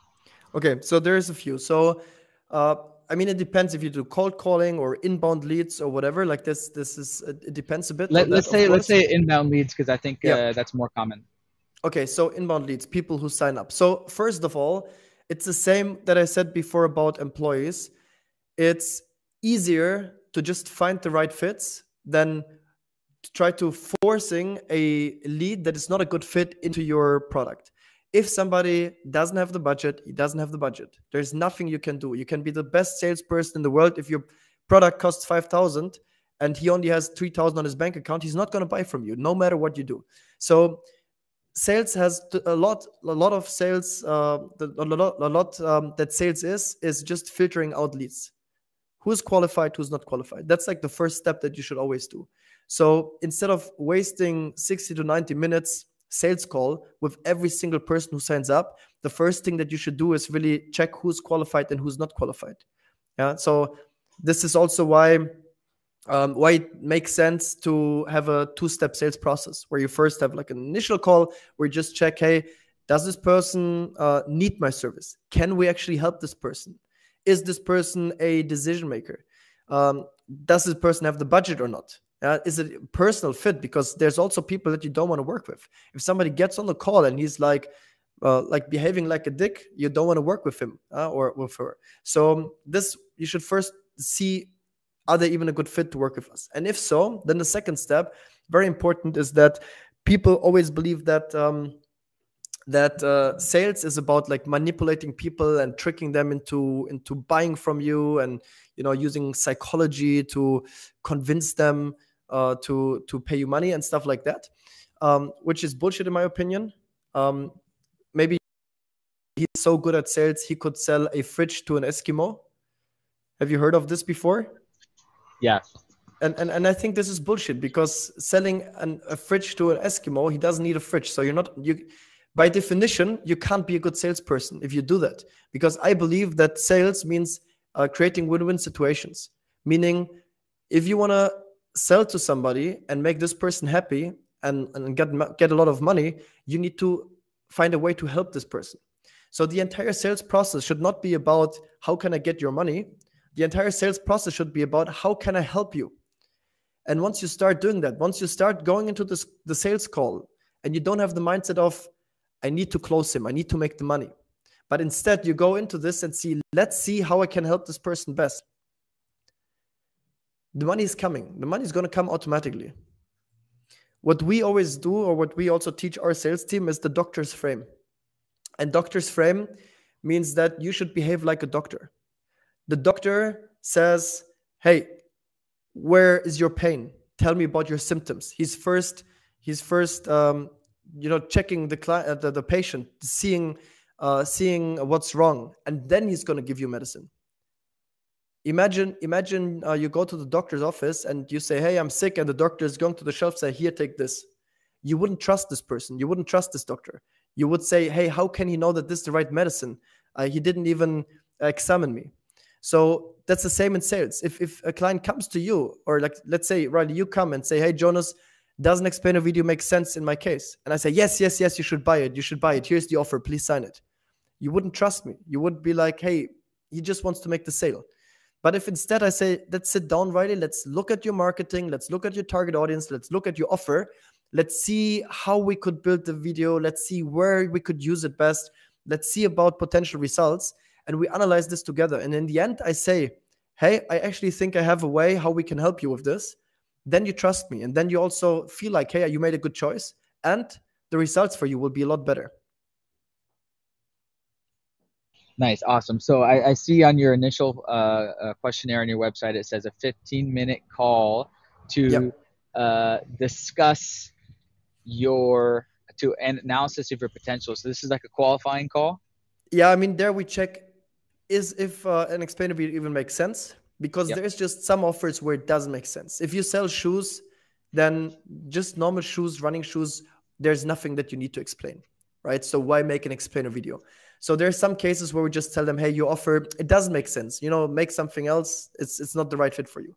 okay 0.54 0.76
so 0.80 0.98
there's 0.98 1.30
a 1.30 1.34
few 1.34 1.56
so 1.58 2.02
uh, 2.50 2.76
I 3.10 3.14
mean, 3.14 3.28
it 3.28 3.38
depends 3.38 3.74
if 3.74 3.82
you 3.82 3.88
do 3.88 4.04
cold 4.04 4.36
calling 4.36 4.78
or 4.78 4.96
inbound 4.96 5.44
leads 5.44 5.80
or 5.80 5.88
whatever. 5.88 6.26
Like 6.26 6.44
this, 6.44 6.68
this 6.68 6.98
is 6.98 7.22
it 7.22 7.54
depends 7.54 7.90
a 7.90 7.94
bit. 7.94 8.12
Let, 8.12 8.30
us 8.30 8.50
say 8.50 8.68
let's 8.68 8.86
say 8.86 9.06
inbound 9.08 9.48
leads 9.50 9.72
because 9.72 9.88
I 9.88 9.96
think 9.96 10.20
yeah. 10.22 10.34
uh, 10.34 10.52
that's 10.52 10.74
more 10.74 10.90
common. 10.94 11.24
Okay, 11.84 12.06
so 12.06 12.28
inbound 12.30 12.66
leads, 12.66 12.84
people 12.84 13.16
who 13.16 13.28
sign 13.28 13.56
up. 13.56 13.72
So 13.72 14.04
first 14.08 14.44
of 14.44 14.56
all, 14.56 14.90
it's 15.28 15.44
the 15.44 15.52
same 15.52 15.98
that 16.04 16.18
I 16.18 16.24
said 16.24 16.54
before 16.54 16.84
about 16.84 17.20
employees. 17.20 17.90
It's 18.56 19.02
easier 19.42 20.14
to 20.32 20.42
just 20.42 20.68
find 20.68 21.00
the 21.00 21.10
right 21.10 21.32
fits 21.32 21.84
than 22.04 22.42
to 23.22 23.32
try 23.32 23.50
to 23.52 23.72
forcing 23.72 24.58
a 24.70 25.18
lead 25.26 25.64
that 25.64 25.76
is 25.76 25.90
not 25.90 26.00
a 26.00 26.04
good 26.04 26.24
fit 26.24 26.56
into 26.62 26.82
your 26.82 27.20
product 27.20 27.72
if 28.12 28.28
somebody 28.28 28.92
doesn't 29.10 29.36
have 29.36 29.52
the 29.52 29.60
budget, 29.60 30.00
he 30.04 30.12
doesn't 30.12 30.38
have 30.38 30.50
the 30.50 30.58
budget. 30.58 30.96
There's 31.12 31.34
nothing 31.34 31.68
you 31.68 31.78
can 31.78 31.98
do. 31.98 32.14
You 32.14 32.24
can 32.24 32.42
be 32.42 32.50
the 32.50 32.64
best 32.64 32.98
salesperson 32.98 33.58
in 33.58 33.62
the 33.62 33.70
world. 33.70 33.98
If 33.98 34.08
your 34.08 34.24
product 34.68 34.98
costs 34.98 35.24
5,000 35.26 35.98
and 36.40 36.56
he 36.56 36.70
only 36.70 36.88
has 36.88 37.08
3,000 37.08 37.58
on 37.58 37.64
his 37.64 37.74
bank 37.74 37.96
account, 37.96 38.22
he's 38.22 38.34
not 38.34 38.50
going 38.50 38.60
to 38.60 38.66
buy 38.66 38.82
from 38.82 39.04
you, 39.04 39.16
no 39.16 39.34
matter 39.34 39.56
what 39.56 39.76
you 39.76 39.84
do. 39.84 40.04
So 40.38 40.80
sales 41.58 41.92
has 41.92 42.20
a 42.46 42.54
lot, 42.54 42.86
a 43.04 43.12
lot 43.12 43.32
of 43.32 43.48
sales, 43.48 44.04
uh, 44.04 44.38
a 44.60 44.84
lot, 44.84 45.16
a 45.20 45.28
lot 45.28 45.60
um, 45.60 45.92
that 45.96 46.12
sales 46.12 46.44
is, 46.44 46.76
is 46.82 47.02
just 47.02 47.30
filtering 47.30 47.74
out 47.74 47.96
leads. 47.96 48.30
Who's 49.00 49.20
qualified, 49.20 49.74
who's 49.74 49.90
not 49.90 50.06
qualified. 50.06 50.46
That's 50.46 50.68
like 50.68 50.82
the 50.82 50.88
first 50.88 51.16
step 51.16 51.40
that 51.40 51.56
you 51.56 51.62
should 51.64 51.78
always 51.78 52.06
do. 52.06 52.28
So 52.68 53.14
instead 53.22 53.50
of 53.50 53.68
wasting 53.76 54.52
60 54.56 54.94
to 54.94 55.02
90 55.04 55.34
minutes 55.34 55.86
sales 56.10 56.46
call 56.46 56.86
with 57.00 57.16
every 57.24 57.48
single 57.48 57.80
person 57.80 58.10
who 58.12 58.20
signs 58.20 58.50
up, 58.50 58.78
the 59.02 59.10
first 59.10 59.44
thing 59.44 59.56
that 59.56 59.72
you 59.72 59.78
should 59.78 59.96
do 59.96 60.12
is 60.12 60.30
really 60.30 60.70
check 60.72 60.94
who's 60.94 61.18
qualified 61.18 61.70
and 61.72 61.80
who's 61.80 61.98
not 61.98 62.14
qualified. 62.14 62.56
Yeah. 63.18 63.34
So 63.34 63.76
this 64.22 64.44
is 64.44 64.54
also 64.54 64.84
why 64.84 65.18
um, 66.06 66.34
why 66.34 66.52
it 66.52 66.82
makes 66.82 67.12
sense 67.12 67.54
to 67.56 68.04
have 68.06 68.28
a 68.28 68.48
two-step 68.56 68.96
sales 68.96 69.16
process 69.16 69.66
where 69.68 69.80
you 69.80 69.88
first 69.88 70.20
have 70.20 70.34
like 70.34 70.50
an 70.50 70.58
initial 70.58 70.98
call 70.98 71.32
where 71.56 71.66
you 71.66 71.72
just 71.72 71.94
check, 71.94 72.18
hey, 72.18 72.44
does 72.86 73.04
this 73.04 73.16
person 73.16 73.92
uh, 73.98 74.22
need 74.26 74.58
my 74.60 74.70
service? 74.70 75.16
Can 75.30 75.56
we 75.56 75.68
actually 75.68 75.98
help 75.98 76.20
this 76.20 76.34
person? 76.34 76.78
Is 77.26 77.42
this 77.42 77.58
person 77.58 78.12
a 78.20 78.42
decision 78.44 78.88
maker? 78.88 79.24
Um, 79.68 80.06
does 80.46 80.64
this 80.64 80.74
person 80.74 81.04
have 81.04 81.18
the 81.18 81.26
budget 81.26 81.60
or 81.60 81.68
not? 81.68 81.98
Uh, 82.22 82.38
is 82.46 82.58
it 82.58 82.90
personal 82.92 83.32
fit? 83.32 83.60
Because 83.60 83.94
there's 83.94 84.18
also 84.18 84.40
people 84.40 84.72
that 84.72 84.82
you 84.82 84.90
don't 84.90 85.08
want 85.08 85.18
to 85.18 85.24
work 85.24 85.46
with. 85.46 85.68
If 85.94 86.00
somebody 86.00 86.30
gets 86.30 86.58
on 86.58 86.66
the 86.66 86.74
call 86.74 87.04
and 87.04 87.18
he's 87.18 87.38
like, 87.38 87.68
uh, 88.22 88.42
like 88.42 88.70
behaving 88.70 89.08
like 89.08 89.26
a 89.26 89.30
dick, 89.30 89.66
you 89.76 89.88
don't 89.88 90.06
want 90.06 90.16
to 90.16 90.22
work 90.22 90.44
with 90.44 90.60
him 90.60 90.78
uh, 90.92 91.10
or 91.10 91.34
with 91.36 91.54
her. 91.56 91.76
So 92.02 92.32
um, 92.32 92.52
this 92.66 92.96
you 93.16 93.26
should 93.26 93.42
first 93.42 93.72
see 93.98 94.48
are 95.08 95.18
they 95.18 95.28
even 95.28 95.48
a 95.48 95.52
good 95.52 95.68
fit 95.68 95.90
to 95.92 95.98
work 95.98 96.16
with 96.16 96.30
us, 96.30 96.48
and 96.54 96.66
if 96.66 96.78
so, 96.78 97.22
then 97.26 97.38
the 97.38 97.44
second 97.44 97.76
step, 97.76 98.14
very 98.50 98.66
important, 98.66 99.16
is 99.16 99.32
that 99.32 99.58
people 100.04 100.34
always 100.34 100.70
believe 100.70 101.04
that 101.06 101.34
um, 101.34 101.74
that 102.68 103.02
uh, 103.02 103.38
sales 103.38 103.82
is 103.82 103.96
about 103.96 104.28
like 104.28 104.46
manipulating 104.46 105.10
people 105.10 105.60
and 105.60 105.76
tricking 105.78 106.12
them 106.12 106.30
into 106.30 106.86
into 106.90 107.14
buying 107.14 107.54
from 107.54 107.80
you 107.80 108.20
and 108.20 108.42
you 108.76 108.84
know 108.84 108.92
using 108.92 109.32
psychology 109.32 110.22
to 110.22 110.62
convince 111.02 111.54
them 111.54 111.94
uh, 112.28 112.54
to 112.62 113.02
to 113.08 113.18
pay 113.18 113.36
you 113.36 113.46
money 113.46 113.72
and 113.72 113.82
stuff 113.82 114.04
like 114.04 114.22
that, 114.24 114.48
um, 115.00 115.32
which 115.42 115.64
is 115.64 115.74
bullshit 115.74 116.06
in 116.06 116.12
my 116.12 116.22
opinion. 116.22 116.72
Um, 117.14 117.52
maybe 118.12 118.36
he's 119.36 119.46
so 119.56 119.78
good 119.78 119.94
at 119.94 120.08
sales 120.08 120.42
he 120.42 120.54
could 120.54 120.76
sell 120.76 121.08
a 121.14 121.22
fridge 121.22 121.64
to 121.64 121.78
an 121.78 121.84
Eskimo. 121.84 122.40
Have 123.40 123.50
you 123.50 123.58
heard 123.58 123.74
of 123.74 123.88
this 123.88 124.02
before? 124.02 124.57
Yeah. 125.40 125.60
And, 126.20 126.34
and, 126.38 126.50
and 126.50 126.66
I 126.66 126.72
think 126.72 126.94
this 126.94 127.08
is 127.08 127.20
bullshit 127.20 127.60
because 127.60 128.12
selling 128.24 128.62
an, 128.76 129.00
a 129.08 129.16
fridge 129.16 129.54
to 129.56 129.70
an 129.70 129.78
Eskimo, 129.78 130.32
he 130.32 130.38
doesn't 130.38 130.64
need 130.64 130.76
a 130.76 130.80
fridge. 130.80 131.10
So 131.10 131.22
you're 131.22 131.32
not 131.32 131.52
you 131.62 131.86
by 132.34 132.48
definition 132.48 133.18
you 133.24 133.36
can't 133.36 133.66
be 133.66 133.76
a 133.76 133.78
good 133.78 133.96
salesperson 133.96 134.60
if 134.62 134.72
you 134.72 134.82
do 134.82 134.98
that 134.98 135.24
because 135.52 135.76
I 135.78 135.94
believe 135.94 136.36
that 136.36 136.58
sales 136.58 137.04
means 137.04 137.40
uh, 137.74 137.88
creating 137.88 138.26
win-win 138.26 138.58
situations. 138.58 139.30
Meaning, 139.64 140.08
if 140.70 140.88
you 140.88 140.96
want 140.96 141.12
to 141.12 141.32
sell 141.76 142.04
to 142.06 142.18
somebody 142.18 142.78
and 142.88 143.02
make 143.02 143.20
this 143.20 143.34
person 143.34 143.68
happy 143.68 144.12
and, 144.42 144.68
and 144.74 144.96
get 144.96 145.08
get 145.38 145.52
a 145.52 145.54
lot 145.54 145.68
of 145.68 145.80
money, 145.80 146.16
you 146.46 146.58
need 146.58 146.78
to 146.78 147.10
find 147.48 147.74
a 147.74 147.78
way 147.78 147.94
to 147.94 148.06
help 148.06 148.32
this 148.32 148.44
person. 148.44 148.80
So 149.30 149.46
the 149.46 149.60
entire 149.60 149.92
sales 149.92 150.22
process 150.22 150.64
should 150.64 150.80
not 150.80 151.02
be 151.02 151.14
about 151.14 151.54
how 151.80 151.96
can 151.96 152.14
I 152.14 152.18
get 152.18 152.40
your 152.40 152.52
money. 152.52 152.86
The 153.38 153.44
entire 153.44 153.70
sales 153.70 154.00
process 154.00 154.34
should 154.34 154.52
be 154.52 154.62
about 154.62 154.88
how 154.88 155.14
can 155.14 155.36
I 155.36 155.42
help 155.42 155.72
you. 155.72 155.92
And 156.88 157.00
once 157.00 157.22
you 157.22 157.28
start 157.28 157.60
doing 157.60 157.80
that, 157.82 157.96
once 157.96 158.20
you 158.20 158.26
start 158.26 158.64
going 158.64 158.88
into 158.88 159.04
this 159.04 159.24
the 159.46 159.54
sales 159.54 159.86
call 159.86 160.28
and 160.64 160.74
you 160.74 160.80
don't 160.80 160.98
have 160.98 161.14
the 161.14 161.20
mindset 161.20 161.56
of 161.56 161.86
I 162.42 162.50
need 162.50 162.72
to 162.72 162.80
close 162.80 163.14
him, 163.14 163.28
I 163.28 163.30
need 163.30 163.48
to 163.50 163.56
make 163.56 163.78
the 163.78 163.84
money. 163.84 164.10
But 164.68 164.80
instead 164.80 165.24
you 165.24 165.34
go 165.34 165.54
into 165.54 165.78
this 165.78 166.02
and 166.02 166.12
see, 166.12 166.40
let's 166.52 166.76
see 166.76 167.00
how 167.00 167.22
I 167.22 167.28
can 167.28 167.44
help 167.44 167.64
this 167.64 167.78
person 167.78 168.12
best 168.12 168.42
the 170.52 170.66
money 170.66 170.82
is 170.82 170.96
coming. 170.96 171.38
The 171.38 171.46
money 171.46 171.62
is 171.62 171.70
going 171.70 171.84
to 171.84 171.90
come 171.90 172.10
automatically. 172.10 172.72
What 174.00 174.20
we 174.20 174.42
always 174.42 174.76
do, 174.76 174.94
or 174.94 175.14
what 175.14 175.36
we 175.36 175.48
also 175.48 175.70
teach 175.70 175.96
our 175.98 176.12
sales 176.12 176.44
team, 176.44 176.68
is 176.68 176.80
the 176.80 176.88
doctor's 176.88 177.32
frame. 177.32 177.62
And 178.58 178.72
doctor's 178.72 179.08
frame 179.08 179.46
means 180.02 180.34
that 180.34 180.60
you 180.60 180.72
should 180.72 180.92
behave 180.92 181.22
like 181.22 181.44
a 181.44 181.46
doctor. 181.46 181.92
The 182.68 182.76
doctor 182.76 183.50
says, 183.62 184.24
"Hey, 184.60 184.86
where 185.72 186.20
is 186.20 186.38
your 186.38 186.50
pain? 186.50 186.92
Tell 187.16 187.34
me 187.34 187.44
about 187.44 187.68
your 187.68 187.78
symptoms." 187.78 188.30
He's 188.30 188.54
first, 188.54 189.04
he's 189.40 189.60
first, 189.60 190.06
um, 190.08 190.50
you 190.94 191.08
know, 191.08 191.18
checking 191.18 191.68
the 191.68 191.78
uh, 191.90 192.14
the, 192.14 192.30
the 192.30 192.42
patient, 192.42 192.86
seeing, 193.02 193.56
uh, 193.98 194.24
seeing 194.24 194.76
what's 194.86 195.14
wrong, 195.14 195.54
and 195.66 195.88
then 195.88 196.08
he's 196.08 196.24
going 196.24 196.36
to 196.36 196.42
give 196.42 196.60
you 196.60 196.68
medicine. 196.68 197.08
Imagine, 198.44 198.96
imagine 199.02 199.62
uh, 199.66 199.72
you 199.72 199.88
go 199.88 200.04
to 200.04 200.16
the 200.16 200.24
doctor's 200.26 200.62
office 200.62 201.04
and 201.06 201.30
you 201.32 201.40
say, 201.40 201.60
"Hey, 201.60 201.78
I'm 201.78 201.90
sick," 201.90 202.18
and 202.18 202.28
the 202.28 202.34
doctor 202.34 202.64
is 202.64 202.76
going 202.76 202.94
to 202.96 203.04
the 203.04 203.12
shelf, 203.12 203.38
say, 203.38 203.50
"Here, 203.50 203.70
take 203.70 203.96
this." 203.96 204.24
You 204.82 204.96
wouldn't 204.96 205.20
trust 205.20 205.48
this 205.48 205.60
person. 205.62 205.98
You 205.98 206.06
wouldn't 206.06 206.28
trust 206.28 206.52
this 206.52 206.64
doctor. 206.64 207.00
You 207.34 207.48
would 207.48 207.62
say, 207.62 207.88
"Hey, 207.88 208.08
how 208.08 208.28
can 208.28 208.46
he 208.46 208.56
know 208.56 208.72
that 208.72 208.88
this 208.88 209.00
is 209.00 209.04
the 209.06 209.12
right 209.12 209.32
medicine? 209.32 209.78
Uh, 210.16 210.28
he 210.28 210.38
didn't 210.38 210.66
even 210.66 211.04
examine 211.40 211.94
me." 211.94 212.12
So 212.60 213.14
that's 213.26 213.42
the 213.42 213.50
same 213.50 213.74
in 213.74 213.80
sales. 213.80 214.22
If 214.22 214.40
if 214.40 214.60
a 214.64 214.72
client 214.72 215.04
comes 215.04 215.28
to 215.28 215.40
you, 215.40 215.74
or 215.86 216.00
like 216.00 216.14
let's 216.26 216.48
say, 216.48 216.66
Riley, 216.66 216.94
you 216.94 217.06
come 217.06 217.32
and 217.32 217.44
say, 217.44 217.60
"Hey, 217.60 217.72
Jonas, 217.72 218.14
doesn't 218.60 218.86
explainer 218.86 219.20
video 219.20 219.44
make 219.44 219.62
sense 219.62 219.96
in 219.96 220.04
my 220.04 220.16
case?" 220.16 220.56
And 220.64 220.74
I 220.74 220.76
say, 220.76 220.90
"Yes, 220.90 221.20
yes, 221.20 221.40
yes, 221.40 221.58
you 221.58 221.64
should 221.64 221.84
buy 221.84 221.98
it. 221.98 222.16
You 222.16 222.22
should 222.22 222.40
buy 222.40 222.54
it. 222.54 222.66
Here's 222.66 222.86
the 222.86 222.96
offer. 222.96 223.20
Please 223.20 223.44
sign 223.44 223.64
it." 223.64 223.80
You 224.40 224.50
wouldn't 224.52 224.74
trust 224.74 225.06
me. 225.06 225.14
You 225.28 225.40
would 225.40 225.62
be 225.62 225.72
like, 225.72 226.00
"Hey, 226.00 226.28
he 226.70 226.80
just 226.80 227.04
wants 227.04 227.20
to 227.20 227.28
make 227.28 227.44
the 227.44 227.52
sale." 227.52 227.84
But 228.42 228.54
if 228.54 228.68
instead 228.68 229.02
I 229.02 229.08
say, 229.08 229.44
let's 229.50 229.70
sit 229.70 229.88
down, 229.88 230.12
Riley, 230.12 230.36
let's 230.36 230.64
look 230.66 230.90
at 230.90 231.04
your 231.04 231.14
marketing, 231.14 231.68
let's 231.70 231.90
look 231.90 232.06
at 232.06 232.14
your 232.14 232.24
target 232.24 232.54
audience, 232.54 232.90
let's 232.90 233.10
look 233.10 233.26
at 233.26 233.38
your 233.38 233.52
offer, 233.52 233.90
let's 234.32 234.62
see 234.62 235.04
how 235.10 235.38
we 235.38 235.56
could 235.56 235.82
build 235.82 236.04
the 236.04 236.12
video, 236.12 236.58
let's 236.58 236.86
see 236.86 237.02
where 237.02 237.50
we 237.50 237.58
could 237.58 237.82
use 237.82 238.04
it 238.04 238.16
best, 238.16 238.50
let's 238.86 239.10
see 239.10 239.24
about 239.24 239.58
potential 239.58 239.98
results, 239.98 240.54
and 240.88 240.98
we 240.98 241.06
analyze 241.08 241.46
this 241.46 241.62
together. 241.62 242.00
And 242.00 242.14
in 242.14 242.26
the 242.26 242.40
end, 242.40 242.60
I 242.64 242.72
say, 242.72 243.10
hey, 243.56 243.82
I 243.90 243.98
actually 243.98 244.30
think 244.30 244.56
I 244.56 244.62
have 244.62 244.82
a 244.82 244.88
way 244.88 245.14
how 245.14 245.30
we 245.30 245.44
can 245.44 245.58
help 245.58 245.82
you 245.82 245.90
with 245.90 246.04
this. 246.04 246.34
Then 246.86 247.04
you 247.04 247.12
trust 247.12 247.50
me, 247.50 247.62
and 247.62 247.74
then 247.74 247.90
you 247.90 248.00
also 248.00 248.46
feel 248.46 248.72
like, 248.72 248.90
hey, 248.90 249.06
you 249.06 249.20
made 249.20 249.34
a 249.34 249.38
good 249.38 249.54
choice, 249.54 249.92
and 250.24 250.46
the 250.90 250.96
results 250.96 251.36
for 251.36 251.44
you 251.44 251.58
will 251.58 251.70
be 251.70 251.82
a 251.82 251.86
lot 251.86 252.06
better. 252.06 252.32
Nice, 255.36 255.62
awesome. 255.64 256.00
So 256.00 256.22
I, 256.22 256.48
I 256.48 256.54
see 256.54 256.82
on 256.82 256.98
your 256.98 257.12
initial 257.12 257.64
uh, 257.68 257.70
uh, 257.70 258.34
questionnaire 258.40 258.80
on 258.80 258.88
your 258.88 258.98
website 258.98 259.36
it 259.36 259.46
says 259.46 259.66
a 259.66 259.70
15 259.80 260.32
minute 260.34 260.62
call 260.74 261.30
to 261.68 261.88
yep. 261.88 262.18
uh, 262.56 262.98
discuss 263.20 264.10
your 264.84 265.68
to 265.98 266.14
an 266.20 266.40
analysis 266.42 266.90
of 266.90 267.00
your 267.00 267.10
potential. 267.10 267.54
So 267.54 267.68
this 267.68 267.84
is 267.84 267.90
like 267.90 268.02
a 268.04 268.08
qualifying 268.08 268.68
call. 268.68 269.00
Yeah, 269.52 269.70
I 269.70 269.76
mean 269.76 269.94
there 269.96 270.12
we 270.12 270.24
check 270.24 270.67
is 271.28 271.52
if 271.58 271.84
uh, 271.86 272.06
an 272.08 272.22
explainer 272.22 272.54
video 272.54 272.76
even 272.76 272.92
makes 272.92 273.14
sense 273.14 273.54
because 273.80 274.08
yep. 274.08 274.18
there's 274.18 274.34
just 274.34 274.64
some 274.64 274.84
offers 274.84 275.22
where 275.22 275.34
it 275.34 275.46
doesn't 275.46 275.72
make 275.72 275.86
sense. 275.86 276.20
If 276.20 276.34
you 276.34 276.42
sell 276.42 276.66
shoes, 276.68 277.22
then 277.72 278.16
just 278.48 278.76
normal 278.76 279.02
shoes, 279.02 279.40
running 279.40 279.62
shoes, 279.62 280.02
there's 280.40 280.64
nothing 280.64 280.94
that 280.96 281.12
you 281.12 281.18
need 281.18 281.34
to 281.34 281.40
explain, 281.40 281.82
right? 282.22 282.44
So 282.44 282.58
why 282.58 282.82
make 282.82 283.06
an 283.06 283.12
explainer 283.12 283.50
video? 283.50 283.82
So 284.20 284.34
there's 284.34 284.58
some 284.58 284.74
cases 284.74 285.14
where 285.14 285.22
we 285.22 285.30
just 285.30 285.54
tell 285.54 285.64
them, 285.64 285.78
hey, 285.78 285.90
you 285.90 286.08
offer 286.08 286.36
it 286.58 286.66
doesn't 286.66 286.92
make 286.92 287.08
sense. 287.08 287.40
You 287.40 287.50
know, 287.50 287.68
make 287.68 287.90
something 287.90 288.26
else. 288.26 288.70
It's 288.78 289.00
it's 289.00 289.14
not 289.14 289.30
the 289.30 289.36
right 289.36 289.54
fit 289.54 289.68
for 289.68 289.80
you. 289.80 289.94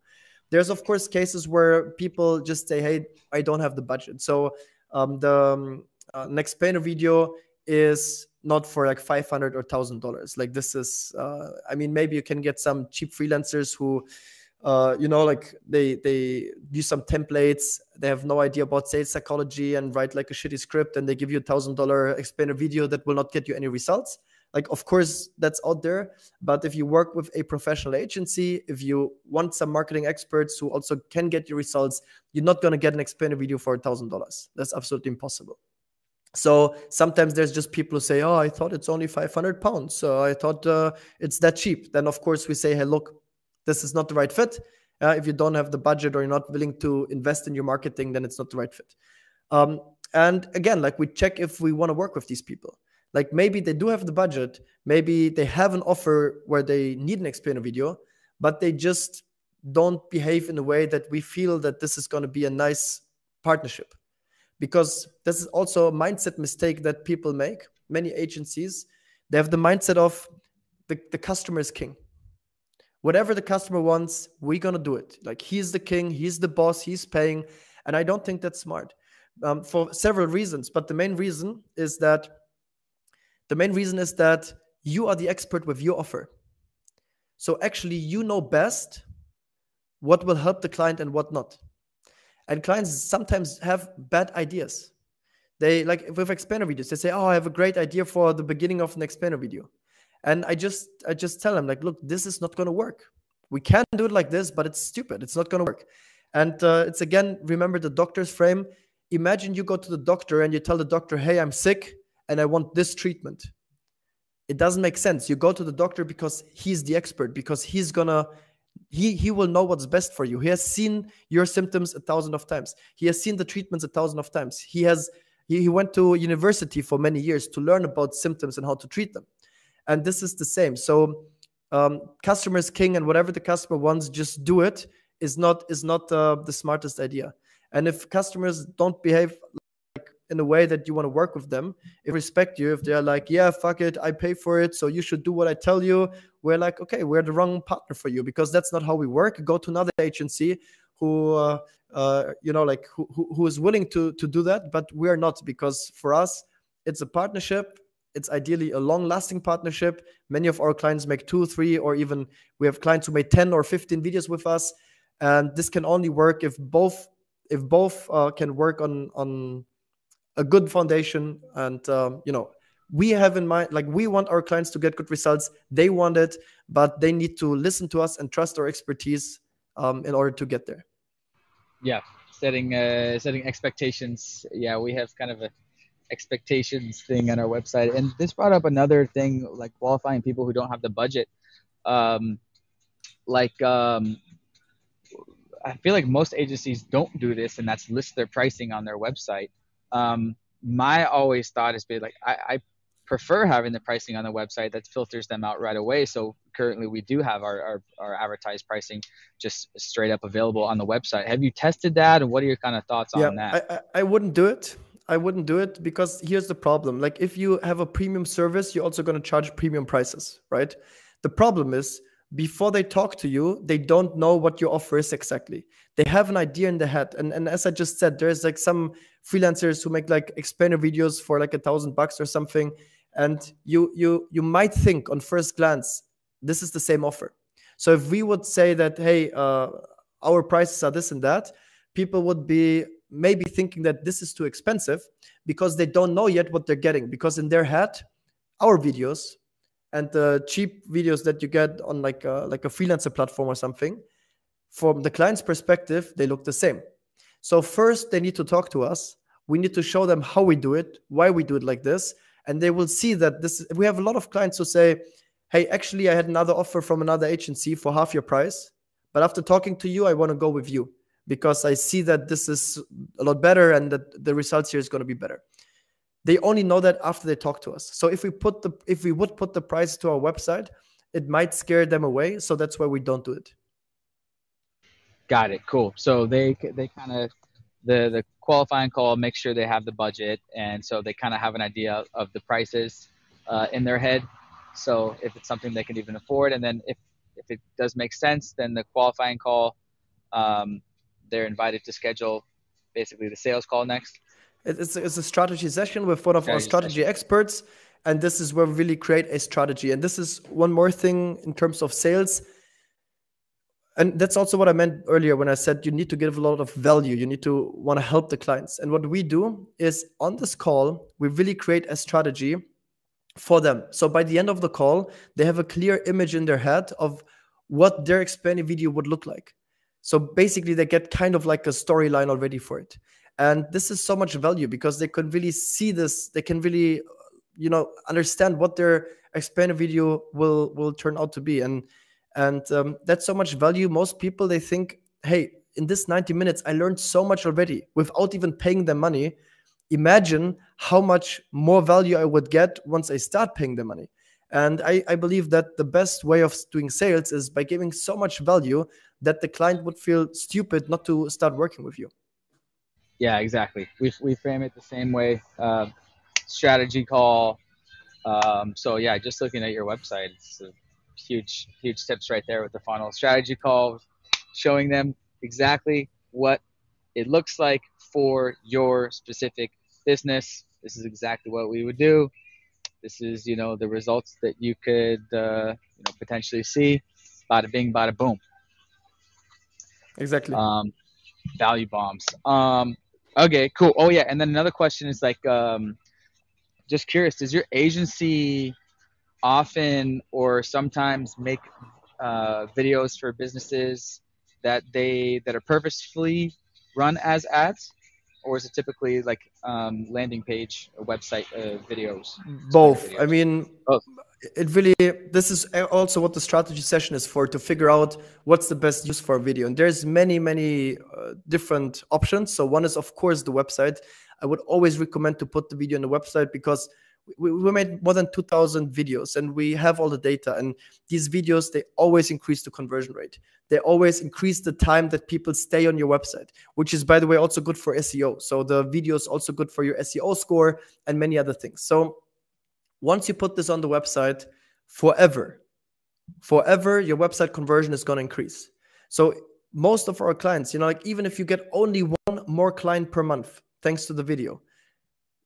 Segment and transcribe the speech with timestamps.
[0.51, 4.21] There's of course cases where people just say, hey, I don't have the budget.
[4.21, 4.51] So
[4.91, 7.33] um, the um, uh, explainer video
[7.67, 10.37] is not for like 500 or thousand dollars.
[10.37, 14.05] Like this is, uh, I mean, maybe you can get some cheap freelancers who
[14.63, 17.79] uh, you know, like they they use some templates.
[17.97, 21.15] They have no idea about sales psychology and write like a shitty script, and they
[21.15, 24.19] give you a thousand dollar explainer video that will not get you any results.
[24.53, 26.11] Like, of course, that's out there.
[26.41, 30.69] But if you work with a professional agency, if you want some marketing experts who
[30.69, 32.01] also can get you results,
[32.33, 34.49] you're not gonna get an explainer video for a thousand dollars.
[34.55, 35.57] That's absolutely impossible.
[36.33, 39.95] So sometimes there's just people who say, "Oh, I thought it's only 500 pounds.
[39.95, 43.21] So I thought uh, it's that cheap." Then of course we say, "Hey, look,
[43.65, 44.59] this is not the right fit.
[45.01, 47.63] Uh, if you don't have the budget or you're not willing to invest in your
[47.63, 48.95] marketing, then it's not the right fit.
[49.49, 49.79] Um,
[50.13, 52.77] and again, like we check if we want to work with these people.
[53.13, 57.19] Like maybe they do have the budget, maybe they have an offer where they need
[57.19, 57.97] an explainer video,
[58.39, 59.23] but they just
[59.71, 62.49] don't behave in a way that we feel that this is going to be a
[62.49, 63.01] nice
[63.43, 63.93] partnership.
[64.61, 67.63] Because this is also a mindset mistake that people make.
[67.89, 68.85] Many agencies,
[69.29, 70.25] they have the mindset of
[70.87, 71.97] the, the customer is king
[73.01, 75.17] whatever the customer wants, we're gonna do it.
[75.23, 77.43] Like he's the king, he's the boss, he's paying,
[77.85, 78.93] and I don't think that's smart
[79.43, 80.69] um, for several reasons.
[80.69, 82.27] But the main reason is that
[83.49, 84.51] the main reason is that
[84.83, 86.29] you are the expert with your offer.
[87.37, 89.01] So actually, you know best
[89.99, 91.57] what will help the client and what not.
[92.51, 94.91] And clients sometimes have bad ideas.
[95.59, 98.43] They like with explainer videos, they say, "Oh, I have a great idea for the
[98.43, 99.69] beginning of an explainer video."
[100.23, 103.03] and i just i just tell them like look this is not going to work.
[103.49, 105.23] We can do it like this but it's stupid.
[105.23, 105.83] It's not going to work.
[106.33, 108.65] And uh, it's again remember the doctor's frame?
[109.11, 111.93] Imagine you go to the doctor and you tell the doctor hey i'm sick
[112.29, 113.43] and i want this treatment.
[114.47, 115.29] It doesn't make sense.
[115.29, 118.25] You go to the doctor because he's the expert because he's gonna
[118.89, 120.39] he he will know what's best for you.
[120.39, 122.75] He has seen your symptoms a thousand of times.
[122.95, 124.59] He has seen the treatments a thousand of times.
[124.59, 125.09] He has
[125.47, 128.87] he, he went to university for many years to learn about symptoms and how to
[128.87, 129.25] treat them.
[129.87, 130.75] And this is the same.
[130.75, 131.25] So
[131.71, 134.87] um, customers king and whatever the customer wants just do it
[135.21, 137.33] is not is not uh, the smartest idea.
[137.71, 139.37] And if customers don't behave
[140.31, 141.75] in a way that you want to work with them
[142.05, 145.01] if respect you if they're like yeah fuck it i pay for it so you
[145.01, 146.09] should do what i tell you
[146.41, 149.43] we're like okay we're the wrong partner for you because that's not how we work
[149.43, 150.57] go to another agency
[150.95, 151.57] who uh,
[151.93, 155.39] uh, you know like who, who is willing to to do that but we're not
[155.45, 156.43] because for us
[156.85, 157.77] it's a partnership
[158.13, 160.05] it's ideally a long lasting partnership.
[160.29, 162.27] Many of our clients make two, three, or even
[162.59, 164.73] we have clients who made 10 or 15 videos with us.
[165.21, 167.07] And this can only work if both
[167.49, 169.65] if both uh, can work on on
[170.37, 172.49] a good foundation and um, you know
[172.91, 176.17] we have in mind like we want our clients to get good results they want
[176.17, 176.37] it
[176.69, 179.39] but they need to listen to us and trust our expertise
[179.77, 180.85] um, in order to get there
[181.83, 182.01] yeah
[182.31, 185.49] setting uh, setting expectations yeah we have kind of a
[186.11, 190.53] expectations thing on our website, and this brought up another thing like qualifying people who
[190.53, 191.27] don't have the budget.
[191.85, 192.37] Um,
[193.25, 194.17] like um,
[195.65, 198.97] I feel like most agencies don't do this, and that's list their pricing on their
[198.97, 199.49] website.
[199.91, 202.61] Um, my always thought has been like I, I
[203.11, 206.05] prefer having the pricing on the website that filters them out right away.
[206.05, 209.01] So currently we do have our, our, our, advertised pricing
[209.37, 211.27] just straight up available on the website.
[211.27, 212.21] Have you tested that?
[212.21, 213.65] And what are your kind of thoughts yeah, on that?
[213.69, 214.77] I, I wouldn't do it.
[215.09, 217.01] I wouldn't do it because here's the problem.
[217.01, 220.73] Like if you have a premium service, you're also going to charge premium prices, right?
[221.21, 221.99] The problem is
[222.33, 225.65] before they talk to you, they don't know what your offer is exactly.
[225.97, 227.13] They have an idea in their head.
[227.17, 228.93] And, and as I just said, there's like some
[229.25, 232.71] freelancers who make like explainer videos for like a thousand bucks or something.
[233.15, 236.03] And you you you might think on first glance,
[236.41, 237.33] this is the same offer.
[237.77, 239.69] So if we would say that, hey, uh,
[240.21, 241.51] our prices are this and that,
[241.93, 245.01] people would be maybe thinking that this is too expensive
[245.45, 247.09] because they don't know yet what they're getting.
[247.09, 247.99] Because in their head,
[248.61, 249.31] our videos
[249.93, 253.55] and the cheap videos that you get on like a, like a freelancer platform or
[253.55, 253.99] something
[254.69, 256.81] from the client's perspective they look the same
[257.41, 259.17] so first they need to talk to us.
[259.47, 262.13] We need to show them how we do it why we do it like this.
[262.47, 265.01] And they will see that this we have a lot of clients who say
[265.51, 268.71] hey actually i had another offer from another agency for half your price
[269.13, 270.89] but after talking to you i want to go with you
[271.27, 272.79] because i see that this is
[273.19, 275.41] a lot better and that the results here is going to be better.
[276.23, 277.89] They only know that after they talk to us.
[277.93, 280.69] So if we put the if we would put the price to our website
[281.13, 282.39] it might scare them away.
[282.39, 283.53] So that's why we don't do it
[285.35, 286.45] got it cool so they
[286.77, 287.31] they kind of
[287.89, 291.39] the the qualifying call make sure they have the budget and so they kind of
[291.45, 292.91] have an idea of the prices
[293.47, 294.21] uh, in their head
[294.85, 296.97] so if it's something they can even afford and then if
[297.41, 299.75] if it does make sense then the qualifying call
[300.33, 300.81] um,
[301.29, 302.45] they're invited to schedule
[302.93, 304.19] basically the sales call next
[304.65, 307.09] it's, it's a strategy session with one of strategy our strategy session.
[307.09, 307.63] experts.
[308.05, 309.91] And this is where we really create a strategy.
[309.91, 312.41] And this is one more thing in terms of sales.
[313.97, 316.41] And that's also what I meant earlier when I said you need to give a
[316.41, 317.15] lot of value.
[317.15, 318.79] You need to want to help the clients.
[318.79, 322.55] And what we do is on this call, we really create a strategy
[323.37, 323.83] for them.
[323.91, 326.91] So by the end of the call, they have a clear image in their head
[326.99, 327.21] of
[327.67, 329.53] what their explainer video would look like.
[330.01, 332.97] So basically, they get kind of like a storyline already for it
[333.41, 337.01] and this is so much value because they can really see this they can really
[337.57, 341.83] you know understand what their explainer video will will turn out to be and
[342.35, 346.61] and um, that's so much value most people they think hey in this 90 minutes
[346.65, 349.35] i learned so much already without even paying them money
[349.89, 354.09] imagine how much more value i would get once i start paying them money
[354.53, 358.17] and I, I believe that the best way of doing sales is by giving so
[358.17, 358.83] much value
[359.21, 362.09] that the client would feel stupid not to start working with you
[363.21, 363.87] yeah, exactly.
[363.99, 365.43] We we frame it the same way.
[365.59, 365.85] Uh,
[366.47, 367.59] strategy call.
[368.25, 370.59] Um, so yeah, just looking at your website, it's
[371.27, 373.99] huge huge tips right there with the funnel strategy call,
[374.53, 376.61] showing them exactly what
[377.15, 377.81] it looks like
[378.13, 379.71] for your specific
[380.05, 380.65] business.
[380.83, 382.29] This is exactly what we would do.
[383.03, 387.01] This is you know the results that you could uh, you know potentially see.
[387.49, 388.39] Bada bing, bada boom.
[390.17, 390.55] Exactly.
[390.55, 390.93] Um,
[391.57, 392.25] value bombs.
[392.45, 392.95] Um,
[393.37, 393.93] Okay, cool.
[393.97, 395.97] Oh yeah, and then another question is like, um,
[396.89, 398.75] just curious, does your agency
[399.43, 401.59] often or sometimes make
[402.19, 404.21] uh, videos for businesses
[404.63, 406.53] that they that are purposefully
[406.95, 407.91] run as ads,
[408.43, 412.37] or is it typically like um, landing page or website uh, videos?
[412.71, 413.09] Both.
[413.09, 413.21] Videos?
[413.21, 414.03] I mean, Both
[414.55, 414.93] it really
[415.31, 419.05] this is also what the strategy session is for to figure out what's the best
[419.05, 423.13] use for a video and there's many many uh, different options so one is of
[423.15, 423.97] course the website
[424.41, 426.89] i would always recommend to put the video on the website because
[427.37, 430.75] we, we made more than 2000 videos and we have all the data and
[431.07, 433.39] these videos they always increase the conversion rate.
[433.69, 437.27] They always increase the time that people stay on your website which is by the
[437.27, 440.79] way also good for seo so the video is also good for your seo score
[441.07, 441.81] and many other things.
[441.81, 442.17] So
[443.01, 444.45] once you put this on the website
[444.87, 445.61] forever
[446.41, 448.69] forever your website conversion is going to increase.
[449.09, 449.33] So
[449.73, 453.11] most of our clients you know like even if you get only one more client
[453.11, 454.61] per month thanks to the video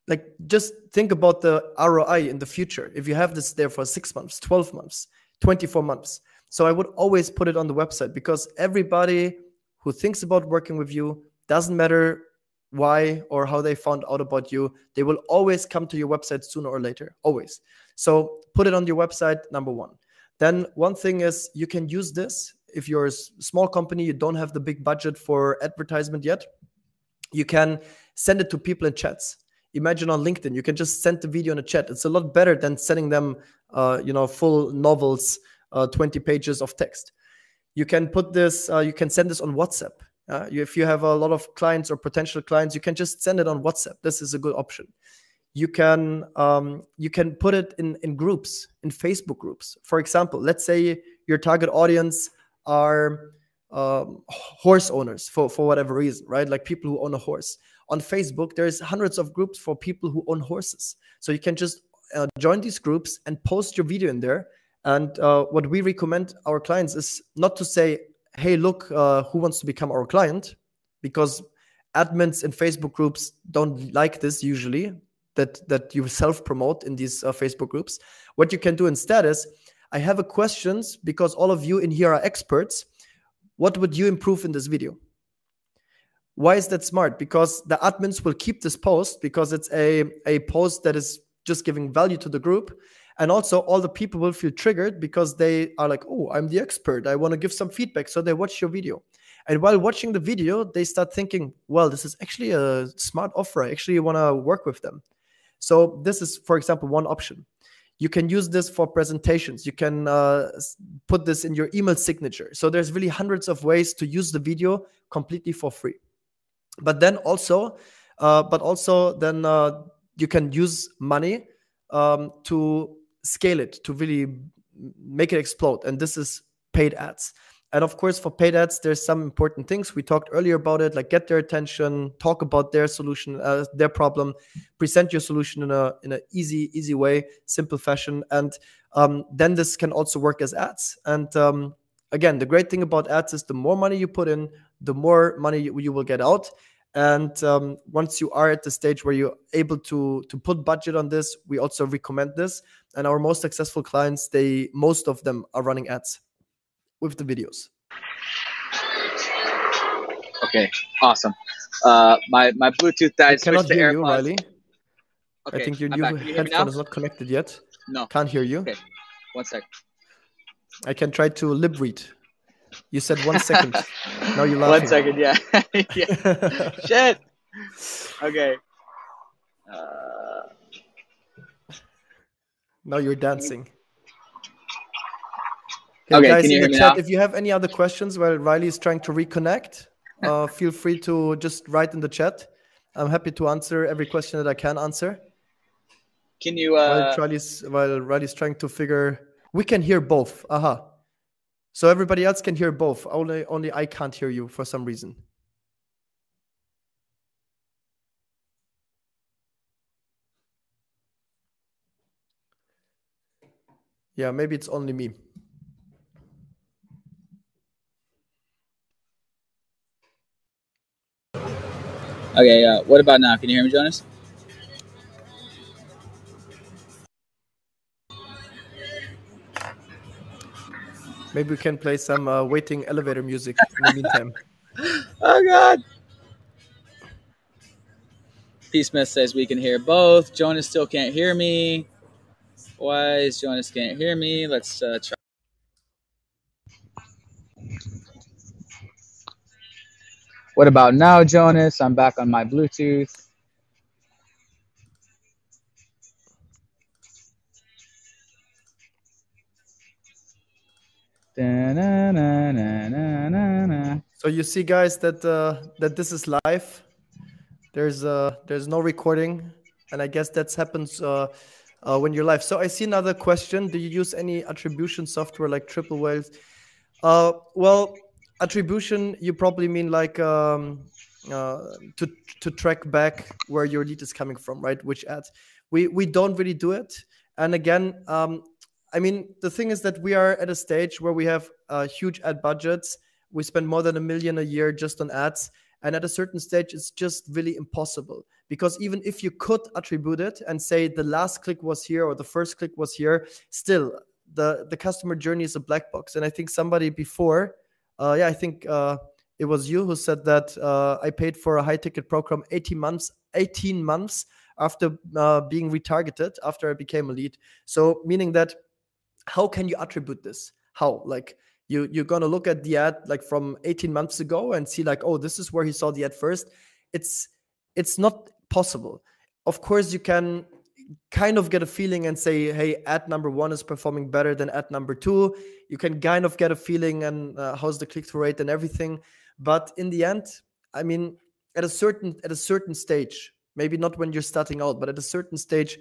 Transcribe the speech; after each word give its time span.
like 0.07 0.25
just 0.47 0.73
think 0.91 1.11
about 1.11 1.41
the 1.41 1.63
roi 1.79 2.29
in 2.29 2.39
the 2.39 2.45
future. 2.45 2.91
If 2.95 3.07
you 3.07 3.15
have 3.15 3.33
this 3.33 3.53
there 3.53 3.69
for 3.69 3.85
6 3.85 4.15
months 4.15 4.39
12 4.39 4.73
months 4.73 5.07
24 5.41 5.83
months. 5.83 6.21
So 6.49 6.65
i 6.65 6.71
would 6.71 6.87
always 6.95 7.29
put 7.29 7.47
it 7.47 7.57
on 7.57 7.67
the 7.67 7.73
website 7.73 8.13
because 8.13 8.47
everybody 8.57 9.37
who 9.79 9.91
thinks 9.91 10.23
about 10.23 10.47
working 10.47 10.77
with 10.77 10.91
you 10.93 11.23
doesn't 11.47 11.75
matter 11.75 12.23
why 12.71 13.23
or 13.29 13.45
how 13.45 13.61
they 13.61 13.75
found 13.75 14.03
out 14.09 14.21
about 14.21 14.51
you 14.51 14.73
they 14.95 15.03
will 15.03 15.19
always 15.29 15.65
come 15.65 15.87
to 15.87 15.97
your 15.97 16.07
website 16.07 16.43
sooner 16.43 16.69
or 16.69 16.79
later 16.79 17.15
always. 17.23 17.61
So 17.95 18.41
put 18.53 18.67
it 18.67 18.73
on 18.73 18.85
your 18.87 18.97
website 18.97 19.39
number 19.51 19.71
one. 19.71 19.91
Then 20.37 20.65
one 20.75 20.95
thing 20.95 21.21
is 21.21 21.49
you 21.53 21.67
can 21.67 21.87
use 21.87 22.11
this. 22.11 22.53
If 22.73 22.89
you're 22.89 23.05
a 23.05 23.11
small 23.11 23.67
company 23.67 24.03
you 24.03 24.13
don't 24.13 24.35
have 24.35 24.53
the 24.53 24.59
big 24.59 24.83
budget 24.83 25.17
for 25.17 25.57
advertisement 25.63 26.23
yet 26.23 26.45
you 27.31 27.45
can 27.45 27.79
send 28.13 28.39
it 28.39 28.49
to 28.49 28.57
people 28.57 28.87
in 28.87 28.93
chats 28.93 29.37
imagine 29.75 30.09
on 30.09 30.23
linkedin 30.23 30.55
you 30.55 30.63
can 30.63 30.75
just 30.75 31.03
send 31.03 31.21
the 31.21 31.27
video 31.27 31.51
in 31.51 31.59
a 31.59 31.63
chat. 31.63 31.89
It's 31.89 32.05
a 32.05 32.09
lot 32.09 32.33
better 32.33 32.55
than 32.55 32.77
sending 32.77 33.09
them 33.09 33.35
uh, 33.71 34.01
you 34.03 34.13
know 34.13 34.25
full 34.25 34.71
novels 34.71 35.37
uh, 35.71 35.87
20 35.87 36.19
pages 36.19 36.61
of 36.61 36.75
text. 36.75 37.11
You 37.75 37.85
can 37.85 38.07
put 38.07 38.33
this 38.33 38.69
uh, 38.69 38.79
you 38.79 38.93
can 38.93 39.09
send 39.09 39.29
this 39.29 39.41
on 39.41 39.53
whatsapp. 39.53 39.91
Uh, 40.27 40.47
if 40.51 40.75
you 40.75 40.85
have 40.85 41.03
a 41.03 41.13
lot 41.13 41.31
of 41.31 41.53
clients 41.53 41.91
or 41.91 41.97
potential 41.97 42.41
clients 42.41 42.73
you 42.73 42.81
can 42.81 42.95
just 42.95 43.21
send 43.21 43.39
it 43.39 43.47
on 43.47 43.61
whatsapp. 43.61 43.95
This 44.01 44.21
is 44.21 44.33
a 44.33 44.39
good 44.39 44.55
option. 44.55 44.87
You 45.53 45.67
can 45.67 46.23
um, 46.35 46.83
you 46.97 47.09
can 47.09 47.35
put 47.35 47.53
it 47.53 47.75
in 47.77 47.97
in 48.01 48.15
groups 48.15 48.67
in 48.83 48.89
facebook 48.89 49.37
groups. 49.37 49.77
For 49.83 49.99
example 49.99 50.39
let's 50.39 50.65
say 50.65 51.01
your 51.27 51.37
target 51.37 51.69
audience 51.71 52.29
are 52.65 53.31
um, 53.71 54.23
horse 54.29 54.89
owners 54.89 55.27
for 55.27 55.49
for 55.49 55.67
whatever 55.67 55.93
reason 55.93 56.25
right? 56.29 56.47
Like 56.47 56.65
people 56.65 56.89
who 56.89 57.03
own 57.03 57.13
a 57.13 57.17
horse 57.17 57.57
on 57.89 57.99
facebook 57.99 58.55
there's 58.55 58.79
hundreds 58.79 59.17
of 59.17 59.33
groups 59.33 59.59
for 59.59 59.75
people 59.75 60.09
who 60.09 60.23
own 60.27 60.39
horses 60.39 60.95
so 61.19 61.31
you 61.31 61.39
can 61.39 61.55
just 61.55 61.81
uh, 62.15 62.27
join 62.39 62.61
these 62.61 62.79
groups 62.79 63.19
and 63.25 63.43
post 63.43 63.77
your 63.77 63.85
video 63.85 64.09
in 64.09 64.19
there 64.19 64.47
and 64.85 65.17
uh, 65.17 65.45
what 65.45 65.67
we 65.67 65.81
recommend 65.81 66.35
our 66.45 66.59
clients 66.59 66.95
is 66.95 67.21
not 67.35 67.55
to 67.57 67.65
say, 67.65 67.99
hey, 68.37 68.55
look, 68.55 68.91
uh, 68.91 69.23
who 69.23 69.39
wants 69.39 69.59
to 69.59 69.65
become 69.65 69.91
our 69.91 70.05
client? 70.05 70.55
Because 71.01 71.41
admins 71.95 72.43
in 72.43 72.51
Facebook 72.51 72.93
groups 72.93 73.31
don't 73.49 73.93
like 73.93 74.19
this 74.19 74.43
usually, 74.43 74.93
that, 75.35 75.67
that 75.67 75.95
you 75.95 76.07
self 76.07 76.45
promote 76.45 76.83
in 76.83 76.95
these 76.95 77.23
uh, 77.23 77.31
Facebook 77.31 77.69
groups. 77.69 77.99
What 78.35 78.53
you 78.53 78.59
can 78.59 78.75
do 78.75 78.85
instead 78.85 79.25
is, 79.25 79.47
I 79.91 79.97
have 79.97 80.19
a 80.19 80.23
questions 80.23 80.97
because 80.97 81.33
all 81.33 81.51
of 81.51 81.65
you 81.65 81.79
in 81.79 81.89
here 81.89 82.13
are 82.13 82.23
experts. 82.23 82.85
What 83.57 83.77
would 83.79 83.97
you 83.97 84.05
improve 84.05 84.45
in 84.45 84.51
this 84.51 84.67
video? 84.67 84.97
Why 86.35 86.55
is 86.55 86.67
that 86.67 86.83
smart? 86.83 87.17
Because 87.17 87.63
the 87.63 87.77
admins 87.77 88.23
will 88.23 88.33
keep 88.33 88.61
this 88.61 88.75
post 88.75 89.21
because 89.21 89.53
it's 89.53 89.71
a, 89.71 90.03
a 90.25 90.39
post 90.39 90.83
that 90.83 90.95
is 90.95 91.19
just 91.45 91.63
giving 91.63 91.91
value 91.91 92.17
to 92.17 92.29
the 92.29 92.39
group. 92.39 92.77
And 93.17 93.31
also 93.31 93.59
all 93.59 93.79
the 93.79 93.87
people 93.87 94.19
will 94.19 94.33
feel 94.33 94.51
triggered 94.51 94.99
because 94.99 95.37
they 95.37 95.71
are 95.77 95.87
like 95.87 96.03
oh 96.09 96.29
i'm 96.33 96.49
the 96.49 96.59
expert. 96.59 97.07
I 97.07 97.15
want 97.15 97.31
to 97.31 97.37
give 97.37 97.53
some 97.53 97.69
feedback. 97.69 98.09
So 98.09 98.21
they 98.21 98.33
watch 98.33 98.59
your 98.59 98.69
video. 98.69 99.01
And 99.47 99.61
while 99.61 99.79
watching 99.79 100.11
the 100.11 100.19
video 100.19 100.65
they 100.65 100.83
start 100.83 101.13
thinking 101.13 101.53
well 101.69 101.89
this 101.89 102.03
is 102.03 102.17
actually 102.21 102.51
a 102.51 102.87
smart 102.97 103.31
offer. 103.35 103.63
I 103.63 103.71
actually 103.71 103.99
want 104.01 104.17
to 104.17 104.35
work 104.35 104.65
with 104.65 104.81
them. 104.81 105.01
So 105.59 106.01
this 106.03 106.21
is 106.21 106.37
for 106.37 106.57
example 106.57 106.89
one 106.89 107.07
option. 107.07 107.45
You 107.97 108.09
can 108.09 108.27
use 108.27 108.49
this 108.49 108.69
for 108.69 108.85
presentations. 108.85 109.65
You 109.65 109.71
can 109.71 110.09
uh, 110.09 110.51
put 111.07 111.23
this 111.23 111.45
in 111.45 111.55
your 111.55 111.69
email 111.73 111.95
signature. 111.95 112.49
So 112.51 112.69
there's 112.69 112.91
really 112.91 113.07
hundreds 113.07 113.47
of 113.47 113.63
ways 113.63 113.93
to 113.93 114.05
use 114.05 114.33
the 114.33 114.39
video 114.39 114.85
completely 115.09 115.53
for 115.53 115.71
free 115.71 115.95
but 116.81 116.99
then 116.99 117.17
also 117.17 117.77
uh, 118.19 118.43
but 118.43 118.61
also 118.61 119.17
then 119.17 119.45
uh, 119.45 119.83
you 120.17 120.27
can 120.27 120.51
use 120.51 120.89
money 120.99 121.47
um, 121.91 122.31
to 122.43 122.95
scale 123.23 123.59
it 123.59 123.83
to 123.83 123.93
really 123.93 124.27
make 124.99 125.33
it 125.33 125.37
explode. 125.37 125.83
And 125.85 125.99
this 125.99 126.17
is 126.17 126.41
paid 126.73 126.93
ads. 126.93 127.33
And 127.73 127.83
of 127.83 127.97
course, 127.97 128.17
for 128.17 128.31
paid 128.31 128.55
ads, 128.55 128.79
there's 128.79 129.05
some 129.05 129.21
important 129.21 129.67
things 129.67 129.95
we 129.95 130.03
talked 130.03 130.29
earlier 130.31 130.55
about 130.55 130.81
it, 130.81 130.95
like 130.95 131.09
get 131.09 131.27
their 131.27 131.39
attention, 131.39 132.13
talk 132.19 132.41
about 132.41 132.71
their 132.71 132.87
solution, 132.87 133.41
uh, 133.41 133.65
their 133.73 133.89
problem, 133.89 134.33
present 134.77 135.11
your 135.11 135.19
solution 135.19 135.61
in 135.63 135.71
a 135.71 135.93
in 136.03 136.13
an 136.13 136.21
easy, 136.31 136.69
easy 136.73 136.93
way, 136.93 137.25
simple 137.45 137.77
fashion, 137.77 138.23
and 138.31 138.53
um, 138.93 139.25
then 139.33 139.55
this 139.55 139.75
can 139.75 139.91
also 139.91 140.19
work 140.19 140.41
as 140.41 140.53
ads. 140.53 140.97
And 141.05 141.35
um, 141.35 141.75
again, 142.11 142.39
the 142.39 142.45
great 142.45 142.69
thing 142.69 142.81
about 142.81 143.09
ads 143.09 143.33
is 143.33 143.43
the 143.43 143.53
more 143.53 143.75
money 143.77 143.97
you 143.97 144.07
put 144.07 144.27
in, 144.27 144.49
the 144.81 144.93
more 144.93 145.35
money 145.37 145.59
you, 145.59 145.79
you 145.79 145.91
will 145.91 146.03
get 146.03 146.21
out. 146.21 146.49
And 146.93 147.43
um, 147.43 147.77
once 147.91 148.21
you 148.21 148.31
are 148.31 148.49
at 148.49 148.63
the 148.63 148.71
stage 148.71 149.03
where 149.03 149.13
you're 149.13 149.35
able 149.51 149.77
to 149.79 150.23
to 150.29 150.37
put 150.37 150.63
budget 150.63 150.95
on 150.95 151.09
this, 151.09 151.35
we 151.45 151.59
also 151.59 151.85
recommend 151.85 152.31
this. 152.37 152.61
And 152.95 153.05
our 153.05 153.19
most 153.19 153.41
successful 153.41 153.83
clients, 153.83 154.29
they 154.29 154.69
most 154.73 155.09
of 155.09 155.21
them 155.23 155.45
are 155.53 155.61
running 155.61 155.89
ads 155.89 156.21
with 157.01 157.17
the 157.17 157.25
videos. 157.25 157.67
Okay, 160.45 160.71
awesome. 161.01 161.33
Uh, 161.83 162.17
my 162.29 162.53
my 162.55 162.71
Bluetooth 162.71 163.13
died. 163.17 163.39
I 163.41 163.43
cannot 163.43 163.69
hear 163.69 163.91
you, 163.91 164.01
Riley. 164.01 164.37
Okay, 165.47 165.61
I 165.61 165.65
think 165.65 165.79
your 165.81 165.89
I'm 165.91 165.99
new 165.99 166.23
you 166.23 166.35
headphone 166.35 166.69
is 166.69 166.77
not 166.77 166.89
connected 166.91 167.27
yet. 167.27 167.59
No. 167.89 168.07
Can't 168.07 168.29
hear 168.29 168.43
you. 168.43 168.59
Okay, 168.59 168.75
one 169.33 169.43
sec. 169.43 169.63
I 170.85 170.93
can 170.93 171.11
try 171.11 171.29
to 171.29 171.53
lip 171.53 171.79
read. 171.79 172.01
You 172.91 172.99
said 172.99 173.19
one 173.25 173.39
second. 173.39 173.73
now 174.21 174.43
you're 174.43 174.59
laughing. 174.59 174.81
One 174.81 174.87
second, 174.87 175.17
yeah. 175.17 175.35
yeah. 175.95 176.71
Shit. 176.85 177.19
Okay. 178.21 178.55
Uh, 179.71 180.41
now 182.83 182.97
you're 182.97 183.15
dancing. 183.15 183.69
Okay, 186.11 186.27
guys 186.27 186.43
can 186.43 186.51
you 186.51 186.57
in 186.57 186.63
the 186.63 186.69
me 186.69 186.77
chat, 186.77 186.95
now? 186.95 186.99
if 186.99 187.09
you 187.09 187.17
have 187.17 187.33
any 187.33 187.51
other 187.51 187.67
questions 187.67 188.19
while 188.19 188.37
Riley 188.37 188.67
is 188.67 188.77
trying 188.77 188.99
to 189.01 189.11
reconnect, 189.11 189.87
uh, 190.21 190.45
feel 190.45 190.71
free 190.71 190.99
to 190.99 191.35
just 191.37 191.67
write 191.67 191.93
in 191.93 191.99
the 191.99 192.07
chat. 192.07 192.47
I'm 192.95 193.09
happy 193.09 193.31
to 193.31 193.49
answer 193.49 193.85
every 193.87 194.05
question 194.05 194.37
that 194.37 194.47
I 194.47 194.53
can 194.53 194.77
answer. 194.77 195.19
can 196.41 196.57
you? 196.57 196.73
while 196.73 197.01
Uh, 197.01 197.15
Riley's 197.17 197.63
while 197.67 197.99
Riley's 197.99 198.35
trying 198.35 198.55
to 198.55 198.69
figure, 198.69 199.34
we 199.55 199.63
can 199.63 199.81
hear 199.81 200.01
both. 200.01 200.45
Aha. 200.49 200.83
So 201.71 201.87
everybody 201.87 202.25
else 202.25 202.41
can 202.41 202.55
hear 202.57 202.73
both. 202.73 203.07
Only 203.09 203.45
only 203.45 203.71
I 203.71 203.85
can't 203.85 204.13
hear 204.13 204.29
you 204.29 204.49
for 204.49 204.65
some 204.65 204.83
reason. 204.83 205.15
Yeah, 214.17 214.31
maybe 214.31 214.55
it's 214.55 214.67
only 214.67 214.91
me. 214.93 215.11
okay. 222.35 222.65
Uh, 222.65 222.83
what 222.83 222.99
about 222.99 223.21
now? 223.21 223.37
Can 223.37 223.49
you 223.49 223.55
hear 223.55 223.63
me, 223.63 223.71
Jonas? 223.71 224.03
Maybe 231.35 231.49
we 231.49 231.57
can 231.57 231.77
play 231.77 231.97
some 231.97 232.29
uh, 232.29 232.45
waiting 232.45 232.85
elevator 232.85 233.21
music 233.21 233.57
in 233.77 233.83
the 233.85 233.91
meantime. 233.91 234.33
Oh 235.21 235.41
God. 235.43 235.79
P. 238.71 238.83
Smith 238.83 239.07
says 239.07 239.33
we 239.33 239.45
can 239.45 239.57
hear 239.57 239.79
both. 239.79 240.33
Jonas 240.33 240.67
still 240.67 240.85
can't 240.85 241.13
hear 241.13 241.33
me. 241.33 241.87
Why 242.77 243.19
is 243.19 243.39
Jonas 243.39 243.71
can't 243.71 243.97
hear 243.97 244.17
me? 244.17 244.47
Let's 244.47 244.81
uh, 244.81 244.99
try. 245.01 245.15
What 250.55 250.67
about 250.67 250.93
now, 250.93 251.23
Jonas? 251.23 251.79
I'm 251.79 251.95
back 251.95 252.17
on 252.17 252.29
my 252.29 252.43
Bluetooth. 252.43 253.24
So 264.13 264.29
you 264.29 264.43
see, 264.43 264.63
guys, 264.63 264.97
that 264.99 265.23
uh, 265.23 265.67
that 265.79 265.95
this 265.95 266.11
is 266.11 266.27
live. 266.27 266.83
There's 267.73 268.05
uh, 268.05 268.37
there's 268.47 268.67
no 268.67 268.79
recording, 268.79 269.51
and 269.91 270.01
I 270.01 270.07
guess 270.07 270.29
that 270.29 270.53
happens 270.53 271.01
uh, 271.01 271.27
uh, 271.83 271.99
when 271.99 272.13
you're 272.13 272.23
live. 272.23 272.41
So 272.41 272.59
I 272.59 272.67
see 272.67 272.85
another 272.85 273.13
question: 273.13 273.67
Do 273.67 273.77
you 273.77 273.89
use 273.89 274.13
any 274.13 274.45
attribution 274.45 275.05
software 275.05 275.49
like 275.49 275.67
Triple 275.67 275.99
Whales? 275.99 276.31
Uh, 277.03 277.33
well, 277.53 277.95
attribution 278.39 279.15
you 279.19 279.33
probably 279.33 279.67
mean 279.67 279.91
like 279.91 280.19
um, 280.19 280.85
uh, 281.31 281.59
to 281.97 282.07
to 282.39 282.51
track 282.51 282.89
back 282.89 283.35
where 283.47 283.65
your 283.65 283.83
lead 283.83 284.01
is 284.01 284.13
coming 284.13 284.37
from, 284.37 284.61
right? 284.61 284.83
Which 284.85 285.03
ads? 285.05 285.31
We 285.69 285.87
we 285.87 286.05
don't 286.05 286.35
really 286.35 286.53
do 286.53 286.71
it. 286.71 286.93
And 287.37 287.53
again, 287.53 288.03
um, 288.07 288.43
I 288.95 288.99
mean, 288.99 289.35
the 289.41 289.51
thing 289.51 289.71
is 289.71 289.81
that 289.81 290.01
we 290.01 290.13
are 290.13 290.37
at 290.37 290.49
a 290.49 290.55
stage 290.55 291.01
where 291.01 291.11
we 291.11 291.25
have 291.25 291.49
uh, 291.67 291.85
huge 291.85 292.21
ad 292.21 292.41
budgets. 292.41 292.97
We 293.29 293.43
spend 293.43 293.67
more 293.67 293.83
than 293.83 293.97
a 293.97 293.99
million 293.99 294.37
a 294.37 294.41
year 294.41 294.71
just 294.71 295.01
on 295.01 295.11
ads. 295.11 295.51
And 295.83 295.97
at 295.97 296.05
a 296.05 296.09
certain 296.09 296.39
stage, 296.39 296.73
it's 296.73 296.91
just 296.91 297.27
really 297.29 297.57
impossible 297.57 298.25
because 298.47 298.77
even 298.79 299.01
if 299.03 299.21
you 299.21 299.31
could 299.31 299.59
attribute 299.75 300.21
it 300.21 300.41
and 300.47 300.61
say 300.61 300.87
the 300.87 301.03
last 301.03 301.43
click 301.43 301.61
was 301.61 301.83
here 301.83 302.05
or 302.05 302.15
the 302.15 302.23
first 302.23 302.57
click 302.57 302.71
was 302.77 302.93
here, 302.93 303.27
still 303.49 303.99
the, 304.33 304.65
the 304.69 304.77
customer 304.77 305.13
journey 305.13 305.43
is 305.43 305.57
a 305.57 305.59
black 305.59 305.91
box. 305.91 306.15
And 306.15 306.23
I 306.23 306.29
think 306.29 306.49
somebody 306.49 306.89
before, 306.89 307.55
uh, 307.99 308.15
yeah, 308.17 308.27
I 308.27 308.33
think 308.33 308.65
uh, 308.65 308.97
it 309.39 309.45
was 309.45 309.69
you 309.69 309.85
who 309.85 309.97
said 309.97 310.23
that 310.23 310.57
uh, 310.57 310.99
I 311.03 311.09
paid 311.09 311.35
for 311.35 311.57
a 311.57 311.63
high 311.63 311.77
ticket 311.77 312.07
program 312.07 312.43
18 312.51 312.79
months, 312.79 313.11
18 313.33 313.83
months 313.83 314.25
after 314.57 314.97
uh, 315.17 315.41
being 315.41 315.69
retargeted 315.69 316.35
after 316.45 316.69
I 316.69 316.73
became 316.73 317.09
a 317.09 317.13
lead. 317.13 317.37
So 317.65 318.01
meaning 318.05 318.31
that 318.31 318.55
how 319.27 319.47
can 319.47 319.67
you 319.67 319.75
attribute 319.79 320.23
this? 320.23 320.51
How? 320.73 321.01
Like 321.05 321.37
you 321.67 321.87
you're 321.91 322.05
gonna 322.05 322.27
look 322.27 322.47
at 322.47 322.63
the 322.63 322.77
ad 322.77 322.97
like 323.07 323.23
from 323.23 323.57
18 323.63 323.91
months 323.91 324.19
ago 324.19 324.53
and 324.53 324.67
see 324.67 324.83
like 324.83 325.03
oh 325.03 325.17
this 325.17 325.39
is 325.39 325.51
where 325.51 325.65
he 325.65 325.71
saw 325.71 325.91
the 325.91 326.05
ad 326.05 326.13
first. 326.13 326.49
It's 326.93 327.29
it's 327.75 327.97
not 327.97 328.29
possible. 328.49 329.03
Of 329.45 329.61
course 329.61 329.91
you 329.93 329.99
can 329.99 330.45
kind 331.09 331.37
of 331.37 331.49
get 331.49 331.63
a 331.63 331.65
feeling 331.65 332.05
and 332.05 332.17
say 332.17 332.51
hey 332.53 332.83
ad 332.85 333.09
number 333.09 333.29
one 333.29 333.51
is 333.51 333.63
performing 333.63 334.11
better 334.11 334.35
than 334.35 334.49
ad 334.51 334.69
number 334.69 334.93
two. 334.93 335.35
You 335.69 335.77
can 335.77 335.99
kind 335.99 336.25
of 336.25 336.37
get 336.37 336.51
a 336.51 336.55
feeling 336.55 337.03
and 337.03 337.37
uh, 337.39 337.55
how's 337.55 337.79
the 337.79 337.85
click-through 337.87 338.21
rate 338.21 338.39
and 338.39 338.49
everything. 338.49 338.99
But 339.39 339.71
in 339.77 339.89
the 339.89 340.05
end 340.05 340.25
i 340.75 340.83
mean 340.83 341.15
at 341.55 341.63
a 341.63 341.69
certain 341.69 342.15
at 342.23 342.31
a 342.31 342.35
certain 342.35 342.75
stage 342.75 343.31
maybe 343.55 343.77
not 343.77 343.97
when 343.97 344.13
you're 344.13 344.21
starting 344.21 344.61
out 344.61 344.79
but 344.79 344.89
at 344.89 344.99
a 344.99 345.01
certain 345.01 345.37
stage 345.37 345.79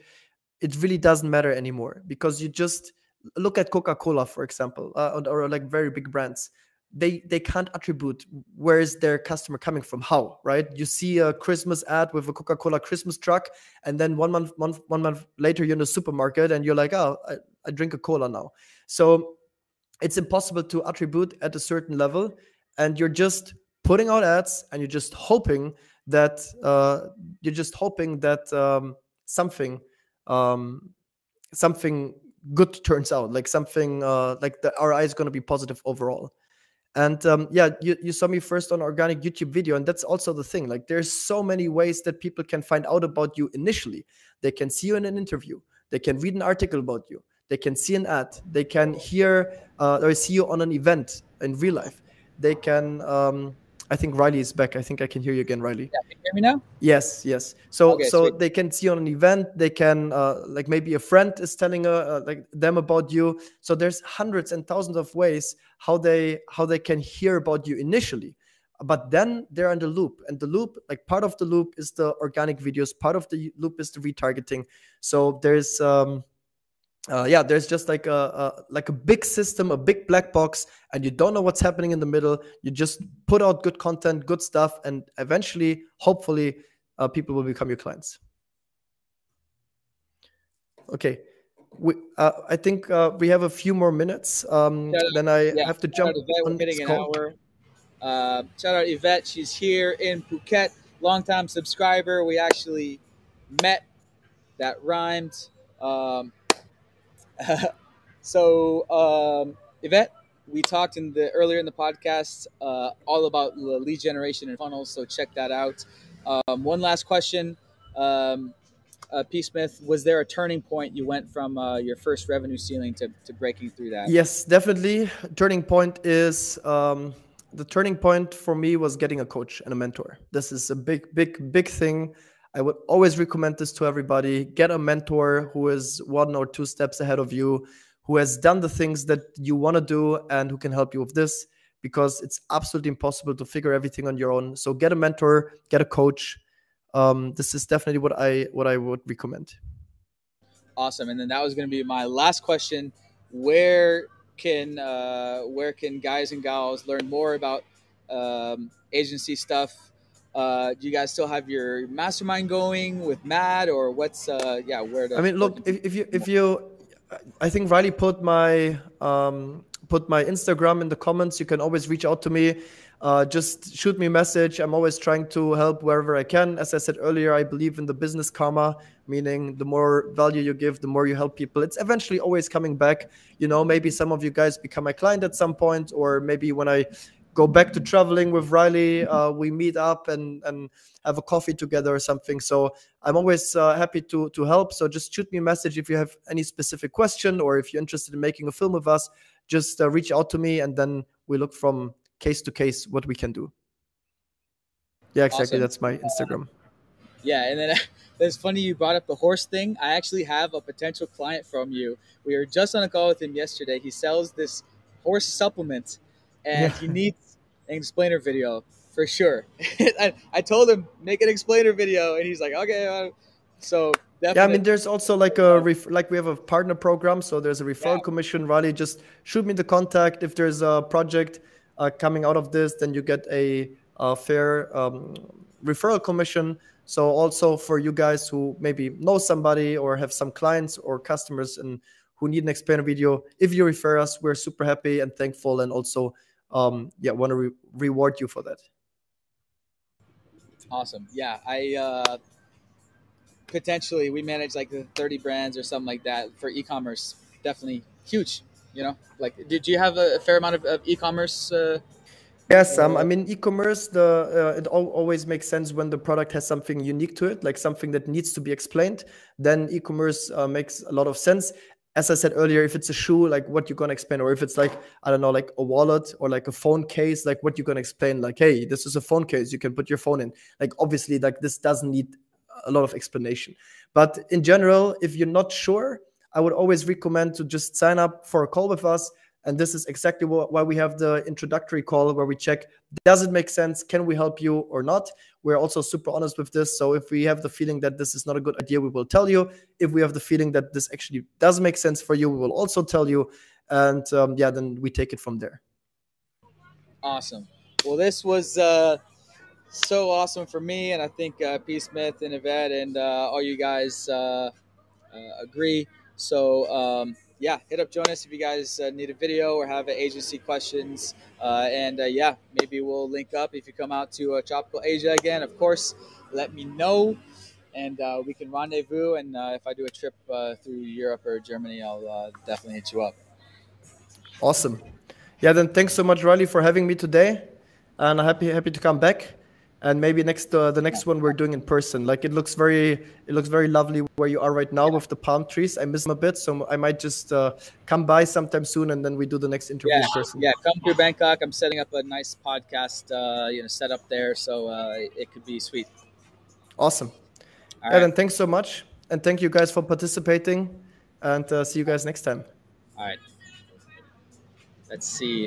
it 0.60 0.80
really 0.80 0.96
doesn't 0.96 1.28
matter 1.28 1.52
anymore 1.52 2.02
because 2.06 2.40
you 2.40 2.48
just 2.48 2.92
look 3.36 3.58
at 3.58 3.70
coca-cola 3.70 4.26
for 4.26 4.44
example 4.44 4.92
uh, 4.96 5.20
or, 5.26 5.44
or 5.44 5.48
like 5.48 5.64
very 5.64 5.90
big 5.90 6.10
brands 6.10 6.50
they 6.94 7.22
they 7.26 7.40
can't 7.40 7.68
attribute 7.74 8.24
where 8.56 8.78
is 8.78 8.96
their 8.96 9.18
customer 9.18 9.58
coming 9.58 9.82
from 9.82 10.00
how 10.00 10.38
right? 10.44 10.66
You 10.74 10.86
see 10.86 11.18
a 11.18 11.32
christmas 11.32 11.82
ad 11.88 12.10
with 12.12 12.28
a 12.28 12.32
coca-cola 12.32 12.78
christmas 12.80 13.18
truck 13.18 13.48
and 13.84 13.98
then 13.98 14.16
one 14.16 14.30
month, 14.30 14.52
month 14.58 14.80
one 14.88 15.02
month 15.02 15.26
later 15.38 15.64
you're 15.64 15.72
in 15.72 15.80
the 15.80 15.86
supermarket 15.86 16.52
and 16.52 16.64
you're 16.64 16.74
like 16.74 16.92
oh 16.92 17.16
I, 17.28 17.34
I 17.66 17.70
drink 17.70 17.94
a 17.94 17.98
cola 17.98 18.28
now. 18.28 18.52
So 18.86 19.36
it's 20.02 20.18
impossible 20.18 20.62
to 20.64 20.86
attribute 20.86 21.34
at 21.40 21.56
a 21.56 21.60
certain 21.60 21.98
level 21.98 22.32
and 22.78 22.98
you're 22.98 23.08
just 23.08 23.54
putting 23.82 24.08
out 24.08 24.24
ads 24.24 24.64
and 24.70 24.80
you're 24.80 24.88
just 24.88 25.14
hoping 25.14 25.74
that 26.06 26.40
uh, 26.62 27.08
you're 27.40 27.54
just 27.54 27.74
hoping 27.74 28.20
that 28.20 28.52
um, 28.52 28.96
something 29.24 29.80
um, 30.26 30.90
something 31.52 32.14
good 32.52 32.84
turns 32.84 33.12
out 33.12 33.32
like 33.32 33.48
something 33.48 34.02
uh, 34.02 34.36
like 34.42 34.60
the 34.60 34.72
ROI 34.80 35.02
is 35.02 35.14
going 35.14 35.26
to 35.26 35.30
be 35.30 35.40
positive 35.40 35.80
overall. 35.84 36.32
And 36.96 37.24
um, 37.26 37.48
yeah 37.50 37.70
you, 37.80 37.96
you 38.02 38.12
saw 38.12 38.28
me 38.28 38.38
first 38.38 38.70
on 38.70 38.80
organic 38.80 39.20
youtube 39.20 39.48
video 39.48 39.74
and 39.74 39.84
that's 39.84 40.04
also 40.04 40.32
the 40.32 40.44
thing 40.44 40.68
like 40.68 40.86
there's 40.86 41.10
so 41.10 41.42
many 41.42 41.66
ways 41.66 42.02
that 42.02 42.20
people 42.20 42.44
can 42.44 42.62
find 42.62 42.86
out 42.86 43.02
about 43.02 43.36
you 43.36 43.50
initially. 43.54 44.04
They 44.42 44.52
can 44.52 44.70
see 44.70 44.88
you 44.88 44.96
in 44.96 45.04
an 45.04 45.18
interview 45.18 45.58
they 45.90 45.98
can 45.98 46.18
read 46.18 46.34
an 46.34 46.42
article 46.42 46.80
about 46.80 47.02
you 47.10 47.22
they 47.48 47.56
can 47.56 47.74
see 47.74 47.94
an 47.94 48.06
ad 48.06 48.28
they 48.50 48.64
can 48.64 48.94
hear 48.94 49.58
uh, 49.78 49.98
or 50.02 50.14
see 50.14 50.34
you 50.34 50.48
on 50.48 50.60
an 50.60 50.72
event 50.72 51.22
in 51.40 51.56
real 51.58 51.74
life. 51.74 52.02
They 52.38 52.54
can 52.54 53.00
um, 53.02 53.56
I 53.94 53.96
think 53.96 54.16
Riley 54.16 54.40
is 54.40 54.52
back. 54.52 54.74
I 54.74 54.82
think 54.82 55.00
I 55.00 55.06
can 55.06 55.22
hear 55.22 55.32
you 55.32 55.40
again, 55.40 55.62
Riley. 55.62 55.84
Yeah, 55.84 56.00
can 56.08 56.18
you 56.18 56.22
hear 56.24 56.34
me 56.34 56.40
now? 56.40 56.60
Yes, 56.80 57.24
yes. 57.24 57.54
So, 57.70 57.92
Okay, 57.92 58.08
so 58.08 58.24
sweet. 58.24 58.40
they 58.40 58.50
can 58.50 58.72
see 58.72 58.88
on 58.88 58.98
an 58.98 59.06
event. 59.06 59.46
They 59.56 59.70
can, 59.70 60.12
uh, 60.12 60.40
like, 60.48 60.66
maybe 60.66 60.94
a 60.94 60.98
friend 60.98 61.32
is 61.38 61.54
telling 61.54 61.86
uh, 61.86 61.90
uh, 61.90 62.20
like 62.26 62.44
them 62.50 62.76
about 62.76 63.12
you. 63.12 63.38
So 63.60 63.76
there's 63.76 64.00
hundreds 64.00 64.50
and 64.50 64.66
thousands 64.66 64.96
of 64.96 65.14
ways 65.14 65.54
how 65.78 65.96
they 65.98 66.40
how 66.50 66.66
they 66.66 66.80
can 66.80 66.98
hear 66.98 67.36
about 67.36 67.68
you 67.68 67.76
initially, 67.76 68.34
but 68.82 69.12
then 69.12 69.46
they're 69.52 69.70
in 69.70 69.78
the 69.78 69.86
loop, 69.86 70.20
and 70.26 70.40
the 70.40 70.48
loop, 70.48 70.76
like, 70.88 71.06
part 71.06 71.22
of 71.22 71.36
the 71.38 71.44
loop 71.44 71.74
is 71.76 71.92
the 71.92 72.14
organic 72.20 72.58
videos. 72.58 72.90
Part 72.98 73.14
of 73.14 73.28
the 73.28 73.52
loop 73.56 73.78
is 73.78 73.92
the 73.92 74.00
retargeting. 74.00 74.64
So 75.00 75.38
there's 75.40 75.80
um, 75.80 76.24
uh, 77.10 77.24
yeah, 77.24 77.42
there's 77.42 77.66
just 77.66 77.88
like 77.88 78.06
a, 78.06 78.12
a 78.12 78.62
like 78.70 78.88
a 78.88 78.92
big 78.92 79.24
system, 79.24 79.70
a 79.70 79.76
big 79.76 80.06
black 80.06 80.32
box, 80.32 80.66
and 80.92 81.04
you 81.04 81.10
don't 81.10 81.34
know 81.34 81.42
what's 81.42 81.60
happening 81.60 81.90
in 81.90 82.00
the 82.00 82.06
middle. 82.06 82.42
You 82.62 82.70
just 82.70 83.02
put 83.26 83.42
out 83.42 83.62
good 83.62 83.78
content, 83.78 84.24
good 84.24 84.40
stuff, 84.40 84.78
and 84.84 85.02
eventually, 85.18 85.82
hopefully, 85.98 86.56
uh, 86.98 87.08
people 87.08 87.34
will 87.34 87.42
become 87.42 87.68
your 87.68 87.76
clients. 87.76 88.18
Okay, 90.94 91.20
we 91.78 91.94
uh, 92.16 92.32
I 92.48 92.56
think 92.56 92.90
uh, 92.90 93.10
we 93.18 93.28
have 93.28 93.42
a 93.42 93.50
few 93.50 93.74
more 93.74 93.92
minutes. 93.92 94.46
Um, 94.50 94.92
Shout 94.92 95.02
then 95.14 95.28
I 95.28 95.52
yeah, 95.52 95.66
have 95.66 95.78
to 95.80 95.88
jump 95.88 96.12
Yvette, 96.16 96.46
on 96.46 96.52
we're 96.52 96.58
hitting 96.58 96.82
an 96.82 96.90
hour. 96.90 97.34
Uh, 98.00 98.42
shout 98.60 98.74
out 98.74 98.86
Yvette, 98.86 99.26
she's 99.26 99.54
here 99.54 99.92
in 99.92 100.22
Phuket, 100.22 100.70
longtime 101.00 101.48
subscriber. 101.48 102.24
We 102.24 102.38
actually 102.38 103.00
met. 103.62 103.84
That 104.58 104.82
rhymed. 104.84 105.48
Um, 105.80 106.32
so 108.20 108.88
um, 108.90 109.56
Yvette, 109.82 110.12
we 110.46 110.62
talked 110.62 110.96
in 110.96 111.12
the 111.12 111.30
earlier 111.30 111.58
in 111.58 111.66
the 111.66 111.72
podcast 111.72 112.46
uh, 112.60 112.90
all 113.06 113.26
about 113.26 113.56
lead 113.58 114.00
generation 114.00 114.48
and 114.48 114.58
funnels. 114.58 114.90
So 114.90 115.04
check 115.04 115.34
that 115.34 115.50
out. 115.50 115.84
Um, 116.26 116.64
one 116.64 116.80
last 116.80 117.04
question. 117.04 117.56
Um, 117.96 118.54
uh, 119.12 119.22
P. 119.22 119.42
Smith, 119.42 119.80
was 119.86 120.02
there 120.02 120.20
a 120.20 120.24
turning 120.24 120.60
point 120.60 120.96
you 120.96 121.06
went 121.06 121.30
from 121.30 121.56
uh, 121.56 121.76
your 121.76 121.96
first 121.96 122.28
revenue 122.28 122.56
ceiling 122.56 122.94
to, 122.94 123.08
to 123.24 123.32
breaking 123.32 123.70
through 123.70 123.90
that? 123.90 124.08
Yes, 124.08 124.44
definitely. 124.44 125.08
Turning 125.36 125.62
point 125.62 126.00
is 126.04 126.58
um, 126.64 127.14
the 127.52 127.64
turning 127.64 127.96
point 127.96 128.34
for 128.34 128.54
me 128.54 128.76
was 128.76 128.96
getting 128.96 129.20
a 129.20 129.26
coach 129.26 129.62
and 129.64 129.72
a 129.72 129.76
mentor. 129.76 130.18
This 130.32 130.50
is 130.50 130.70
a 130.70 130.76
big, 130.76 131.14
big, 131.14 131.52
big 131.52 131.68
thing. 131.68 132.14
I 132.54 132.62
would 132.62 132.76
always 132.86 133.18
recommend 133.18 133.58
this 133.58 133.72
to 133.74 133.86
everybody. 133.86 134.44
Get 134.44 134.70
a 134.70 134.78
mentor 134.78 135.50
who 135.52 135.68
is 135.68 136.00
one 136.06 136.36
or 136.36 136.46
two 136.46 136.66
steps 136.66 137.00
ahead 137.00 137.18
of 137.18 137.32
you, 137.32 137.66
who 138.04 138.16
has 138.16 138.36
done 138.36 138.60
the 138.60 138.68
things 138.68 139.06
that 139.06 139.20
you 139.38 139.56
want 139.56 139.74
to 139.74 139.80
do 139.80 140.20
and 140.30 140.50
who 140.50 140.56
can 140.56 140.70
help 140.70 140.94
you 140.94 141.00
with 141.00 141.14
this 141.14 141.46
because 141.82 142.22
it's 142.22 142.40
absolutely 142.50 142.88
impossible 142.88 143.34
to 143.34 143.44
figure 143.44 143.72
everything 143.72 144.06
on 144.06 144.16
your 144.16 144.32
own. 144.32 144.56
So 144.56 144.72
get 144.72 144.92
a 144.92 144.94
mentor, 144.94 145.52
get 145.68 145.80
a 145.80 145.84
coach. 145.84 146.38
Um, 146.94 147.34
this 147.34 147.54
is 147.54 147.66
definitely 147.66 147.98
what 147.98 148.18
I 148.18 148.44
what 148.52 148.66
I 148.66 148.76
would 148.76 149.00
recommend. 149.06 149.52
Awesome. 150.76 151.08
And 151.08 151.18
then 151.18 151.28
that 151.28 151.42
was 151.42 151.54
going 151.54 151.68
to 151.68 151.70
be 151.70 151.82
my 151.82 152.04
last 152.04 152.42
question. 152.42 152.92
Where 153.32 154.06
can 154.36 154.78
uh, 154.78 155.40
where 155.42 155.72
can 155.72 155.98
guys 155.98 156.32
and 156.32 156.42
gals 156.42 156.86
learn 156.86 157.08
more 157.10 157.34
about 157.34 157.64
um, 158.08 158.70
agency 158.92 159.34
stuff? 159.34 159.92
Uh, 160.34 160.74
do 160.74 160.86
you 160.88 160.92
guys 160.92 161.12
still 161.12 161.28
have 161.28 161.48
your 161.48 161.86
mastermind 161.86 162.48
going 162.48 163.00
with 163.04 163.24
Matt, 163.24 163.68
or 163.68 163.90
what's 163.90 164.28
uh, 164.28 164.60
yeah? 164.66 164.80
Where 164.80 165.06
to? 165.06 165.16
I 165.16 165.20
mean, 165.20 165.36
look, 165.36 165.60
if, 165.64 165.84
if 165.84 165.94
you 165.94 166.08
if 166.12 166.26
you, 166.26 166.62
I 167.40 167.48
think 167.48 167.70
Riley 167.70 167.92
put 167.92 168.22
my 168.22 168.76
um, 169.00 169.64
put 169.88 170.08
my 170.08 170.24
Instagram 170.24 170.80
in 170.80 170.88
the 170.88 170.96
comments. 170.96 171.38
You 171.38 171.46
can 171.46 171.60
always 171.60 171.88
reach 171.88 172.04
out 172.04 172.20
to 172.22 172.30
me. 172.30 172.62
Uh, 173.00 173.24
just 173.24 173.76
shoot 173.76 173.98
me 173.98 174.06
a 174.06 174.10
message. 174.10 174.60
I'm 174.60 174.72
always 174.72 174.98
trying 174.98 175.28
to 175.28 175.52
help 175.52 175.82
wherever 175.82 176.16
I 176.16 176.24
can. 176.24 176.58
As 176.58 176.72
I 176.72 176.78
said 176.78 176.96
earlier, 176.98 177.34
I 177.34 177.44
believe 177.44 177.78
in 177.78 177.86
the 177.86 177.92
business 177.92 178.30
karma, 178.30 178.76
meaning 179.06 179.56
the 179.56 179.64
more 179.64 180.08
value 180.14 180.40
you 180.40 180.54
give, 180.54 180.80
the 180.80 180.86
more 180.86 181.06
you 181.06 181.14
help 181.14 181.36
people. 181.36 181.62
It's 181.62 181.76
eventually 181.80 182.18
always 182.18 182.48
coming 182.48 182.76
back. 182.76 183.10
You 183.38 183.46
know, 183.46 183.62
maybe 183.62 183.90
some 183.90 184.10
of 184.10 184.24
you 184.24 184.30
guys 184.30 184.56
become 184.56 184.86
a 184.86 184.92
client 184.92 185.22
at 185.22 185.34
some 185.34 185.54
point, 185.54 185.92
or 185.94 186.18
maybe 186.20 186.50
when 186.52 186.68
I 186.68 186.86
go 187.34 187.46
back 187.46 187.72
to 187.72 187.80
traveling 187.80 188.30
with 188.30 188.50
Riley, 188.50 189.06
uh, 189.06 189.30
we 189.30 189.50
meet 189.50 189.76
up 189.76 190.08
and 190.08 190.42
and 190.44 190.70
have 191.04 191.18
a 191.18 191.22
coffee 191.22 191.52
together 191.54 191.94
or 191.94 191.98
something. 191.98 192.40
So 192.40 192.74
I'm 193.02 193.16
always 193.16 193.54
uh, 193.56 193.74
happy 193.76 194.00
to 194.02 194.30
to 194.30 194.44
help. 194.44 194.72
So 194.72 194.88
just 194.88 195.12
shoot 195.12 195.30
me 195.32 195.38
a 195.38 195.42
message 195.42 195.76
if 195.78 195.88
you 195.90 195.96
have 195.96 196.16
any 196.30 196.42
specific 196.42 196.92
question 196.92 197.40
or 197.40 197.58
if 197.58 197.72
you're 197.72 197.82
interested 197.82 198.14
in 198.14 198.20
making 198.20 198.48
a 198.48 198.52
film 198.52 198.72
with 198.72 198.86
us. 198.88 199.10
Just 199.46 199.80
uh, 199.80 199.90
reach 199.90 200.10
out 200.12 200.30
to 200.30 200.38
me, 200.38 200.60
and 200.60 200.74
then 200.76 201.04
we 201.26 201.36
look 201.38 201.52
from 201.52 201.92
case 202.18 202.40
to 202.42 202.50
case 202.52 202.86
what 202.86 203.04
we 203.06 203.14
can 203.14 203.32
do. 203.32 203.52
Yeah, 205.14 205.24
exactly. 205.26 205.58
Awesome. 205.58 205.60
That's 205.60 205.80
my 205.80 205.98
Instagram. 205.98 206.48
yeah, 207.22 207.50
and 207.50 207.58
then 207.58 207.76
it's 208.20 208.36
funny 208.36 208.60
you 208.60 208.74
brought 208.74 208.96
up 208.96 209.06
the 209.06 209.14
horse 209.14 209.46
thing. 209.46 209.76
I 209.80 209.94
actually 209.94 210.24
have 210.24 210.54
a 210.54 210.60
potential 210.60 211.06
client 211.06 211.46
from 211.46 211.70
you. 211.72 211.96
We 212.24 212.36
were 212.36 212.46
just 212.46 212.74
on 212.74 212.82
a 212.82 212.88
call 212.88 213.08
with 213.08 213.20
him 213.22 213.34
yesterday. 213.34 213.78
He 213.78 213.90
sells 213.90 214.32
this 214.32 214.62
horse 215.04 215.26
supplement, 215.26 215.98
and 216.44 216.72
Yeah. 216.72 216.78
he 216.80 216.88
needs 216.88 217.16
an 217.68 217.76
explainer 217.76 218.18
video 218.18 218.64
for 218.90 219.06
sure. 219.06 219.46
I, 220.00 220.14
I 220.32 220.40
told 220.40 220.70
him 220.70 220.86
make 221.02 221.20
an 221.22 221.28
explainer 221.28 221.72
video, 221.72 222.16
and 222.16 222.24
he's 222.24 222.40
like, 222.40 222.52
okay. 222.54 222.86
Uh, 222.86 223.10
so 223.58 223.92
definitely. 224.20 224.40
Yeah, 224.40 224.44
I 224.44 224.48
mean, 224.48 224.62
there's 224.62 224.86
also 224.86 225.16
like 225.16 225.38
a 225.38 225.58
ref- 225.60 225.90
like 225.90 226.10
we 226.10 226.16
have 226.16 226.26
a 226.26 226.36
partner 226.36 226.74
program, 226.74 227.22
so 227.22 227.40
there's 227.40 227.60
a 227.60 227.64
referral 227.64 227.96
Yeah. 227.96 228.00
commission. 228.04 228.46
Riley, 228.46 228.72
just 228.72 229.02
shoot 229.24 229.44
me 229.46 229.54
the 229.54 229.64
contact. 229.64 230.22
If 230.22 230.34
there's 230.34 230.62
a 230.62 230.82
project 230.88 231.40
uh, 231.78 231.90
coming 231.98 232.24
out 232.24 232.36
of 232.36 232.52
this, 232.52 232.74
then 232.74 232.94
you 232.94 233.02
get 233.02 233.26
a, 233.32 233.70
a 233.96 234.14
fair 234.14 234.76
um, 234.76 235.14
referral 235.64 236.02
commission. 236.02 236.58
So 236.86 237.08
also 237.08 237.56
for 237.56 237.78
you 237.78 237.92
guys 237.92 238.28
who 238.28 238.54
maybe 238.60 238.90
know 239.00 239.16
somebody 239.16 239.76
or 239.76 239.96
have 239.96 240.12
some 240.12 240.30
clients 240.30 240.76
or 240.76 240.98
customers 240.98 241.56
and 241.56 241.80
who 242.16 242.28
need 242.28 242.42
an 242.42 242.48
explainer 242.50 242.82
video, 242.82 243.24
if 243.38 243.54
you 243.54 243.64
refer 243.64 243.98
us, 243.98 244.20
we're 244.22 244.34
super 244.34 244.64
happy 244.64 245.00
and 245.00 245.12
thankful, 245.16 245.62
and 245.62 245.72
also 245.72 246.14
um, 246.54 246.90
yeah, 247.00 247.12
want 247.12 247.30
to 247.30 247.34
re- 247.34 247.50
reward 247.74 248.20
you 248.20 248.28
for 248.28 248.42
that. 248.44 248.58
Awesome. 250.70 251.06
Yeah, 251.12 251.38
I 251.46 251.74
uh, 251.76 252.18
potentially 253.46 254.10
we 254.10 254.22
manage 254.22 254.54
like 254.54 254.70
the 254.70 254.86
30 254.94 255.18
brands 255.18 255.58
or 255.58 255.62
something 255.62 255.86
like 255.86 256.04
that 256.04 256.30
for 256.38 256.48
e-commerce. 256.48 257.16
Definitely 257.42 257.82
huge. 258.06 258.42
You 258.72 258.82
know, 258.84 258.96
like 259.18 259.48
did 259.48 259.68
you 259.68 259.78
have 259.78 259.96
a, 259.96 260.18
fair 260.20 260.36
amount 260.38 260.56
of, 260.56 260.64
of 260.64 260.80
e-commerce? 260.84 261.52
Uh, 261.52 261.78
Yes, 262.50 262.78
um, 262.78 262.98
I 262.98 263.04
mean, 263.04 263.24
e-commerce. 263.26 263.88
The 263.88 264.54
uh, 264.54 264.58
it 264.58 264.66
al- 264.66 264.88
always 264.88 265.26
makes 265.26 265.48
sense 265.48 265.72
when 265.72 265.88
the 265.88 265.96
product 265.96 266.30
has 266.32 266.46
something 266.46 266.78
unique 266.78 267.16
to 267.16 267.24
it, 267.24 267.42
like 267.42 267.56
something 267.56 267.90
that 267.92 268.06
needs 268.06 268.34
to 268.34 268.40
be 268.40 268.52
explained. 268.52 269.04
Then 269.38 269.68
e-commerce 269.72 270.30
uh, 270.30 270.46
makes 270.46 270.82
a 270.82 270.92
lot 270.92 271.06
of 271.06 271.16
sense. 271.16 271.52
As 271.96 272.10
I 272.10 272.14
said 272.14 272.32
earlier, 272.34 272.64
if 272.64 272.74
it's 272.74 272.90
a 272.90 272.92
shoe, 272.92 273.28
like 273.28 273.48
what 273.48 273.68
you're 273.68 273.76
gonna 273.76 273.92
explain, 273.92 274.20
or 274.20 274.32
if 274.32 274.42
it's 274.42 274.56
like 274.56 274.72
I 275.04 275.10
don't 275.10 275.20
know, 275.20 275.30
like 275.30 275.50
a 275.58 275.62
wallet 275.62 276.12
or 276.18 276.28
like 276.28 276.48
a 276.48 276.52
phone 276.52 276.86
case, 276.86 277.24
like 277.24 277.42
what 277.42 277.56
you're 277.56 277.64
gonna 277.64 277.80
explain, 277.80 278.20
like 278.20 278.38
hey, 278.38 278.64
this 278.64 278.84
is 278.84 278.96
a 278.96 279.00
phone 279.00 279.24
case, 279.24 279.52
you 279.52 279.58
can 279.58 279.74
put 279.74 279.88
your 279.88 279.98
phone 279.98 280.20
in. 280.20 280.32
Like 280.58 280.72
obviously, 280.80 281.18
like 281.18 281.40
this 281.40 281.58
doesn't 281.58 281.90
need 281.90 282.08
a 282.66 282.70
lot 282.70 282.82
of 282.82 282.94
explanation. 282.94 283.54
But 283.92 284.18
in 284.30 284.42
general, 284.42 284.96
if 285.00 285.14
you're 285.14 285.28
not 285.28 285.52
sure, 285.52 286.00
I 286.32 286.40
would 286.40 286.52
always 286.52 286.86
recommend 286.88 287.34
to 287.34 287.44
just 287.44 287.76
sign 287.76 287.98
up 287.98 288.26
for 288.26 288.42
a 288.42 288.48
call 288.48 288.68
with 288.68 288.84
us. 288.84 289.10
And 289.46 289.58
this 289.58 289.74
is 289.74 289.84
exactly 289.86 290.26
why 290.26 290.62
we 290.62 290.74
have 290.76 290.98
the 290.98 291.22
introductory 291.26 291.82
call 291.82 292.12
where 292.14 292.24
we 292.24 292.36
check 292.36 292.66
does 293.04 293.22
it 293.22 293.30
make 293.30 293.48
sense? 293.48 293.82
Can 293.82 294.06
we 294.06 294.14
help 294.14 294.40
you 294.40 294.58
or 294.70 294.82
not? 294.82 295.10
We're 295.42 295.58
also 295.58 295.82
super 295.82 296.10
honest 296.10 296.38
with 296.38 296.52
this. 296.52 296.78
So 296.78 296.94
if 296.94 297.10
we 297.10 297.24
have 297.24 297.42
the 297.42 297.48
feeling 297.48 297.80
that 297.80 297.98
this 297.98 298.14
is 298.14 298.26
not 298.26 298.36
a 298.36 298.40
good 298.40 298.56
idea, 298.62 298.80
we 298.80 298.88
will 298.88 299.04
tell 299.04 299.28
you. 299.28 299.50
If 299.80 299.90
we 299.90 300.00
have 300.00 300.14
the 300.14 300.20
feeling 300.20 300.52
that 300.52 300.72
this 300.72 300.88
actually 300.92 301.24
does 301.38 301.60
make 301.60 301.76
sense 301.76 302.00
for 302.00 302.14
you, 302.14 302.30
we 302.30 302.38
will 302.38 302.52
also 302.52 302.82
tell 302.82 303.08
you. 303.08 303.30
And 303.70 304.10
um, 304.12 304.36
yeah, 304.36 304.50
then 304.50 304.78
we 304.80 304.90
take 304.90 305.12
it 305.12 305.20
from 305.20 305.38
there. 305.38 305.60
Awesome. 307.02 307.48
Well, 307.84 307.96
this 307.96 308.24
was 308.24 308.56
uh, 308.56 308.96
so 309.68 310.10
awesome 310.10 310.46
for 310.46 310.60
me, 310.60 310.92
and 310.92 311.02
I 311.02 311.08
think 311.08 311.42
uh, 311.42 311.58
P. 311.58 311.78
Smith 311.78 312.22
and 312.22 312.32
Yvette 312.32 312.72
and 312.72 312.96
uh, 312.96 313.28
all 313.30 313.42
you 313.42 313.58
guys 313.58 314.08
uh, 314.08 314.50
uh, 315.12 315.18
agree. 315.42 315.86
So 316.16 316.70
um, 316.70 317.16
yeah, 317.38 317.58
hit 317.68 317.80
up 317.80 317.90
Jonas 317.90 318.24
if 318.24 318.32
you 318.32 318.38
guys 318.38 318.80
uh, 318.80 318.90
need 318.90 319.10
a 319.10 319.14
video 319.14 319.54
or 319.54 319.66
have 319.66 319.88
agency 319.88 320.38
questions. 320.38 321.14
Uh, 321.40 321.68
and 321.70 322.00
uh, 322.00 322.04
yeah, 322.04 322.36
maybe 322.60 322.80
we'll 322.80 323.10
link 323.10 323.34
up 323.34 323.54
if 323.54 323.66
you 323.66 323.72
come 323.72 323.92
out 323.92 324.12
to 324.12 324.34
uh, 324.34 324.42
Tropical 324.42 324.80
Asia 324.84 325.12
again. 325.12 325.42
Of 325.42 325.58
course, 325.58 325.94
let 326.32 326.54
me 326.54 326.64
know 326.64 327.16
and 327.74 328.00
uh, 328.00 328.22
we 328.24 328.34
can 328.34 328.50
rendezvous. 328.50 329.14
And 329.14 329.36
uh, 329.36 329.52
if 329.54 329.66
I 329.66 329.74
do 329.74 329.84
a 329.84 329.90
trip 329.90 330.14
through 330.26 330.80
Europe 330.80 331.26
or 331.26 331.40
Germany, 331.40 331.82
I'll 331.82 332.30
definitely 332.46 332.74
hit 332.74 332.92
you 332.92 333.02
up. 333.02 333.14
Awesome. 334.40 334.80
Yeah, 335.40 335.52
then 335.52 335.68
thanks 335.68 335.92
so 335.92 336.04
much, 336.04 336.22
Riley, 336.22 336.46
for 336.46 336.62
having 336.62 336.86
me 336.86 336.94
today. 336.94 337.42
And 337.98 338.20
happy, 338.20 338.50
happy 338.50 338.70
to 338.70 338.80
come 338.80 338.98
back 338.98 339.34
and 339.84 340.00
maybe 340.00 340.24
next 340.24 340.54
uh, 340.54 340.70
the 340.70 340.80
next 340.80 341.04
one 341.04 341.20
we're 341.20 341.34
doing 341.34 341.52
in 341.52 341.60
person. 341.60 342.06
Like 342.06 342.24
it 342.24 342.32
looks 342.32 342.54
very 342.54 342.92
it 343.26 343.34
looks 343.34 343.48
very 343.48 343.68
lovely 343.68 344.00
where 344.16 344.28
you 344.28 344.40
are 344.40 344.52
right 344.52 344.72
now 344.72 344.88
with 344.88 345.08
the 345.08 345.16
palm 345.16 345.44
trees. 345.46 345.76
I 345.76 345.84
miss 345.84 346.04
them 346.04 346.12
a 346.12 346.20
bit 346.26 346.38
so 346.38 346.66
i 346.70 346.76
might 346.76 346.98
just 346.98 347.32
uh, 347.32 347.52
come 347.84 348.06
by 348.06 348.24
sometime 348.24 348.64
soon 348.64 348.90
and 348.92 349.04
then 349.04 349.14
we 349.16 349.26
do 349.26 349.38
the 349.38 349.48
next 349.48 349.70
interview 349.70 349.96
yeah, 349.96 350.06
in 350.06 350.10
person. 350.14 350.40
yeah 350.40 350.52
come 350.62 350.72
through 350.82 350.94
bangkok. 350.94 351.38
I'm 351.42 351.52
setting 351.52 351.80
up 351.80 351.92
a 351.92 352.02
nice 352.02 352.34
podcast 352.34 353.04
uh, 353.12 353.48
you 353.48 353.60
know 353.62 353.68
set 353.68 353.90
up 353.90 354.08
there 354.08 354.34
so 354.34 354.68
uh, 354.68 354.94
it 355.22 355.30
could 355.32 355.44
be 355.44 355.60
sweet. 355.60 355.86
Awesome. 356.78 357.12
All 357.82 357.90
right. 357.90 358.00
then 358.00 358.12
thanks 358.12 358.34
so 358.34 358.46
much 358.46 358.84
and 359.10 359.22
thank 359.22 359.42
you 359.42 359.50
guys 359.50 359.70
for 359.70 359.82
participating 359.82 360.80
and 361.20 361.44
uh, 361.52 361.62
see 361.62 361.78
you 361.78 361.84
guys 361.84 362.06
next 362.06 362.22
time. 362.22 362.42
All 362.96 363.04
right. 363.04 363.18
Let's 364.88 365.06
see 365.06 365.40